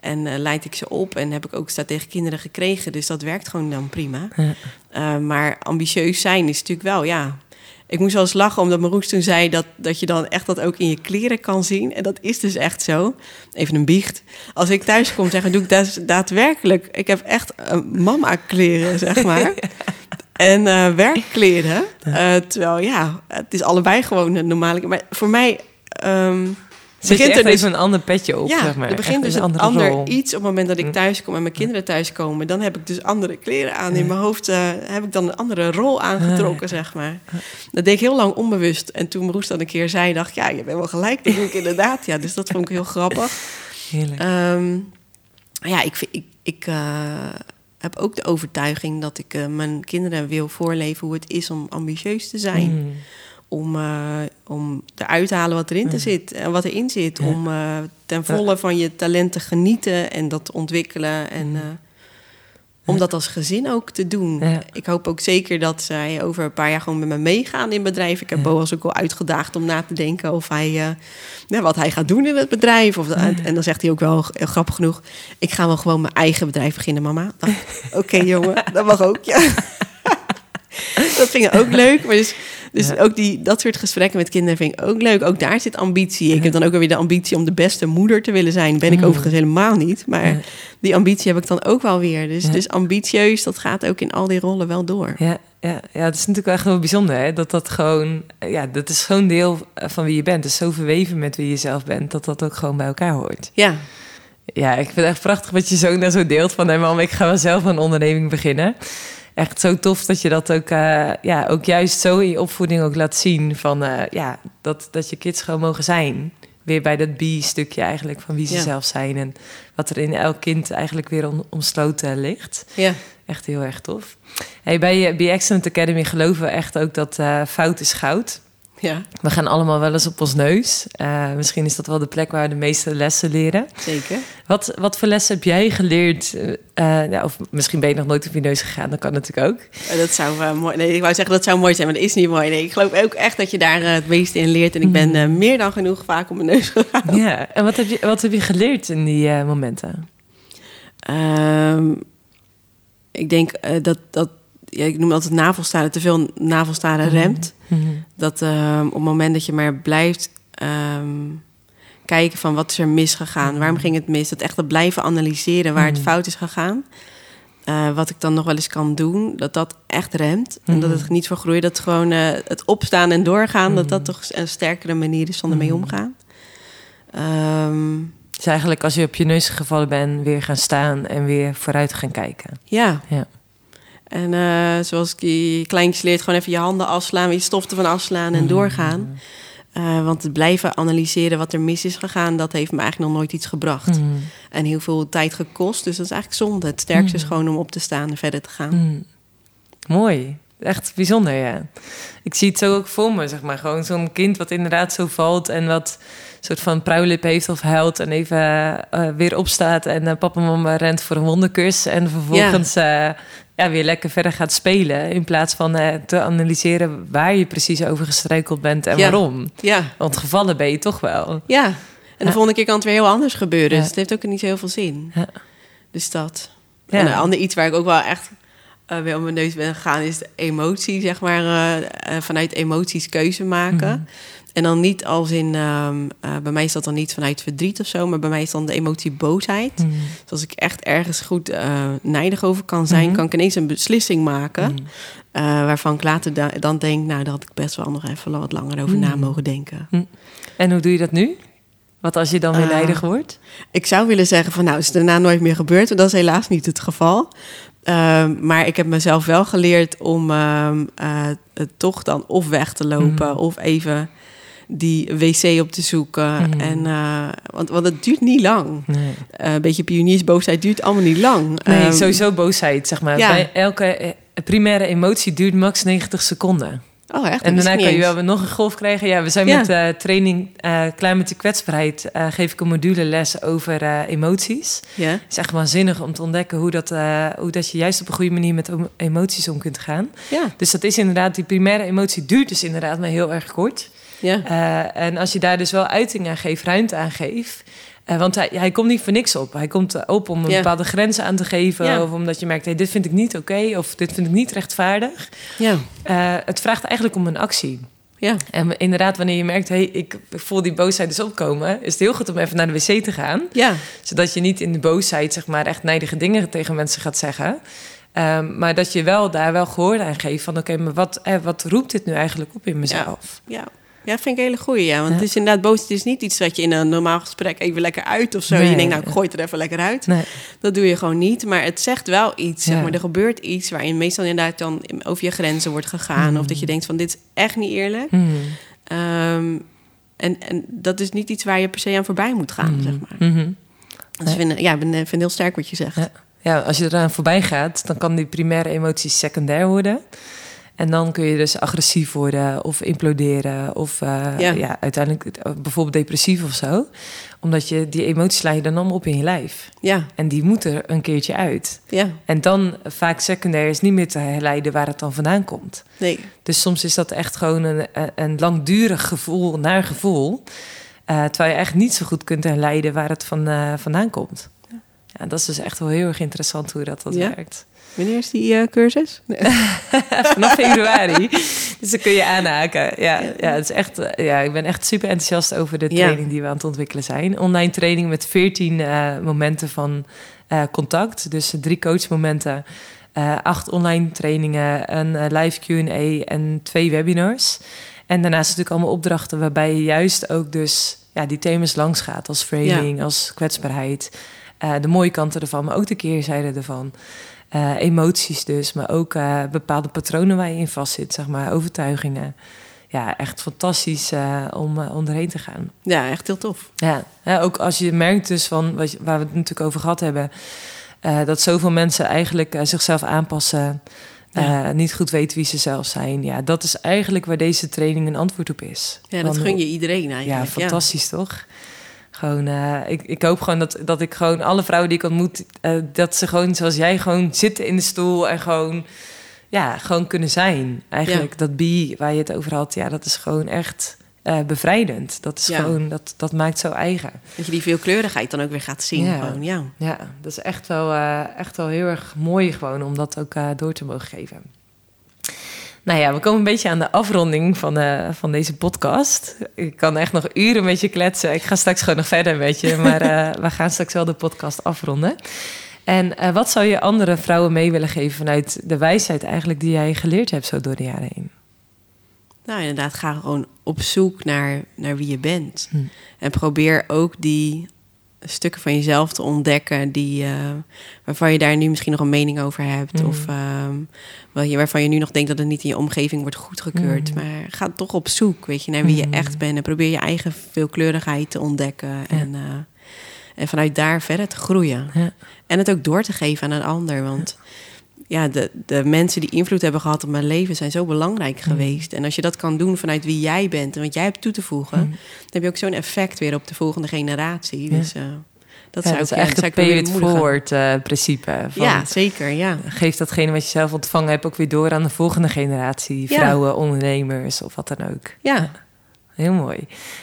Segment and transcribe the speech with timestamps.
[0.00, 2.92] en uh, leid ik ze op en heb ik ook tegen kinderen gekregen.
[2.92, 4.28] Dus dat werkt gewoon dan prima.
[4.36, 4.54] Ja.
[4.96, 7.36] Uh, maar ambitieus zijn is natuurlijk wel, ja.
[7.86, 10.60] Ik moest wel eens lachen omdat Maroes toen zei dat, dat je dan echt dat
[10.60, 11.94] ook in je kleren kan zien.
[11.94, 13.14] En dat is dus echt zo.
[13.52, 14.22] Even een biecht.
[14.52, 16.88] Als ik thuis kom zeggen, doe ik dat daadwerkelijk.
[16.92, 19.52] Ik heb echt uh, mama kleren, zeg maar.
[20.32, 20.64] En
[20.96, 21.82] werkkleren.
[22.48, 24.78] terwijl ja, het is allebei gewoon normaal.
[24.78, 25.60] Maar voor mij...
[26.04, 26.69] Um, Zet
[27.08, 28.88] begint er dus een ander petje op, ja, zeg maar.
[28.88, 30.90] er begint dus een, ander iets op het moment dat ik hm.
[30.90, 32.46] thuis kom en mijn kinderen thuis komen.
[32.46, 33.94] Dan heb ik dus andere kleren aan.
[33.94, 37.18] In mijn hoofd uh, heb ik dan een andere rol aangetrokken, zeg maar.
[37.72, 38.88] Dat deed ik heel lang onbewust.
[38.88, 41.24] En toen Roes dat een keer zei, dacht ik, ja, je bent wel gelijk.
[41.24, 42.06] Dat doe ik inderdaad.
[42.06, 43.32] Ja, dus dat vond ik heel grappig.
[43.90, 44.22] Heerlijk.
[44.22, 44.92] Um,
[45.52, 46.74] ja, ik, ik, ik uh,
[47.78, 51.66] heb ook de overtuiging dat ik uh, mijn kinderen wil voorleven hoe het is om
[51.68, 52.70] ambitieus te zijn.
[52.70, 52.92] Mm
[53.50, 57.20] om, uh, om eruit te halen wat erin te zit en wat erin zit.
[57.20, 61.30] Om uh, ten volle van je talent te genieten en dat te ontwikkelen.
[61.30, 61.60] En uh,
[62.84, 64.42] om dat als gezin ook te doen.
[64.72, 67.82] Ik hoop ook zeker dat zij over een paar jaar gewoon met me meegaan in
[67.82, 68.20] bedrijf.
[68.20, 70.96] Ik heb Boas ook al uitgedaagd om na te denken of hij,
[71.48, 72.98] uh, wat hij gaat doen in het bedrijf.
[72.98, 75.02] Of, En dan zegt hij ook wel, grappig genoeg,
[75.38, 77.32] ik ga wel gewoon mijn eigen bedrijf beginnen, mama.
[77.92, 79.38] Oké jongen, dat mag ook, ja.
[81.18, 82.04] dat vind ik ook leuk.
[82.04, 82.34] Maar dus
[82.72, 85.22] dus ook die, dat soort gesprekken met kinderen vind ik ook leuk.
[85.22, 86.34] Ook daar zit ambitie.
[86.34, 88.78] Ik heb dan ook weer de ambitie om de beste moeder te willen zijn.
[88.78, 89.04] Ben ik mm.
[89.04, 90.04] overigens helemaal niet.
[90.06, 90.44] Maar
[90.80, 92.28] die ambitie heb ik dan ook wel weer.
[92.28, 95.14] Dus, dus ambitieus, dat gaat ook in al die rollen wel door.
[95.18, 97.32] Ja, ja, ja, het is natuurlijk wel echt wel bijzonder, hè?
[97.32, 100.44] Dat dat gewoon, ja, dat is gewoon deel van wie je bent.
[100.44, 103.50] Is zo verweven met wie je zelf bent, dat dat ook gewoon bij elkaar hoort.
[103.54, 103.76] Ja.
[104.44, 106.82] Ja, ik vind het echt prachtig wat je zo naar zo deelt van, hé hey,
[106.82, 108.74] mam, ik ga wel zelf een onderneming beginnen
[109.40, 112.82] echt zo tof dat je dat ook, uh, ja, ook juist zo in je opvoeding
[112.82, 113.56] ook laat zien.
[113.56, 116.32] Van uh, ja, dat, dat je kids gewoon mogen zijn.
[116.62, 119.16] Weer bij dat B-stukje eigenlijk van wie ze zelf zijn.
[119.16, 119.32] En
[119.74, 122.64] wat er in elk kind eigenlijk weer om, omsloten ligt.
[122.74, 122.92] Ja.
[123.26, 124.16] Echt heel erg tof.
[124.62, 128.40] Hey, bij Be Excellent Academy geloven we echt ook dat uh, fout is goud.
[128.80, 129.02] Ja.
[129.20, 130.86] We gaan allemaal wel eens op ons neus.
[131.00, 133.66] Uh, misschien is dat wel de plek waar we de meeste lessen leren.
[133.78, 134.18] Zeker.
[134.46, 136.34] Wat, wat voor lessen heb jij geleerd?
[136.34, 139.46] Uh, ja, of misschien ben je nog nooit op je neus gegaan, dat kan natuurlijk
[139.46, 139.60] ook.
[139.98, 140.76] Dat zou uh, mooi.
[140.76, 142.50] Nee, ik wou zeggen dat zou mooi zijn, maar dat is niet mooi.
[142.50, 144.74] Nee, ik geloof ook echt dat je daar het meeste in leert.
[144.74, 145.38] En ik ben mm.
[145.38, 147.16] meer dan genoeg vaak op mijn neus gegaan.
[147.16, 150.08] Ja, en wat heb je, wat heb je geleerd in die momenten?
[151.10, 152.02] Um,
[153.12, 153.50] ik denk
[153.82, 154.30] dat, dat
[154.70, 157.14] ja, ik noem altijd navelstaren, te veel navelstaren mhm.
[157.14, 157.54] remt.
[157.66, 157.80] Mhm.
[158.16, 160.30] Dat um, op het moment dat je maar blijft
[160.98, 161.42] um,
[162.04, 163.84] kijken van wat is er misgegaan, waarom mhm.
[163.84, 166.84] ging het mis, dat echt dat blijven analyseren waar het fout is gegaan.
[167.64, 170.58] Uh, wat ik dan nog wel eens kan doen, dat dat echt remt.
[170.64, 174.20] En dat het niet vergroeit, dat gewoon uh, het opstaan en doorgaan, dat dat toch
[174.28, 176.14] een sterkere manier is van ermee omgaan.
[177.66, 181.54] Um, dus eigenlijk als je op je neus gevallen bent, weer gaan staan en weer
[181.54, 182.50] vooruit gaan kijken.
[182.64, 183.00] Ja.
[183.08, 183.26] ja.
[184.10, 187.86] En uh, zoals ik die kleintjes leert, gewoon even je handen afslaan, je stof ervan
[187.86, 188.48] afslaan en mm.
[188.48, 189.18] doorgaan.
[189.74, 193.18] Uh, want het blijven analyseren wat er mis is gegaan, dat heeft me eigenlijk nog
[193.18, 194.00] nooit iets gebracht.
[194.00, 194.22] Mm.
[194.50, 196.66] En heel veel tijd gekost, dus dat is eigenlijk zonde.
[196.66, 197.28] Het sterkste is mm.
[197.28, 199.04] gewoon om op te staan en verder te gaan.
[199.88, 200.36] Mooi.
[200.60, 201.66] Echt bijzonder, ja.
[202.22, 203.58] Ik zie het zo ook voor me, zeg maar.
[203.58, 205.98] Gewoon zo'n kind wat inderdaad zo valt en wat
[206.40, 208.38] soort van pruilip heeft of huilt en even
[208.94, 213.16] uh, weer opstaat en uh, papa en mama rent voor een wonderkus en vervolgens ja
[213.60, 215.10] ja, weer lekker verder gaat spelen.
[215.10, 219.50] In plaats van uh, te analyseren waar je precies over gestruikeld bent en waarom.
[219.60, 219.84] Ja.
[219.98, 221.42] Want gevallen ben je toch wel.
[221.46, 221.74] Ja, en
[222.18, 222.30] de ja.
[222.30, 223.78] volgende keer kan het weer heel anders gebeuren.
[223.78, 225.12] Dus het heeft ook niet zo heel veel zin.
[225.14, 225.28] Ja.
[225.90, 226.50] Dus dat.
[226.86, 226.98] Ja.
[226.98, 228.30] En een ander iets waar ik ook wel echt
[228.88, 230.00] uh, weer om mijn neus ben gegaan...
[230.00, 231.42] is de emotie, zeg maar.
[231.42, 233.88] Uh, vanuit emoties keuze maken.
[233.88, 234.00] Mhm.
[234.52, 237.80] En dan niet als in, um, uh, bij mij is dat dan niet vanuit verdriet
[237.80, 239.78] of zo, maar bij mij is dan de emotie boosheid.
[239.78, 239.90] Mm.
[240.22, 243.14] Dus als ik echt ergens goed uh, nijdig over kan zijn, mm.
[243.14, 244.70] kan ik ineens een beslissing maken.
[244.72, 244.78] Mm.
[245.32, 248.30] Uh, waarvan ik later da dan denk, nou, daar had ik best wel nog even
[248.30, 249.88] wat langer over na mogen denken.
[250.56, 251.36] En hoe doe je dat nu?
[252.00, 253.38] Wat als je dan weer nijdig wordt?
[253.70, 255.88] Ik zou willen zeggen van nou, is het daarna nooit meer gebeurd.
[255.88, 257.28] Maar dat is helaas niet het geval.
[257.82, 260.70] Ehm, maar ik heb mezelf wel geleerd om uh,
[261.76, 264.10] toch dan of weg te lopen of even
[264.70, 266.32] die wc op te zoeken.
[266.32, 266.60] Mhm.
[266.60, 268.82] En, uh, want, want het duurt niet lang.
[268.86, 269.14] Nee.
[269.40, 271.64] Uh, een beetje pioniersboosheid duurt allemaal niet lang.
[271.64, 273.16] Nee, um, sowieso boosheid, zeg maar.
[273.16, 274.14] Bij elke
[274.44, 276.82] primaire emotie duurt max 90 seconden.
[277.14, 277.42] Oh, echt?
[277.42, 279.08] En daarna kan je wel nog een golf krijgen.
[279.08, 282.10] Ja, we zijn met uh, training uh, Klaar met je kwetsbaarheid.
[282.16, 284.80] Uh, geef ik een module les over emoties.
[284.94, 285.10] Ja.
[285.10, 286.88] Het is echt waanzinnig om te ontdekken hoe dat,
[287.38, 290.10] hoe dat je juist op een goede manier met emoties om kunt gaan.
[290.30, 290.42] Ja.
[290.56, 293.90] Dus dat is inderdaad, die primaire emotie duurt dus inderdaad maar heel erg kort.
[294.20, 294.44] Ja.
[294.94, 297.62] en als je daar dus wel uiting aan geeft, ruimte aan geeft,
[298.10, 299.52] uh, want hij, hij komt niet voor niks op.
[299.52, 302.02] Hij komt op om een bepaalde grenzen aan te geven.
[302.02, 303.72] Of omdat je merkt, hey, dit vind ik niet oké.
[303.76, 305.28] of dit vind ik niet rechtvaardig.
[305.58, 305.72] Ja.
[306.10, 307.80] Uh, het vraagt eigenlijk om een actie.
[308.16, 308.36] Ja.
[308.50, 311.82] En inderdaad, wanneer je merkt, hey, ik voel die boosheid dus opkomen...
[311.82, 313.42] is het heel goed om even naar de wc te gaan.
[313.52, 313.74] Ja.
[314.02, 317.58] Zodat je niet in de boosheid, zeg maar, echt nijdige dingen tegen mensen gaat zeggen...
[318.14, 320.58] Um, maar dat je wel daar wel gehoor aan geeft van...
[320.58, 323.40] oké, maar wat, eh, wat roept dit nu eigenlijk op in mezelf?
[323.46, 323.58] Ja.
[323.58, 323.64] ja.
[324.04, 325.00] Ja, vind ik een hele goeie, ja.
[325.02, 325.80] Want het is inderdaad boos.
[325.80, 328.56] Het is niet iets wat je in een normaal gesprek even lekker uit of zo.
[328.56, 330.06] je denkt, nou, ik gooi het er even lekker uit.
[330.06, 330.22] Nee.
[330.60, 331.44] Dat doe je gewoon niet.
[331.44, 332.92] Maar het zegt wel iets, zeg maar.
[332.92, 336.38] Er gebeurt iets waarin meestal inderdaad dan over je grenzen wordt gegaan.
[336.38, 336.70] Of dat je mm.
[336.70, 338.10] denkt van, dit is echt niet eerlijk.
[338.10, 338.36] Mm.
[338.84, 339.58] Ehm,
[340.16, 342.82] en, en dat is niet iets waar je per se aan voorbij moet gaan, mm.
[342.82, 343.28] zeg maar.
[343.28, 343.56] Mm-hmm.
[344.24, 345.96] Dus ik vind, ja, ik vind, vind heel sterk wat je zegt.
[345.96, 346.10] Ja.
[346.40, 350.00] ja, als je eraan voorbij gaat, dan kan die primaire emotie secundair worden.
[350.80, 353.76] En dan kun je dus agressief worden of imploderen.
[353.76, 354.76] Of uh, ja.
[354.80, 356.86] uiteindelijk eh, bijvoorbeeld depressief of zo.
[357.40, 359.68] Omdat je die emoties leiden dan allemaal op in je lijf.
[359.80, 360.06] Ja.
[360.14, 361.80] En die moeten er een keertje uit.
[361.88, 362.08] Ja.
[362.24, 365.84] En dan vaak secundair is niet meer te herleiden waar het dan vandaan komt.
[365.96, 366.18] Nee.
[366.42, 370.42] Dus soms is dat echt gewoon een, een langdurig gevoel, naar gevoel.
[371.10, 374.48] Uh, terwijl je echt niet zo goed kunt herleiden waar het van, uh, vandaan komt.
[375.28, 377.66] Dat is dus echt wel heel erg interessant hoe dat, dat werkt.
[377.94, 379.22] Wanneer is die uh, cursus?
[380.34, 381.28] Vanaf februari.
[381.80, 383.02] dus dan kun je aanhaken.
[383.02, 386.28] Ja, ja, het is echt, uh, ja, ik ben echt super enthousiast over de training
[386.28, 387.38] die we aan het ontwikkelen zijn.
[387.38, 390.06] Online training met 14 uh, eh, momenten van
[390.70, 391.30] contact.
[391.30, 392.64] Dus drie coachmomenten,
[393.42, 397.58] acht online trainingen, een live Q&A en twee webinars.
[398.06, 402.28] En daarnaast natuurlijk allemaal opdrachten waarbij je juist ook dus ja, die thema's langs gaat.
[402.28, 404.10] Als framing, als kwetsbaarheid.
[404.80, 406.92] De mooie kanten ervan, maar ook de keerzijde ervan.
[407.56, 412.36] Uh, emoties dus, maar ook uh, bepaalde patronen waar je in vastzit, zeg maar, overtuigingen.
[412.88, 414.12] Ja, echt fantastisch
[414.54, 415.70] om onderheen te gaan.
[415.82, 416.70] Ja, echt heel tof.
[416.76, 417.04] Ja,
[417.40, 420.30] ook als je merkt dus van, wat, waar we het natuurlijk over gehad hebben...
[421.24, 423.82] dat zoveel mensen eigenlijk zichzelf aanpassen...
[424.74, 426.22] niet goed weten wie ze zelf zijn.
[426.22, 429.00] Ja, dat is eigenlijk waar deze training een antwoord op is.
[429.08, 430.44] Ja, dat gun je iedereen eigenlijk.
[430.44, 431.44] Ja, fantastisch toch?
[432.20, 435.44] Gewoon, uh, ik, ik hoop gewoon dat, dat ik gewoon alle vrouwen die ik ontmoet,
[435.62, 438.86] uh, dat ze gewoon zoals jij gewoon zitten in de stoel en gewoon,
[439.48, 440.82] ja, gewoon kunnen zijn.
[440.88, 445.22] Eigenlijk dat bi waar je het over had, ja, dat is gewoon echt uh, bevrijdend.
[445.22, 447.10] Dat is gewoon, dat, dat maakt zo eigen.
[447.36, 449.04] Dat je die veelkleurigheid dan ook weer gaat zien.
[449.04, 449.64] Ja, gewoon, ja.
[449.76, 450.94] ja dat is echt wel,
[451.36, 454.42] echt wel heel erg mooi gewoon om dat ook door te mogen geven.
[455.90, 459.36] Nou ja, we komen een beetje aan de afronding van, uh, van deze podcast.
[459.54, 461.34] Ik kan echt nog uren met je kletsen.
[461.34, 462.76] Ik ga straks gewoon nog verder met je.
[462.76, 465.16] Maar uh, we gaan straks wel de podcast afronden.
[465.84, 469.70] En uh, wat zou je andere vrouwen mee willen geven vanuit de wijsheid eigenlijk die
[469.70, 471.30] jij geleerd hebt zo door de jaren heen?
[472.44, 475.68] Nou, inderdaad, ga gewoon op zoek naar, naar wie je bent.
[475.70, 475.76] Hm.
[476.18, 477.68] En probeer ook die
[478.20, 480.30] stukken van jezelf te ontdekken die, uh,
[481.04, 483.02] waarvan je daar nu misschien nog een mening over hebt.
[483.02, 483.08] Mm.
[483.08, 483.26] Of
[484.32, 487.14] uh, waarvan je nu nog denkt dat het niet in je omgeving wordt goedgekeurd.
[487.14, 487.22] Mm.
[487.22, 489.12] Maar ga toch op zoek, weet je, naar wie je mm.
[489.12, 489.56] echt bent.
[489.56, 492.06] En probeer je eigen veelkleurigheid te ontdekken.
[492.08, 492.40] En, uh,
[493.34, 494.90] en vanuit daar verder te groeien.
[494.94, 495.12] Ja.
[495.46, 497.02] En het ook door te geven aan een ander.
[497.02, 497.46] Want ja,
[498.10, 501.42] de, de mensen die invloed hebben gehad op mijn leven zijn zo belangrijk mm.
[501.42, 501.92] geweest.
[501.92, 504.32] En als je dat kan doen vanuit wie jij bent en wat jij hebt toe
[504.32, 504.90] te voegen, mm.
[504.90, 507.70] dan heb je ook zo'n effect weer op de volgende generatie.
[507.70, 508.02] Dus uh,
[508.70, 511.46] dat, ja, zou dat is echt het pay it forward uh, principe.
[511.48, 512.58] Van, ja, zeker, ja.
[512.66, 516.08] Geef datgene wat je zelf ontvangen hebt ook weer door aan de volgende generatie.
[516.08, 518.10] Vrouwen, ondernemers of wat dan ook.
[518.20, 518.50] Ja.
[519.14, 519.58] Heel mooi.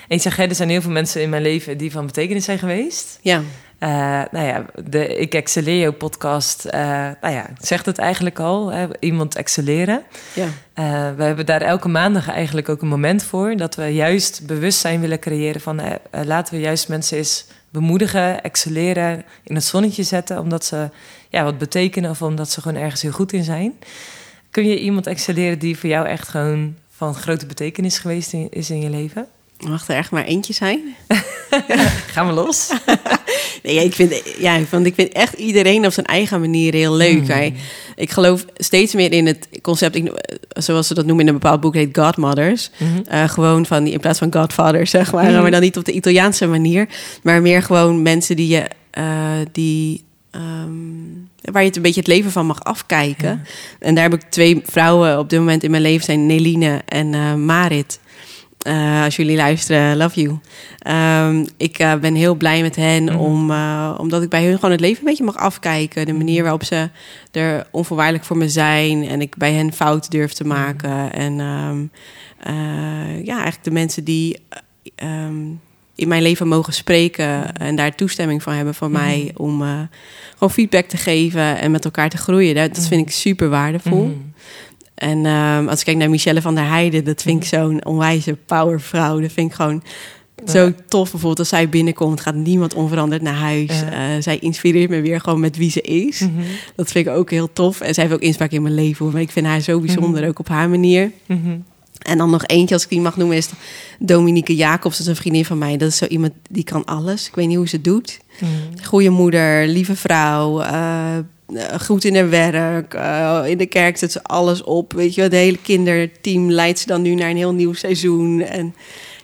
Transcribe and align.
En 0.07 0.15
je 0.15 0.19
zegt, 0.19 0.39
er 0.39 0.55
zijn 0.55 0.69
heel 0.69 0.81
veel 0.81 0.91
mensen 0.91 1.21
in 1.21 1.29
mijn 1.29 1.41
leven 1.41 1.77
die 1.77 1.91
van 1.91 2.05
betekenis 2.05 2.45
zijn 2.45 2.59
geweest. 2.59 3.19
Ja. 3.21 3.41
Uh, 3.79 3.89
nou 4.31 4.45
ja, 4.45 4.65
de 4.83 5.17
Ik 5.17 5.33
Excelleer 5.33 5.93
podcast, 5.93 6.65
uh, 6.65 6.71
nou 7.21 7.33
ja, 7.33 7.49
zegt 7.61 7.85
het 7.85 7.97
eigenlijk 7.97 8.39
al, 8.39 8.71
hè, 8.71 8.87
iemand 8.99 9.35
excelleren. 9.35 10.03
Ja. 10.33 10.45
Uh, 10.45 11.15
we 11.15 11.23
hebben 11.23 11.45
daar 11.45 11.61
elke 11.61 11.87
maandag 11.87 12.29
eigenlijk 12.29 12.69
ook 12.69 12.81
een 12.81 12.87
moment 12.87 13.23
voor... 13.23 13.55
dat 13.55 13.75
we 13.75 13.85
juist 13.85 14.45
bewustzijn 14.45 14.99
willen 14.99 15.19
creëren 15.19 15.61
van... 15.61 15.81
laten 16.11 16.53
we 16.53 16.59
juist 16.59 16.89
mensen 16.89 17.17
eens 17.17 17.45
bemoedigen, 17.69 18.41
excelleren, 18.43 19.23
in 19.43 19.55
het 19.55 19.63
zonnetje 19.63 20.03
zetten... 20.03 20.39
omdat 20.39 20.65
ze 20.65 20.89
ja, 21.29 21.43
wat 21.43 21.57
betekenen 21.57 22.09
of 22.09 22.21
omdat 22.21 22.49
ze 22.49 22.61
gewoon 22.61 22.81
ergens 22.81 23.01
heel 23.01 23.11
goed 23.11 23.33
in 23.33 23.43
zijn. 23.43 23.73
Kun 24.51 24.67
je 24.67 24.79
iemand 24.79 25.07
excelleren 25.07 25.59
die 25.59 25.77
voor 25.77 25.89
jou 25.89 26.07
echt 26.07 26.27
gewoon 26.27 26.75
van 26.89 27.15
grote 27.15 27.45
betekenis 27.45 27.97
geweest 27.97 28.33
is 28.33 28.69
in 28.69 28.81
je 28.81 28.89
leven? 28.89 29.27
Mag 29.59 29.87
er 29.87 29.95
echt 29.95 30.11
maar 30.11 30.23
eentje 30.23 30.53
zijn? 30.53 30.95
Gaan 32.13 32.27
we 32.27 32.33
los? 32.33 32.71
nee, 33.63 33.83
ik 33.85 33.93
vind, 33.93 34.21
ja, 34.39 34.59
want 34.69 34.85
ik 34.85 34.95
vind 34.95 35.11
echt 35.11 35.33
iedereen 35.33 35.85
op 35.85 35.91
zijn 35.91 36.05
eigen 36.05 36.39
manier 36.39 36.73
heel 36.73 36.95
leuk. 36.95 37.27
Mm. 37.27 37.53
Ik 37.95 38.11
geloof 38.11 38.45
steeds 38.55 38.93
meer 38.93 39.11
in 39.11 39.25
het 39.25 39.47
concept, 39.61 39.95
ik, 39.95 40.11
zoals 40.49 40.87
ze 40.87 40.93
dat 40.93 41.05
noemen 41.05 41.27
in 41.27 41.33
een 41.33 41.39
bepaald 41.39 41.61
boek, 41.61 41.73
heet 41.73 41.97
Godmothers. 41.97 42.69
Mm 42.77 43.05
gewoon 43.27 43.65
van 43.65 43.83
die, 43.83 43.93
in 43.93 43.99
plaats 43.99 44.19
van 44.19 44.33
Godfathers, 44.33 44.89
zeg 44.89 45.11
maar. 45.11 45.31
Mhm. 45.31 45.41
Maar 45.41 45.51
dan 45.51 45.61
niet 45.61 45.77
op 45.77 45.85
de 45.85 45.91
Italiaanse 45.91 46.47
manier, 46.47 46.87
maar 47.23 47.41
meer 47.41 47.61
gewoon 47.61 48.01
mensen 48.01 48.35
die 48.35 48.47
je, 48.47 48.65
uh, 48.97 49.45
die 49.51 50.05
Um, 50.31 51.29
waar 51.41 51.61
je 51.61 51.67
het 51.67 51.75
een 51.75 51.81
beetje 51.81 51.99
het 51.99 52.09
leven 52.09 52.31
van 52.31 52.45
mag 52.45 52.63
afkijken. 52.63 53.45
En 53.79 53.95
daar 53.95 54.03
heb 54.03 54.13
ik 54.13 54.29
twee 54.29 54.61
vrouwen 54.65 55.19
op 55.19 55.29
dit 55.29 55.39
moment 55.39 55.63
in 55.63 55.71
mijn 55.71 55.81
leven 55.81 56.05
zijn 56.05 56.25
Neline 56.25 56.81
en 56.85 57.13
uh, 57.13 57.33
Marit. 57.33 57.99
Uh, 58.67 59.03
als 59.03 59.15
jullie 59.15 59.35
luisteren, 59.35 59.97
love 59.97 60.21
you. 60.21 60.39
Um, 61.29 61.47
ik 61.57 61.79
uh, 61.79 61.95
ben 61.95 62.15
heel 62.15 62.35
blij 62.35 62.61
met 62.61 62.75
hen, 62.75 63.03
mm 63.03 63.15
om, 63.19 63.51
omdat 63.97 64.21
ik 64.21 64.29
bij 64.29 64.45
hun 64.45 64.55
gewoon 64.55 64.71
het 64.71 64.79
leven 64.79 64.99
een 64.99 65.05
beetje 65.05 65.23
mag 65.23 65.35
afkijken. 65.35 66.05
De 66.05 66.13
manier 66.13 66.41
waarop 66.41 66.63
ze 66.63 66.89
er 67.31 67.67
onvoorwaardelijk 67.71 68.25
voor 68.25 68.37
me 68.37 68.49
zijn 68.49 69.07
en 69.07 69.21
ik 69.21 69.37
bij 69.37 69.53
hen 69.53 69.73
fouten 69.73 70.09
durf 70.09 70.33
te 70.33 70.43
mhm. 70.43 70.57
maken. 70.57 71.13
En 71.13 71.39
um, 71.39 71.91
ja, 73.23 73.33
eigenlijk 73.33 73.63
de 73.63 73.71
mensen 73.71 74.03
die 74.03 74.39
um, 75.03 75.61
in 75.95 76.07
mijn 76.07 76.21
leven 76.21 76.47
mogen 76.47 76.73
spreken 76.73 77.55
en 77.55 77.75
daar 77.75 77.95
toestemming 77.95 78.43
van 78.43 78.53
hebben 78.53 78.75
van 78.75 78.91
mij 78.91 79.31
mhm. 79.33 79.43
om 79.43 79.61
gewoon 80.31 80.53
feedback 80.53 80.85
te 80.85 80.97
geven 80.97 81.59
en 81.59 81.71
met 81.71 81.85
elkaar 81.85 82.09
te 82.09 82.17
groeien. 82.17 82.55
Dat, 82.55 82.75
dat 82.75 82.87
vind 82.87 83.01
ik 83.07 83.13
super 83.13 83.49
waardevol. 83.49 84.05
Mhm. 84.05 84.17
En 84.97 85.25
um, 85.25 85.67
als 85.69 85.79
ik 85.79 85.85
kijk 85.85 85.97
naar 85.97 86.09
Michelle 86.09 86.41
van 86.41 86.55
der 86.55 86.67
Heijden, 86.67 87.03
dat 87.03 87.21
vind 87.21 87.43
ik 87.43 87.51
mhm. 87.51 87.61
zo'n 87.61 87.85
onwijze 87.85 88.37
powervrouw. 88.45 89.19
Dat 89.19 89.31
vind 89.31 89.49
ik 89.49 89.55
gewoon 89.55 89.83
zo 90.45 90.73
tof. 90.87 91.11
Bijvoorbeeld 91.11 91.39
als 91.39 91.49
zij 91.49 91.69
binnenkomt, 91.69 92.21
gaat 92.21 92.35
niemand 92.35 92.73
onveranderd 92.73 93.21
naar 93.21 93.33
huis. 93.33 93.81
Uh, 93.83 93.99
zij 94.19 94.37
inspireert 94.37 94.89
me 94.89 95.01
weer 95.01 95.21
gewoon 95.21 95.39
met 95.39 95.57
wie 95.57 95.71
ze 95.71 95.81
is. 95.81 96.25
Dat 96.75 96.91
vind 96.91 97.07
ik 97.07 97.13
ook 97.13 97.29
heel 97.29 97.53
tof. 97.53 97.81
En 97.81 97.93
zij 97.93 98.03
heeft 98.03 98.15
ook 98.15 98.21
inspraak 98.21 98.51
in 98.51 98.61
mijn 98.61 98.73
leven. 98.73 99.11
Maar 99.11 99.21
ik 99.21 99.31
vind 99.31 99.45
haar 99.45 99.61
zo 99.61 99.79
bijzonder, 99.79 100.27
ook 100.27 100.39
op 100.39 100.47
haar 100.47 100.69
manier. 100.69 101.11
En 102.01 102.17
dan 102.17 102.29
nog 102.29 102.45
eentje, 102.45 102.73
als 102.73 102.83
ik 102.83 102.89
die 102.89 103.01
mag 103.01 103.17
noemen, 103.17 103.37
is 103.37 103.49
Dominique 103.99 104.55
Jacobs. 104.55 104.97
Dat 104.97 105.07
is 105.07 105.11
een 105.11 105.19
vriendin 105.19 105.45
van 105.45 105.57
mij. 105.57 105.77
Dat 105.77 105.89
is 105.89 105.97
zo 105.97 106.05
iemand 106.05 106.33
die 106.49 106.63
kan 106.63 106.85
alles. 106.85 107.27
Ik 107.27 107.35
weet 107.35 107.47
niet 107.47 107.57
hoe 107.57 107.67
ze 107.67 107.75
het 107.75 107.85
doet. 107.85 108.19
Goeie 108.83 109.09
moeder, 109.09 109.67
lieve 109.67 109.95
vrouw, 109.95 110.61
uh, 110.61 111.17
goed 111.81 112.03
in 112.03 112.15
haar 112.15 112.29
werk. 112.29 112.93
Uh, 112.93 113.41
in 113.45 113.57
de 113.57 113.65
kerk 113.65 113.97
zet 113.97 114.11
ze 114.11 114.23
alles 114.23 114.63
op. 114.63 114.93
Weet 114.93 115.15
je, 115.15 115.21
het 115.21 115.31
hele 115.31 115.57
kinderteam 115.57 116.51
leidt 116.51 116.79
ze 116.79 116.87
dan 116.87 117.01
nu 117.01 117.15
naar 117.15 117.29
een 117.29 117.37
heel 117.37 117.53
nieuw 117.53 117.73
seizoen. 117.73 118.41
En 118.41 118.75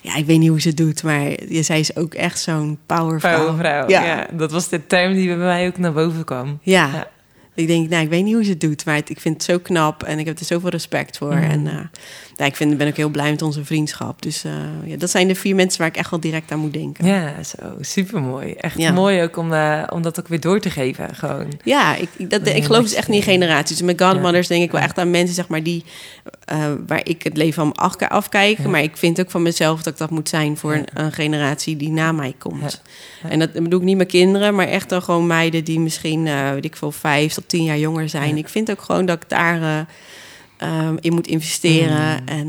ja, 0.01 0.15
ik 0.15 0.25
weet 0.25 0.39
niet 0.39 0.49
hoe 0.49 0.61
ze 0.61 0.67
het 0.67 0.77
doet, 0.77 1.03
maar 1.03 1.31
zij 1.49 1.79
is 1.79 1.95
ook 1.95 2.13
echt 2.13 2.39
zo'n 2.39 2.79
powervrouw. 2.85 3.37
Powervrouw, 3.37 3.89
ja. 3.89 4.03
ja. 4.03 4.27
Dat 4.31 4.51
was 4.51 4.69
de 4.69 4.87
term 4.87 5.13
die 5.13 5.27
bij 5.27 5.37
mij 5.37 5.67
ook 5.67 5.77
naar 5.77 5.93
boven 5.93 6.23
kwam. 6.23 6.59
ja. 6.61 6.89
ja. 6.93 7.11
Ik 7.55 7.67
denk, 7.67 7.89
nou, 7.89 8.03
ik 8.03 8.09
weet 8.09 8.23
niet 8.23 8.33
hoe 8.33 8.43
ze 8.43 8.49
het 8.49 8.61
doet, 8.61 8.85
maar 8.85 8.97
ik 8.97 9.19
vind 9.19 9.33
het 9.33 9.43
zo 9.43 9.59
knap 9.59 10.03
en 10.03 10.19
ik 10.19 10.25
heb 10.25 10.39
er 10.39 10.45
zoveel 10.45 10.69
respect 10.69 11.17
voor. 11.17 11.35
Mm. 11.35 11.43
En 11.43 11.65
uh, 11.65 11.73
ja, 12.35 12.45
ik 12.45 12.55
vind, 12.55 12.77
ben 12.77 12.87
ook 12.87 12.95
heel 12.95 13.09
blij 13.09 13.29
met 13.29 13.41
onze 13.41 13.65
vriendschap. 13.65 14.21
Dus 14.21 14.45
uh, 14.45 14.51
ja, 14.85 14.97
dat 14.97 15.09
zijn 15.09 15.27
de 15.27 15.35
vier 15.35 15.55
mensen 15.55 15.79
waar 15.79 15.87
ik 15.87 15.97
echt 15.97 16.09
wel 16.09 16.19
direct 16.19 16.51
aan 16.51 16.59
moet 16.59 16.73
denken. 16.73 17.05
Ja, 17.05 17.43
zo 17.43 17.57
super 17.81 18.21
mooi. 18.21 18.53
Echt 18.53 18.91
mooi 18.91 19.21
ook 19.21 19.37
om, 19.37 19.53
uh, 19.53 19.83
om 19.89 20.01
dat 20.01 20.19
ook 20.19 20.27
weer 20.27 20.39
door 20.39 20.59
te 20.59 20.69
geven. 20.69 21.15
Gewoon. 21.15 21.47
Ja, 21.63 21.95
ik, 21.95 22.29
dat, 22.29 22.47
ik 22.47 22.63
geloof 22.63 22.83
dus 22.83 22.93
echt 22.93 23.07
niet 23.07 23.17
in 23.17 23.31
generaties. 23.31 23.81
Met 23.81 24.01
Godmothers 24.01 24.47
denk 24.47 24.63
ik 24.63 24.71
wel 24.71 24.81
echt 24.81 24.97
aan 24.97 25.11
mensen 25.11 25.35
zeg 25.35 25.47
maar, 25.47 25.63
die, 25.63 25.83
waar 26.87 27.01
ik 27.03 27.23
het 27.23 27.37
leven 27.37 27.53
van 27.53 27.73
af, 27.73 27.97
afkijk. 27.97 28.59
Maar 28.59 28.83
ik 28.83 28.97
vind 28.97 29.19
ook 29.19 29.31
van 29.31 29.41
mezelf 29.41 29.83
dat 29.83 29.93
ik 29.93 29.99
dat 29.99 30.09
moet 30.09 30.29
zijn 30.29 30.57
voor 30.57 30.73
een, 30.73 30.87
een 30.93 31.11
generatie 31.11 31.77
die 31.77 31.91
na 31.91 32.11
mij 32.11 32.35
komt. 32.37 32.81
En 33.29 33.39
dat 33.39 33.53
bedoel 33.53 33.79
ik 33.79 33.85
niet 33.85 33.95
mijn 33.95 34.07
kinderen, 34.07 34.55
maar 34.55 34.67
echt 34.67 34.89
dan 34.89 35.01
gewoon 35.01 35.27
meiden 35.27 35.63
die 35.63 35.79
misschien, 35.79 36.23
weet 36.53 36.65
ik 36.65 36.75
veel, 36.75 36.91
vijf 36.91 37.33
tot 37.33 37.49
tien 37.49 37.63
jaar 37.63 37.79
jonger 37.79 38.09
zijn. 38.09 38.37
Ik 38.37 38.49
vind 38.49 38.71
ook 38.71 38.81
gewoon 38.81 39.05
dat 39.05 39.23
ik 39.23 39.29
daar 39.29 39.87
um, 40.63 40.97
in 40.99 41.13
moet 41.13 41.27
investeren. 41.27 42.21
Mm. 42.21 42.27
En 42.27 42.47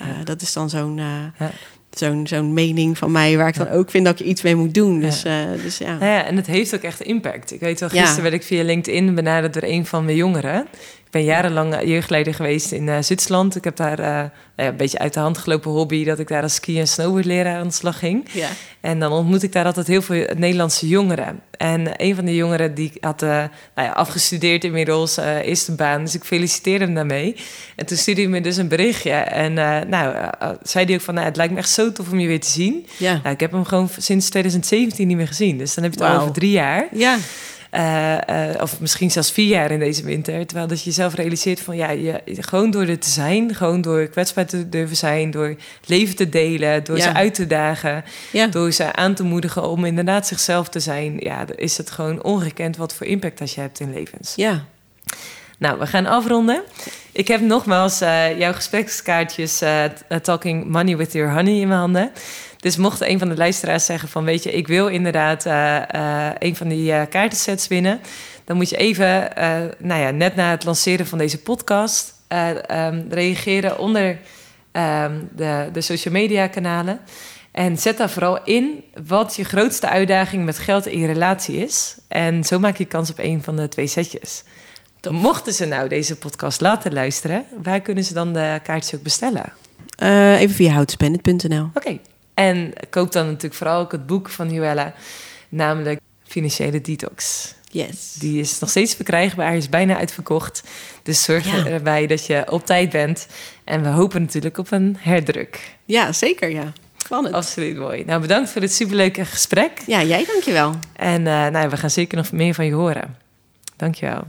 uh, 0.00 0.06
dat 0.24 0.42
is 0.42 0.52
dan 0.52 0.70
zo'n 0.70 0.98
uh, 0.98 1.46
zo'n 1.90 2.26
zo'n 2.26 2.52
mening 2.52 2.98
van 2.98 3.12
mij, 3.12 3.36
waar 3.36 3.48
ik 3.48 3.56
dan 3.56 3.68
ook 3.68 3.90
vind 3.90 4.04
dat 4.04 4.20
ik 4.20 4.26
iets 4.26 4.42
mee 4.42 4.54
moet 4.54 4.74
doen. 4.74 5.00
Dus, 5.00 5.24
uh, 5.24 5.32
dus 5.62 5.78
ja. 5.78 5.92
Nou 5.92 6.12
ja. 6.12 6.24
En 6.24 6.36
het 6.36 6.46
heeft 6.46 6.74
ook 6.74 6.82
echt 6.82 7.00
impact. 7.00 7.52
Ik 7.52 7.60
weet 7.60 7.80
wel, 7.80 7.88
gisteren 7.88 8.22
werd 8.22 8.34
ik 8.34 8.42
via 8.42 8.62
LinkedIn 8.62 9.14
benaderd 9.14 9.54
door 9.54 9.62
een 9.62 9.86
van 9.86 10.04
mijn 10.04 10.16
jongeren. 10.16 10.66
Ik 11.08 11.14
ben 11.14 11.24
jarenlang 11.24 11.82
jeugdleider 11.84 12.34
geweest 12.34 12.72
in 12.72 12.86
uh, 12.86 12.96
Zwitserland. 13.00 13.56
Ik 13.56 13.64
heb 13.64 13.76
daar 13.76 14.00
uh, 14.00 14.24
een 14.56 14.76
beetje 14.76 14.98
uit 14.98 15.14
de 15.14 15.20
hand 15.20 15.38
gelopen 15.38 15.70
hobby... 15.70 16.04
dat 16.04 16.18
ik 16.18 16.28
daar 16.28 16.42
als 16.42 16.54
ski- 16.54 16.78
en 16.78 16.88
snowboardleraar 16.88 17.58
aan 17.58 17.66
de 17.68 17.74
slag 17.74 17.98
ging. 17.98 18.28
Ja. 18.32 18.48
En 18.80 19.00
dan 19.00 19.12
ontmoet 19.12 19.42
ik 19.42 19.52
daar 19.52 19.64
altijd 19.64 19.86
heel 19.86 20.02
veel 20.02 20.26
Nederlandse 20.36 20.88
jongeren. 20.88 21.40
En 21.50 21.90
een 21.96 22.14
van 22.14 22.24
de 22.24 22.34
jongeren 22.34 22.74
die 22.74 22.92
had 23.00 23.22
uh, 23.22 23.28
nou 23.28 23.88
ja, 23.88 23.90
afgestudeerd 23.90 24.64
inmiddels, 24.64 25.18
is 25.42 25.64
de 25.64 25.72
baan. 25.72 26.04
Dus 26.04 26.14
ik 26.14 26.24
feliciteerde 26.24 26.84
hem 26.84 26.94
daarmee. 26.94 27.36
En 27.76 27.86
toen 27.86 27.96
stuurde 27.96 28.20
hij 28.20 28.30
me 28.30 28.40
dus 28.40 28.56
een 28.56 28.68
berichtje. 28.68 29.10
En 29.10 29.52
nou, 29.88 30.30
zei 30.62 30.84
hij 30.84 30.94
ook 30.94 31.00
van, 31.00 31.14
nou, 31.14 31.26
het 31.26 31.36
lijkt 31.36 31.52
me 31.52 31.58
echt 31.58 31.70
zo 31.70 31.92
tof 31.92 32.10
om 32.10 32.18
je 32.18 32.26
weer 32.26 32.40
te 32.40 32.50
zien. 32.50 32.86
Ja. 32.96 33.12
Nou, 33.12 33.28
ik 33.34 33.40
heb 33.40 33.52
hem 33.52 33.64
gewoon 33.64 33.88
sinds 33.98 34.28
2017 34.28 35.06
niet 35.06 35.16
meer 35.16 35.28
gezien. 35.28 35.58
Dus 35.58 35.74
dan 35.74 35.84
heb 35.84 35.94
je 35.94 36.04
het 36.04 36.12
al 36.12 36.20
over 36.20 36.32
drie 36.32 36.50
jaar. 36.50 36.88
Ja. 36.92 37.16
Uh, 37.74 38.18
uh, 38.30 38.50
of 38.60 38.80
misschien 38.80 39.10
zelfs 39.10 39.32
vier 39.32 39.46
jaar 39.46 39.70
in 39.70 39.78
deze 39.78 40.04
winter. 40.04 40.46
Terwijl 40.46 40.68
dat 40.68 40.78
je 40.78 40.84
jezelf 40.84 41.14
realiseert 41.14 41.60
van 41.60 41.76
ja, 41.76 41.90
je, 41.90 42.22
gewoon 42.24 42.70
door 42.70 42.86
er 42.86 42.98
te 42.98 43.10
zijn, 43.10 43.54
gewoon 43.54 43.80
door 43.80 44.06
kwetsbaar 44.06 44.46
te 44.46 44.68
durven 44.68 44.96
zijn, 44.96 45.30
door 45.30 45.56
leven 45.84 46.16
te 46.16 46.28
delen, 46.28 46.84
door 46.84 47.00
ze 47.00 47.12
uit 47.12 47.34
te 47.34 47.46
dagen, 47.46 48.04
ja. 48.32 48.46
door 48.46 48.72
ze 48.72 48.92
aan 48.92 49.14
te 49.14 49.22
moedigen 49.22 49.68
om 49.68 49.84
inderdaad 49.84 50.26
zichzelf 50.26 50.68
te 50.68 50.80
zijn. 50.80 51.16
Ja, 51.18 51.44
is 51.56 51.76
het 51.76 51.90
gewoon 51.90 52.22
ongekend 52.22 52.76
wat 52.76 52.94
voor 52.94 53.06
impact 53.06 53.38
dat 53.38 53.52
je 53.52 53.60
hebt 53.60 53.80
in 53.80 53.92
levens. 53.92 54.32
Ja. 54.36 54.64
Nou, 55.58 55.78
we 55.78 55.86
gaan 55.86 56.06
afronden. 56.06 56.62
Ik 57.12 57.28
heb 57.28 57.40
nogmaals 57.40 58.02
uh, 58.02 58.38
jouw 58.38 58.52
gesprekskaartjes 58.52 59.62
Talking 60.22 60.64
Money 60.64 60.96
with 60.96 61.12
Your 61.12 61.32
Honey 61.32 61.60
in 61.60 61.68
mijn 61.68 61.80
handen. 61.80 62.10
Dus 62.56 62.76
mocht 62.76 63.00
een 63.00 63.18
van 63.18 63.28
de 63.28 63.36
luisteraars 63.36 63.84
zeggen 63.84 64.08
van... 64.08 64.24
weet 64.24 64.42
je, 64.42 64.52
ik 64.52 64.66
wil 64.66 64.88
inderdaad 64.88 65.46
uh, 65.46 66.30
een 66.38 66.56
van 66.56 66.68
die 66.68 67.06
kaartensets 67.06 67.68
winnen... 67.68 68.00
dan 68.44 68.56
moet 68.56 68.70
je 68.70 68.76
even, 68.76 69.30
nou 69.78 70.00
ja, 70.00 70.10
net 70.10 70.36
na 70.36 70.50
het 70.50 70.64
lanceren 70.64 71.06
van 71.06 71.18
deze 71.18 71.42
podcast... 71.42 72.16
Um, 72.70 73.06
reageren 73.10 73.78
onder 73.78 74.18
um, 74.72 75.28
de, 75.32 75.68
de 75.72 75.80
social 75.80 76.14
media 76.14 76.46
kanalen... 76.46 77.00
En 77.52 77.78
zet 77.78 77.96
daar 77.96 78.10
vooral 78.10 78.44
in 78.44 78.84
wat 79.06 79.36
je 79.36 79.44
grootste 79.44 79.88
uitdaging 79.88 80.44
met 80.44 80.58
geld 80.58 80.86
in 80.86 80.98
je 80.98 81.06
relatie 81.06 81.56
is. 81.56 81.96
En 82.08 82.44
zo 82.44 82.58
maak 82.58 82.76
je 82.76 82.84
kans 82.84 83.10
op 83.10 83.18
een 83.18 83.42
van 83.42 83.56
de 83.56 83.68
twee 83.68 83.86
setjes. 83.86 84.44
Mochten 85.10 85.52
ze 85.52 85.64
nou 85.64 85.88
deze 85.88 86.16
podcast 86.16 86.60
laten 86.60 86.92
luisteren, 86.92 87.44
waar 87.62 87.80
kunnen 87.80 88.04
ze 88.04 88.14
dan 88.14 88.32
de 88.32 88.60
kaartjes 88.62 88.94
ook 88.94 89.02
bestellen? 89.02 89.52
Uh, 90.02 90.40
even 90.40 90.54
via 90.54 90.72
houtspannet.nl. 90.72 91.70
Oké, 91.74 91.98
en 92.34 92.72
koop 92.90 93.12
dan 93.12 93.26
natuurlijk 93.26 93.54
vooral 93.54 93.80
ook 93.80 93.92
het 93.92 94.06
boek 94.06 94.28
van 94.28 94.48
Huella, 94.48 94.94
namelijk 95.48 96.00
Financiële 96.24 96.80
Detox. 96.80 97.54
Yes. 97.70 98.14
Die 98.18 98.40
is 98.40 98.58
nog 98.58 98.70
steeds 98.70 98.94
verkrijgbaar, 98.94 99.56
is 99.56 99.68
bijna 99.68 99.96
uitverkocht. 99.96 100.62
Dus 101.02 101.22
zorg 101.22 101.66
erbij 101.66 102.06
dat 102.06 102.26
je 102.26 102.50
op 102.50 102.66
tijd 102.66 102.90
bent. 102.90 103.26
En 103.64 103.82
we 103.82 103.88
hopen 103.88 104.20
natuurlijk 104.20 104.58
op 104.58 104.70
een 104.70 104.96
herdruk. 104.98 105.76
Ja, 105.84 106.12
zeker, 106.12 106.50
ja. 106.50 106.72
Spannend. 106.96 107.34
Absoluut 107.34 107.76
mooi. 107.76 108.04
Nou, 108.04 108.20
bedankt 108.20 108.50
voor 108.50 108.60
dit 108.60 108.72
superleuke 108.72 109.24
gesprek. 109.24 109.82
Ja, 109.86 110.02
jij 110.02 110.24
dankjewel. 110.24 110.74
En 110.92 111.20
uh, 111.20 111.46
nou, 111.46 111.68
we 111.68 111.76
gaan 111.76 111.90
zeker 111.90 112.16
nog 112.16 112.32
meer 112.32 112.54
van 112.54 112.66
je 112.66 112.72
horen. 112.72 113.16
Dankjewel. 113.76 114.24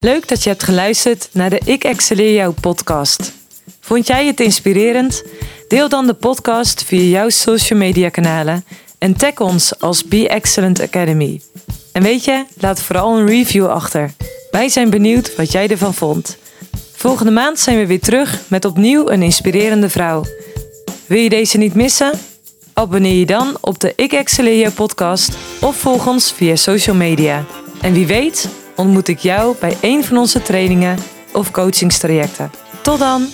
Leuk 0.00 0.28
dat 0.28 0.42
je 0.42 0.48
hebt 0.48 0.62
geluisterd 0.62 1.28
naar 1.32 1.50
de 1.50 1.60
Ik 1.64 1.84
Excelleer 1.84 2.34
Jou 2.34 2.54
podcast. 2.60 3.32
Vond 3.80 4.06
jij 4.06 4.26
het 4.26 4.40
inspirerend? 4.40 5.22
Deel 5.68 5.88
dan 5.88 6.06
de 6.06 6.14
podcast 6.14 6.84
via 6.84 7.02
jouw 7.02 7.28
social 7.28 7.78
media 7.78 8.08
kanalen 8.08 8.64
en 8.98 9.16
tag 9.16 9.40
ons 9.40 9.80
als 9.80 10.04
Be 10.04 10.28
Excellent 10.28 10.80
Academy. 10.80 11.40
En 11.92 12.02
weet 12.02 12.24
je, 12.24 12.44
laat 12.58 12.82
vooral 12.82 13.18
een 13.18 13.26
review 13.26 13.66
achter. 13.66 14.10
Wij 14.50 14.68
zijn 14.68 14.90
benieuwd 14.90 15.36
wat 15.36 15.52
jij 15.52 15.68
ervan 15.68 15.94
vond. 15.94 16.36
Volgende 16.94 17.32
maand 17.32 17.58
zijn 17.58 17.78
we 17.78 17.86
weer 17.86 18.00
terug 18.00 18.40
met 18.48 18.64
opnieuw 18.64 19.08
een 19.08 19.22
inspirerende 19.22 19.88
vrouw. 19.88 20.24
Wil 21.06 21.18
je 21.18 21.28
deze 21.28 21.58
niet 21.58 21.74
missen? 21.74 22.12
Abonneer 22.72 23.18
je 23.18 23.26
dan 23.26 23.56
op 23.60 23.78
de 23.80 23.92
Ik 23.96 24.12
Excelleer 24.12 24.72
podcast 24.72 25.36
of 25.60 25.76
volg 25.76 26.06
ons 26.06 26.32
via 26.32 26.56
social 26.56 26.96
media. 26.96 27.44
En 27.80 27.92
wie 27.92 28.06
weet 28.06 28.48
ontmoet 28.78 29.08
ik 29.08 29.18
jou 29.18 29.56
bij 29.60 29.76
een 29.80 30.04
van 30.04 30.16
onze 30.16 30.42
trainingen 30.42 30.98
of 31.32 31.50
coachingstrajecten. 31.50 32.50
Tot 32.82 32.98
dan! 32.98 33.26